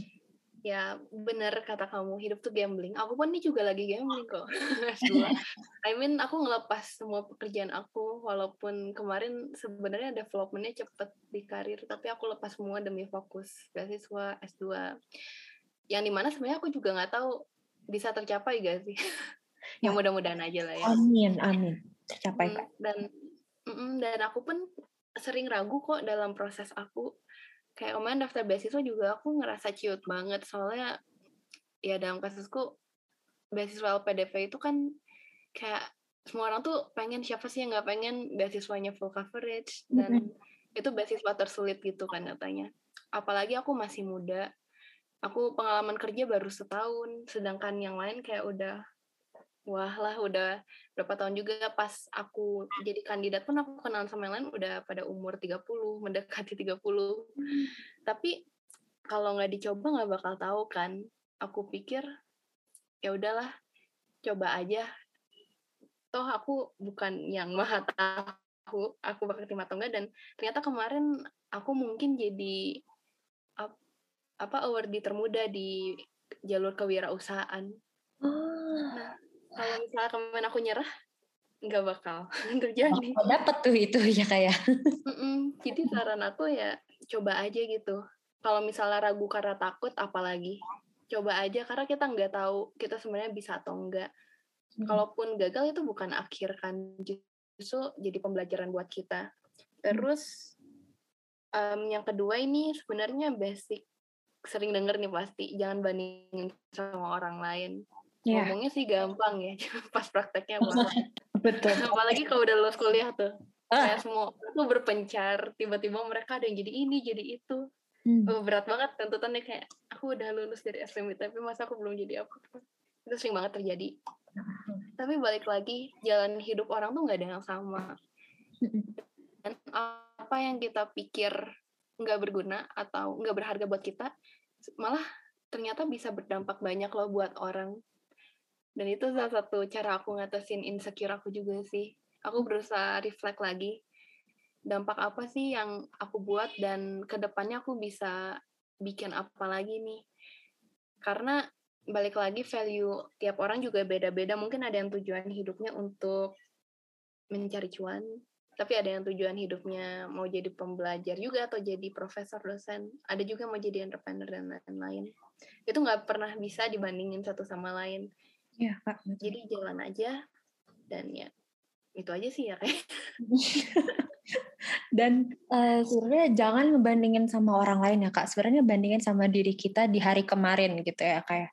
Ya 0.65 0.97
bener 1.13 1.53
kata 1.61 1.85
kamu, 1.85 2.17
hidup 2.17 2.41
tuh 2.41 2.49
gambling. 2.49 2.97
Aku 2.97 3.13
pun 3.13 3.29
ini 3.29 3.37
juga 3.37 3.61
lagi 3.61 3.85
gambling 3.85 4.25
kok. 4.25 4.49
S2. 4.97 5.13
I 5.87 5.93
mean 5.93 6.17
aku 6.17 6.41
ngelepas 6.41 6.81
semua 6.97 7.21
pekerjaan 7.29 7.69
aku, 7.69 8.25
walaupun 8.25 8.97
kemarin 8.97 9.53
sebenarnya 9.53 10.17
developmentnya 10.17 10.81
cepet 10.81 11.13
di 11.29 11.45
karir, 11.45 11.85
tapi 11.85 12.09
aku 12.09 12.33
lepas 12.33 12.57
semua 12.57 12.81
demi 12.81 13.05
fokus 13.05 13.69
beasiswa 13.77 14.41
S2. 14.41 14.97
Yang 15.85 16.03
di 16.09 16.11
mana 16.11 16.27
sebenarnya 16.33 16.57
aku 16.57 16.73
juga 16.73 16.97
nggak 16.97 17.13
tahu 17.13 17.45
bisa 17.85 18.09
tercapai 18.09 18.65
gak 18.65 18.81
sih. 18.89 18.97
Ya. 19.81 19.89
Yang 19.89 19.93
mudah-mudahan 19.97 20.41
aja 20.45 20.61
lah 20.61 20.77
ya. 20.77 20.87
Amin, 20.93 21.33
amin. 21.41 21.73
Tercapai 22.05 22.53
Hmm, 22.53 22.57
Kak. 22.57 22.67
dan 22.77 22.97
dan 23.97 24.19
aku 24.21 24.45
pun 24.45 24.61
sering 25.17 25.49
ragu 25.49 25.81
kok 25.81 26.05
dalam 26.05 26.37
proses 26.37 26.69
aku 26.77 27.17
kayak 27.75 27.99
kemarin 27.99 28.23
daftar 28.23 28.43
beasiswa 28.47 28.81
juga 28.81 29.19
aku 29.19 29.39
ngerasa 29.39 29.75
ciut 29.75 30.01
banget. 30.07 30.41
Soalnya 30.47 30.99
ya 31.83 31.99
dalam 32.01 32.23
kasusku 32.23 32.75
beasiswa 33.51 34.01
LPDP 34.01 34.49
itu 34.49 34.57
kan 34.57 34.91
kayak 35.53 35.83
semua 36.25 36.49
orang 36.49 36.65
tuh 36.65 36.89
pengen 36.97 37.21
siapa 37.21 37.45
sih 37.45 37.61
yang 37.61 37.75
nggak 37.75 37.87
pengen 37.87 38.33
beasiswanya 38.33 38.95
full 38.95 39.13
coverage? 39.13 39.85
Dan 39.91 40.31
itu 40.75 40.89
beasiswa 40.91 41.31
tersulit 41.37 41.79
gitu 41.83 42.09
kan 42.09 42.25
katanya 42.25 42.71
apalagi 43.15 43.55
aku 43.55 43.71
masih 43.71 44.03
muda. 44.03 44.51
Aku 45.23 45.55
pengalaman 45.57 45.97
kerja 45.97 46.27
baru 46.27 46.51
setahun 46.51 47.31
sedangkan 47.31 47.79
yang 47.81 47.95
lain 47.97 48.21
kayak 48.21 48.45
udah 48.45 48.83
wah 49.65 49.93
lah 49.97 50.15
udah 50.21 50.61
berapa 50.93 51.13
tahun 51.17 51.33
juga 51.35 51.73
pas 51.73 52.05
aku 52.13 52.69
jadi 52.85 53.01
kandidat 53.01 53.43
pun 53.49 53.57
aku 53.57 53.81
kenal 53.81 54.05
sama 54.05 54.29
yang 54.29 54.35
lain 54.37 54.47
udah 54.53 54.85
pada 54.85 55.03
umur 55.03 55.41
30 55.41 55.57
mendekati 56.05 56.53
30 56.53 56.77
tapi 58.05 58.45
kalau 59.05 59.37
nggak 59.37 59.53
dicoba 59.53 59.85
nggak 59.93 60.11
bakal 60.17 60.33
tahu 60.37 60.61
kan. 60.69 60.91
Aku 61.37 61.69
pikir 61.69 62.01
ya 63.01 63.13
udahlah 63.13 63.49
coba 64.25 64.57
aja. 64.57 64.85
Toh 66.09 66.25
aku 66.25 66.73
bukan 66.81 67.29
yang 67.29 67.53
maha 67.53 67.85
tahu 67.85 68.97
aku 69.03 69.21
bakal 69.29 69.45
terima 69.45 69.69
atau 69.69 69.77
enggak 69.77 69.93
dan 69.93 70.05
ternyata 70.39 70.59
kemarin 70.65 71.21
aku 71.53 71.71
mungkin 71.77 72.17
jadi 72.17 72.81
ap- 73.61 73.83
apa 74.41 74.57
awardee 74.65 75.05
termuda 75.05 75.45
di 75.51 75.93
jalur 76.41 76.73
kewirausahaan. 76.73 77.69
Oh, 78.23 78.89
kalau 79.55 79.75
misalnya 79.81 80.09
kemarin 80.11 80.47
aku 80.51 80.59
nyerah 80.59 80.89
nggak 81.65 81.83
bakal 81.87 82.17
terjadi 82.63 83.07
oh, 83.15 83.25
dapat 83.25 83.55
tuh 83.63 83.75
itu 83.75 83.99
ya 84.03 84.25
kayak. 84.27 84.57
Mm-mm. 85.07 85.57
Jadi 85.63 85.81
saran 85.89 86.21
aku 86.21 86.51
ya 86.51 86.77
coba 87.09 87.41
aja 87.41 87.57
gitu. 87.57 88.03
Kalau 88.43 88.61
misalnya 88.61 89.01
ragu 89.01 89.25
karena 89.25 89.57
takut, 89.57 89.89
apalagi 89.97 90.61
coba 91.09 91.41
aja 91.41 91.65
karena 91.65 91.85
kita 91.89 92.05
nggak 92.05 92.31
tahu 92.33 92.75
kita 92.77 93.01
sebenarnya 93.01 93.31
bisa 93.33 93.57
atau 93.57 93.73
enggak. 93.73 94.13
Kalaupun 94.75 95.39
gagal 95.39 95.71
itu 95.71 95.81
bukan 95.87 96.11
akhir 96.11 96.59
kan, 96.59 96.75
justru 96.99 97.79
jadi 97.95 98.19
pembelajaran 98.19 98.69
buat 98.69 98.91
kita. 98.91 99.31
Terus 99.79 100.53
em, 101.55 101.95
yang 101.95 102.03
kedua 102.03 102.43
ini 102.43 102.75
sebenarnya 102.75 103.31
basic 103.31 103.87
sering 104.45 104.75
denger 104.75 105.01
nih 105.01 105.09
pasti 105.09 105.45
jangan 105.57 105.79
bandingin 105.81 106.51
sama 106.75 107.17
orang 107.17 107.39
lain. 107.39 107.71
Iya, 108.25 108.41
Ngomongnya 108.49 108.69
sih 108.73 108.83
gampang 108.89 109.37
ya, 109.37 109.53
pas 109.95 110.07
prakteknya 110.09 110.57
banget. 110.57 111.13
betul. 111.45 111.71
Apalagi 111.71 112.25
kalau 112.25 112.41
udah 112.41 112.55
lulus 112.57 112.77
kuliah 112.77 113.13
tuh 113.13 113.37
Ah. 113.65 113.81
kayak 113.89 114.05
semua 114.05 114.29
tuh 114.53 114.65
berpencar 114.69 115.57
tiba-tiba 115.57 115.97
mereka 116.05 116.37
ada 116.37 116.45
yang 116.45 116.53
jadi 116.61 116.71
ini 116.85 117.01
jadi 117.01 117.23
itu 117.41 117.69
Hmm. 118.05 118.21
Oh, 118.29 118.45
berat 118.45 118.69
banget 118.69 118.93
tuntutannya 119.01 119.41
kayak 119.41 119.65
aku 119.89 120.13
udah 120.13 120.29
lulus 120.29 120.61
dari 120.61 120.77
SMI 120.77 121.17
tapi 121.17 121.41
masa 121.41 121.65
aku 121.65 121.73
belum 121.73 121.97
jadi 121.97 122.21
apa 122.21 122.37
itu 123.01 123.17
sering 123.17 123.33
banget 123.33 123.57
terjadi 123.57 123.97
tapi 124.93 125.17
balik 125.17 125.49
lagi 125.49 125.89
jalan 126.05 126.37
hidup 126.37 126.69
orang 126.69 126.93
tuh 126.93 127.01
nggak 127.01 127.17
ada 127.17 127.25
yang 127.33 127.41
sama 127.41 127.97
dan 129.41 129.57
apa 129.73 130.35
yang 130.37 130.61
kita 130.61 130.85
pikir 130.93 131.33
nggak 131.97 132.21
berguna 132.21 132.69
atau 132.77 133.17
nggak 133.17 133.33
berharga 133.41 133.65
buat 133.65 133.81
kita 133.81 134.13
malah 134.77 135.01
ternyata 135.49 135.89
bisa 135.89 136.13
berdampak 136.13 136.61
banyak 136.61 136.93
loh 136.93 137.09
buat 137.09 137.33
orang 137.41 137.73
dan 138.75 138.87
itu 138.91 139.07
salah 139.15 139.31
satu 139.31 139.63
cara 139.71 139.97
aku 140.03 140.19
ngatasin 140.19 140.67
insecure 140.67 141.15
aku 141.15 141.31
juga 141.31 141.63
sih. 141.63 141.95
Aku 142.27 142.43
berusaha 142.43 142.99
reflect 142.99 143.39
lagi 143.39 143.79
dampak 144.65 144.97
apa 144.97 145.29
sih 145.29 145.53
yang 145.55 145.85
aku 146.01 146.17
buat 146.19 146.51
dan 146.57 147.05
ke 147.05 147.15
depannya 147.21 147.63
aku 147.63 147.79
bisa 147.79 148.35
bikin 148.81 149.15
apa 149.15 149.45
lagi 149.47 149.79
nih. 149.79 150.03
Karena 150.99 151.39
balik 151.87 152.19
lagi 152.19 152.43
value 152.43 153.15
tiap 153.15 153.39
orang 153.39 153.63
juga 153.63 153.87
beda-beda. 153.87 154.35
Mungkin 154.35 154.67
ada 154.67 154.75
yang 154.75 154.91
tujuan 154.91 155.31
hidupnya 155.31 155.71
untuk 155.71 156.35
mencari 157.31 157.71
cuan 157.71 158.03
tapi 158.55 158.71
ada 158.79 158.87
yang 158.87 159.03
tujuan 159.03 159.35
hidupnya 159.35 160.07
mau 160.07 160.23
jadi 160.31 160.47
pembelajar 160.47 161.19
juga 161.19 161.43
atau 161.43 161.59
jadi 161.59 161.91
profesor 161.91 162.39
dosen. 162.39 162.87
Ada 163.03 163.27
juga 163.27 163.51
mau 163.51 163.59
jadi 163.59 163.83
entrepreneur 163.83 164.23
dan 164.23 164.47
lain-lain. 164.47 165.11
Itu 165.67 165.83
nggak 165.83 166.07
pernah 166.07 166.31
bisa 166.39 166.71
dibandingin 166.71 167.19
satu 167.19 167.43
sama 167.43 167.75
lain 167.75 168.07
Iya, 168.55 168.79
Kak. 168.83 169.03
betul. 169.03 169.19
jadi 169.19 169.39
jalan 169.51 169.77
aja 169.83 170.11
dan 170.85 171.05
ya 171.11 171.27
itu 171.95 172.11
aja 172.11 172.29
sih 172.31 172.51
ya 172.51 172.55
kayak 172.59 172.83
Dan 174.89 175.29
uh, 175.51 175.83
sebenarnya 175.85 176.33
jangan 176.33 176.65
ngebandingin 176.73 177.25
sama 177.29 177.61
orang 177.61 177.83
lain 177.83 178.09
ya 178.09 178.11
kak. 178.15 178.31
Sebenarnya 178.31 178.65
bandingin 178.65 179.03
sama 179.03 179.29
diri 179.29 179.53
kita 179.53 179.85
di 179.85 180.01
hari 180.01 180.25
kemarin 180.25 180.81
gitu 180.81 181.03
ya 181.03 181.21
kayak 181.21 181.51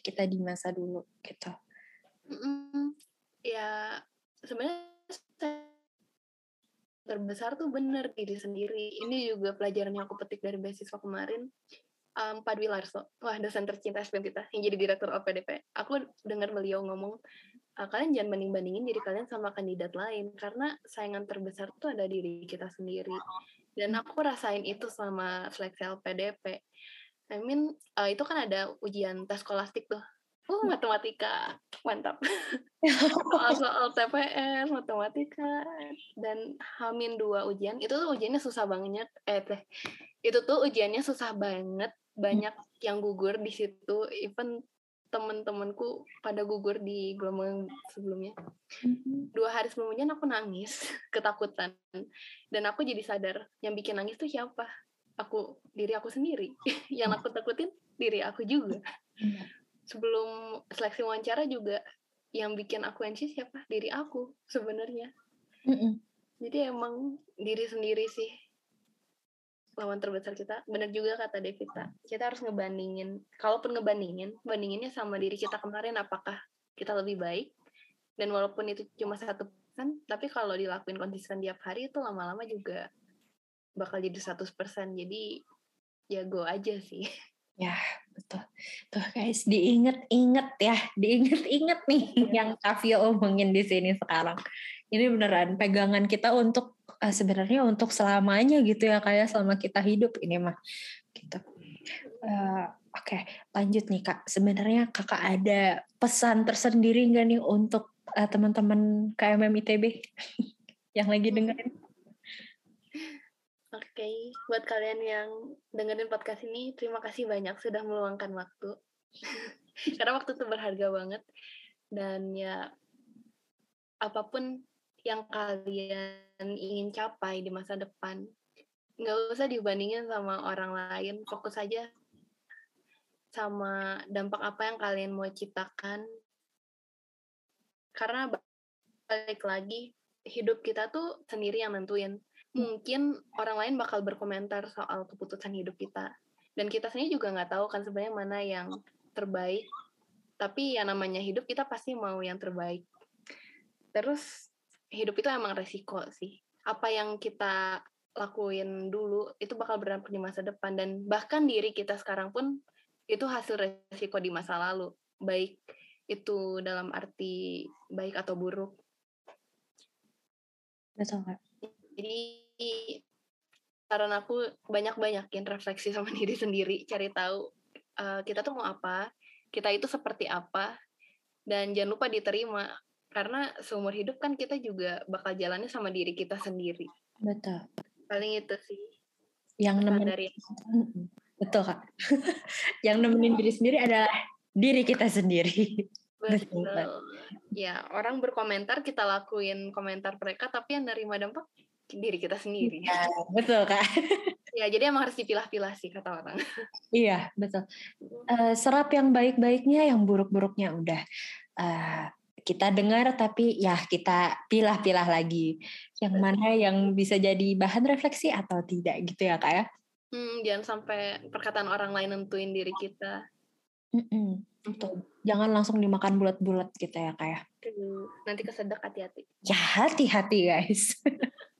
kita 0.00 0.24
di 0.24 0.38
masa 0.40 0.70
dulu 0.70 1.02
gitu. 1.20 1.50
Mm-mm. 2.30 2.94
ya 3.42 3.98
sebenarnya 4.46 4.86
terbesar 7.02 7.58
tuh 7.58 7.68
bener 7.74 8.14
diri 8.14 8.38
sendiri. 8.38 9.02
Ini 9.02 9.34
juga 9.34 9.58
pelajaran 9.58 9.98
yang 9.98 10.06
aku 10.06 10.14
petik 10.22 10.40
dari 10.40 10.56
beasiswa 10.62 10.94
kemarin. 10.94 11.50
Um, 12.10 12.42
Pak 12.42 12.58
Dwi 12.58 12.66
Larso, 12.66 13.06
wah 13.22 13.38
dosen 13.38 13.62
tercinta 13.70 14.02
SPM 14.02 14.26
kita 14.26 14.42
yang 14.50 14.66
jadi 14.66 14.76
direktur 14.76 15.14
OPDP. 15.14 15.62
Aku 15.78 16.02
dengar 16.26 16.50
beliau 16.50 16.82
ngomong, 16.82 17.22
uh, 17.78 17.86
kalian 17.86 18.18
jangan 18.18 18.34
banding-bandingin 18.34 18.82
diri 18.82 18.98
kalian 18.98 19.30
sama 19.30 19.54
kandidat 19.54 19.94
lain 19.94 20.34
karena 20.34 20.74
saingan 20.82 21.30
terbesar 21.30 21.70
tuh 21.78 21.94
ada 21.94 22.02
diri 22.10 22.42
kita 22.50 22.66
sendiri. 22.66 23.14
Dan 23.78 23.94
aku 23.94 24.18
rasain 24.26 24.66
itu 24.66 24.90
sama 24.90 25.46
seleksi 25.54 25.86
LPDP. 25.86 26.58
I 27.30 27.38
mean, 27.38 27.78
uh, 27.94 28.10
itu 28.10 28.26
kan 28.26 28.42
ada 28.50 28.74
ujian 28.82 29.22
tes 29.30 29.46
skolastik 29.46 29.86
tuh. 29.86 30.02
Uh, 30.50 30.66
matematika, 30.66 31.54
mantap. 31.86 32.18
Soal-soal 33.30 33.94
TPS, 33.94 34.66
matematika, 34.66 35.62
dan 36.18 36.58
Hamin 36.82 37.14
dua 37.14 37.46
ujian, 37.46 37.78
itu 37.78 37.94
tuh 37.94 38.10
ujiannya 38.10 38.42
susah 38.42 38.66
banget. 38.66 39.06
Eh, 39.30 39.46
teh, 39.46 39.62
itu 40.26 40.42
tuh 40.42 40.66
ujiannya 40.66 41.06
susah 41.06 41.38
banget. 41.38 41.94
Banyak 42.16 42.54
yang 42.82 43.02
gugur 43.02 43.38
di 43.38 43.52
situ. 43.52 44.06
Even 44.10 44.62
temen-temenku 45.10 46.06
pada 46.22 46.46
gugur 46.46 46.78
di 46.78 47.18
gelombang 47.18 47.66
sebelumnya. 47.90 48.32
Dua 49.34 49.50
hari 49.50 49.66
sebelum 49.68 49.92
ujian 49.92 50.10
aku 50.14 50.24
nangis, 50.24 50.86
ketakutan. 51.14 51.74
Dan 52.46 52.62
aku 52.70 52.86
jadi 52.86 53.02
sadar, 53.02 53.50
yang 53.60 53.74
bikin 53.74 53.98
nangis 53.98 54.16
tuh 54.16 54.30
siapa? 54.30 54.64
Aku, 55.18 55.58
diri 55.74 55.92
aku 55.98 56.08
sendiri. 56.08 56.54
yang 57.00 57.10
aku 57.10 57.28
takutin, 57.34 57.68
diri 57.98 58.22
aku 58.22 58.46
juga. 58.46 58.78
Sebelum 59.90 60.62
seleksi 60.70 61.02
wawancara 61.02 61.44
juga, 61.50 61.82
yang 62.30 62.54
bikin 62.54 62.86
aku 62.86 63.02
anxious 63.02 63.34
siapa? 63.34 63.66
Diri 63.66 63.90
aku 63.90 64.30
sebenarnya. 64.46 65.10
Jadi 66.40 66.58
emang 66.70 67.18
diri 67.36 67.66
sendiri 67.66 68.06
sih 68.06 68.30
lawan 69.80 69.96
terbesar 69.96 70.36
kita. 70.36 70.60
Bener 70.68 70.92
juga 70.92 71.16
kata 71.16 71.40
Devita. 71.40 71.88
Kita 72.04 72.28
harus 72.28 72.44
ngebandingin. 72.44 73.24
Kalaupun 73.40 73.72
ngebandingin, 73.72 74.36
bandinginnya 74.44 74.92
sama 74.92 75.16
diri 75.16 75.40
kita 75.40 75.56
kemarin 75.56 75.96
apakah 75.96 76.36
kita 76.76 76.92
lebih 76.92 77.16
baik. 77.16 77.48
Dan 78.20 78.36
walaupun 78.36 78.68
itu 78.68 78.84
cuma 79.00 79.16
satu 79.16 79.48
persen, 79.48 79.96
tapi 80.04 80.28
kalau 80.28 80.52
dilakuin 80.52 81.00
konsisten 81.00 81.40
tiap 81.40 81.56
hari 81.64 81.88
itu 81.88 81.96
lama-lama 82.04 82.44
juga 82.44 82.92
bakal 83.72 84.04
jadi 84.04 84.20
100%. 84.20 84.44
Jadi 84.92 85.40
ya 86.12 86.28
go 86.28 86.44
aja 86.44 86.76
sih. 86.78 87.08
Ya, 87.60 87.76
betul. 88.16 88.40
Tuh 88.88 89.04
guys, 89.12 89.44
diinget-inget 89.44 90.48
ya, 90.64 90.80
diinget-inget 90.96 91.84
nih 91.84 92.04
yang 92.32 92.56
Kavio 92.56 93.04
omongin 93.12 93.52
di 93.52 93.60
sini 93.60 93.92
sekarang. 94.00 94.40
Ini 94.88 95.12
beneran 95.12 95.60
pegangan 95.60 96.08
kita 96.08 96.32
untuk 96.32 96.79
uh, 96.98 97.14
sebenarnya 97.14 97.62
untuk 97.62 97.94
selamanya 97.94 98.58
gitu 98.66 98.90
ya 98.90 98.98
kayak 98.98 99.30
selama 99.30 99.54
kita 99.60 99.78
hidup 99.84 100.18
ini 100.18 100.42
mah 100.42 100.56
gitu. 101.14 101.38
Uh, 102.24 102.66
Oke, 102.90 103.14
okay, 103.14 103.22
lanjut 103.54 103.86
nih 103.86 104.02
kak. 104.02 104.26
Sebenarnya 104.26 104.90
kakak 104.90 105.22
ada 105.22 105.86
pesan 106.02 106.42
tersendiri 106.42 107.06
nggak 107.06 107.26
nih 107.30 107.38
untuk 107.38 107.94
uh, 108.18 108.26
teman-teman 108.26 109.14
KMM 109.14 109.54
ITB 109.62 110.02
yang 110.98 111.06
lagi 111.06 111.30
dengerin? 111.30 111.70
Oke, 113.70 113.86
okay. 113.94 114.34
buat 114.50 114.66
kalian 114.66 115.00
yang 115.06 115.28
dengerin 115.70 116.10
podcast 116.10 116.42
ini, 116.42 116.74
terima 116.74 116.98
kasih 116.98 117.30
banyak 117.30 117.54
sudah 117.62 117.86
meluangkan 117.86 118.34
waktu. 118.34 118.74
Karena 119.98 120.18
waktu 120.18 120.34
itu 120.34 120.44
berharga 120.50 120.86
banget. 120.90 121.22
Dan 121.94 122.34
ya, 122.34 122.74
apa 124.02 124.22
pun 124.26 124.66
yang 125.06 125.24
kalian 125.28 126.16
ingin 126.40 126.92
capai 126.92 127.40
di 127.40 127.50
masa 127.52 127.76
depan, 127.76 128.24
nggak 129.00 129.16
usah 129.32 129.48
dibandingin 129.48 130.08
sama 130.08 130.44
orang 130.48 130.72
lain. 130.72 131.24
Fokus 131.24 131.56
aja 131.56 131.88
sama 133.30 134.02
dampak 134.10 134.42
apa 134.42 134.62
yang 134.68 134.78
kalian 134.78 135.12
mau 135.14 135.28
ciptakan. 135.28 136.04
Karena 137.90 138.30
balik 139.08 139.42
lagi, 139.42 139.90
hidup 140.24 140.60
kita 140.60 140.92
tuh 140.92 141.24
sendiri 141.26 141.64
yang 141.64 141.72
nentuin 141.72 142.20
mungkin 142.50 143.14
orang 143.38 143.56
lain 143.62 143.74
bakal 143.78 144.02
berkomentar 144.02 144.66
soal 144.74 145.06
keputusan 145.06 145.54
hidup 145.54 145.78
kita 145.78 146.10
dan 146.58 146.66
kita 146.66 146.90
sendiri 146.90 147.14
juga 147.14 147.30
nggak 147.30 147.50
tahu 147.54 147.70
kan 147.70 147.86
sebenarnya 147.86 148.12
mana 148.12 148.38
yang 148.42 148.68
terbaik 149.14 149.70
tapi 150.34 150.74
yang 150.74 150.90
namanya 150.90 151.22
hidup 151.22 151.46
kita 151.46 151.62
pasti 151.62 151.94
mau 151.94 152.18
yang 152.18 152.42
terbaik 152.42 152.82
terus 153.94 154.49
hidup 154.90 155.14
itu 155.18 155.28
emang 155.30 155.54
resiko 155.54 156.02
sih. 156.10 156.38
Apa 156.66 156.90
yang 156.90 157.16
kita 157.16 157.80
lakuin 158.18 158.90
dulu 158.90 159.30
itu 159.38 159.54
bakal 159.54 159.78
berdampak 159.78 160.10
di 160.10 160.20
masa 160.20 160.42
depan. 160.42 160.74
Dan 160.74 161.06
bahkan 161.06 161.46
diri 161.46 161.70
kita 161.70 161.96
sekarang 161.96 162.34
pun 162.34 162.58
itu 163.06 163.24
hasil 163.26 163.56
resiko 163.56 164.18
di 164.18 164.28
masa 164.28 164.58
lalu. 164.58 164.90
Baik 165.22 165.58
itu 166.10 166.58
dalam 166.60 166.90
arti 166.90 167.64
baik 167.86 168.18
atau 168.18 168.34
buruk. 168.34 168.74
Betul 170.98 171.22
kak. 171.22 171.38
Jadi 171.94 172.20
karena 173.90 174.22
aku 174.22 174.46
banyak-banyakin 174.70 175.46
refleksi 175.46 175.90
sama 175.90 176.10
diri 176.18 176.34
sendiri, 176.38 176.86
cari 176.86 177.10
tahu 177.10 177.50
uh, 177.98 178.20
kita 178.22 178.46
tuh 178.46 178.54
mau 178.54 178.66
apa, 178.66 179.10
kita 179.50 179.70
itu 179.74 179.90
seperti 179.90 180.30
apa, 180.30 180.78
dan 181.42 181.74
jangan 181.74 181.98
lupa 181.98 182.06
diterima 182.06 182.70
karena 183.10 183.50
seumur 183.58 183.90
hidup 183.90 184.22
kan 184.22 184.38
kita 184.38 184.56
juga 184.62 185.02
bakal 185.10 185.34
jalannya 185.34 185.66
sama 185.66 185.90
diri 185.90 186.14
kita 186.14 186.38
sendiri. 186.38 186.86
Betul. 187.18 187.66
Paling 188.06 188.38
itu 188.38 188.54
sih. 188.64 188.80
Yang 189.60 189.76
nemenin 189.84 190.08
dari 190.08 190.26
betul 191.36 191.62
kak. 191.66 191.82
yang 192.86 193.02
nemenin 193.02 193.34
diri 193.34 193.52
sendiri 193.52 193.76
adalah 193.82 194.10
diri 194.54 194.82
kita 194.86 195.10
sendiri. 195.10 195.58
Betul. 196.20 196.68
betul. 196.68 197.00
Ya 197.56 197.80
orang 197.96 198.20
berkomentar 198.20 198.84
kita 198.84 199.08
lakuin 199.08 199.72
komentar 199.72 200.20
mereka, 200.20 200.52
tapi 200.52 200.76
yang 200.76 200.84
nerima 200.84 201.16
dampak 201.16 201.48
diri 201.88 202.20
kita 202.20 202.36
sendiri. 202.36 202.84
Ya, 202.84 203.08
betul 203.32 203.64
kak. 203.64 203.80
ya 204.60 204.68
jadi 204.68 204.92
emang 204.92 205.08
harus 205.08 205.16
dipilah-pilah 205.16 205.72
sih 205.80 205.88
kata 205.88 206.20
orang. 206.20 206.36
iya 206.92 207.32
betul. 207.40 207.64
Uh, 208.28 208.52
serap 208.52 208.92
yang 208.92 209.16
baik-baiknya, 209.16 209.88
yang 209.88 210.04
buruk-buruknya 210.04 210.76
udah 210.76 211.00
uh, 211.56 212.12
kita 212.42 212.72
dengar 212.72 213.14
tapi 213.16 213.56
ya 213.60 213.76
kita 213.76 214.46
pilah-pilah 214.48 215.08
lagi 215.08 215.60
yang 216.00 216.14
mana 216.16 216.56
yang 216.56 216.96
bisa 216.96 217.20
jadi 217.20 217.54
bahan 217.56 217.84
refleksi 217.86 218.32
atau 218.32 218.64
tidak 218.64 219.04
gitu 219.04 219.28
ya 219.28 219.36
kak 219.36 219.52
ya. 219.52 219.64
Hmm, 220.10 220.42
jangan 220.42 220.64
sampai 220.66 221.30
perkataan 221.30 221.70
orang 221.70 221.94
lain 221.94 222.10
nentuin 222.10 222.50
diri 222.50 222.74
kita. 222.74 223.30
Mm-mm, 223.94 224.42
betul. 224.66 225.06
Jangan 225.22 225.50
langsung 225.54 225.78
dimakan 225.78 226.18
bulat-bulat 226.18 226.74
gitu 226.74 226.96
ya 226.96 227.14
kak 227.14 227.28
ya. 227.28 227.40
Nanti 228.26 228.42
kesedak 228.42 228.82
hati-hati. 228.82 229.22
Ya 229.46 229.54
hati-hati 229.56 230.38
guys. 230.50 230.98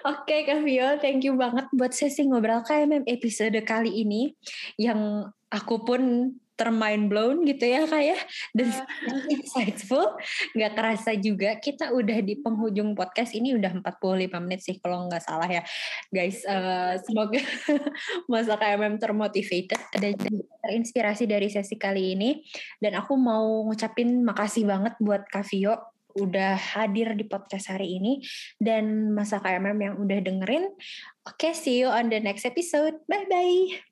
Oke 0.00 0.32
okay, 0.32 0.40
Kak 0.48 0.62
Vio, 0.62 0.96
thank 1.02 1.26
you 1.26 1.34
banget 1.34 1.66
buat 1.74 1.92
sesi 1.92 2.24
ngobrol 2.24 2.62
KMM 2.64 3.04
episode 3.04 3.58
kali 3.66 4.00
ini 4.00 4.32
yang 4.78 5.28
aku 5.50 5.82
pun 5.82 6.32
termind 6.60 7.08
blown 7.08 7.48
gitu 7.48 7.64
ya 7.64 7.88
kak 7.88 8.04
ya 8.04 8.18
dan 8.52 8.68
uh. 9.08 9.24
insightful 9.32 10.20
nggak 10.52 10.72
kerasa 10.76 11.16
juga 11.16 11.56
kita 11.56 11.96
udah 11.96 12.20
di 12.20 12.36
penghujung 12.36 12.92
podcast 12.92 13.32
ini 13.32 13.56
udah 13.56 13.80
45 13.80 14.44
menit 14.44 14.60
sih 14.60 14.76
kalau 14.76 15.08
nggak 15.08 15.24
salah 15.24 15.48
ya 15.48 15.64
guys 16.12 16.44
uh, 16.44 17.00
semoga 17.00 17.40
masa 18.30 18.60
KMM 18.60 19.00
termotivated 19.00 19.80
dan 19.96 20.20
terinspirasi 20.60 21.24
dari 21.24 21.48
sesi 21.48 21.80
kali 21.80 22.12
ini 22.12 22.44
dan 22.76 23.00
aku 23.00 23.16
mau 23.16 23.64
ngucapin 23.64 24.20
makasih 24.20 24.68
banget 24.68 24.92
buat 25.00 25.24
Kak 25.32 25.48
Vio 25.48 25.80
udah 26.18 26.58
hadir 26.58 27.14
di 27.14 27.22
podcast 27.22 27.70
hari 27.70 28.02
ini 28.02 28.22
dan 28.58 29.14
masa 29.14 29.38
KMM 29.38 29.78
yang 29.78 29.94
udah 29.94 30.18
dengerin. 30.18 30.66
Oke, 31.22 31.50
okay, 31.50 31.52
see 31.54 31.78
you 31.78 31.88
on 31.90 32.10
the 32.10 32.18
next 32.18 32.42
episode. 32.42 32.98
Bye 33.06 33.30
bye. 33.30 33.89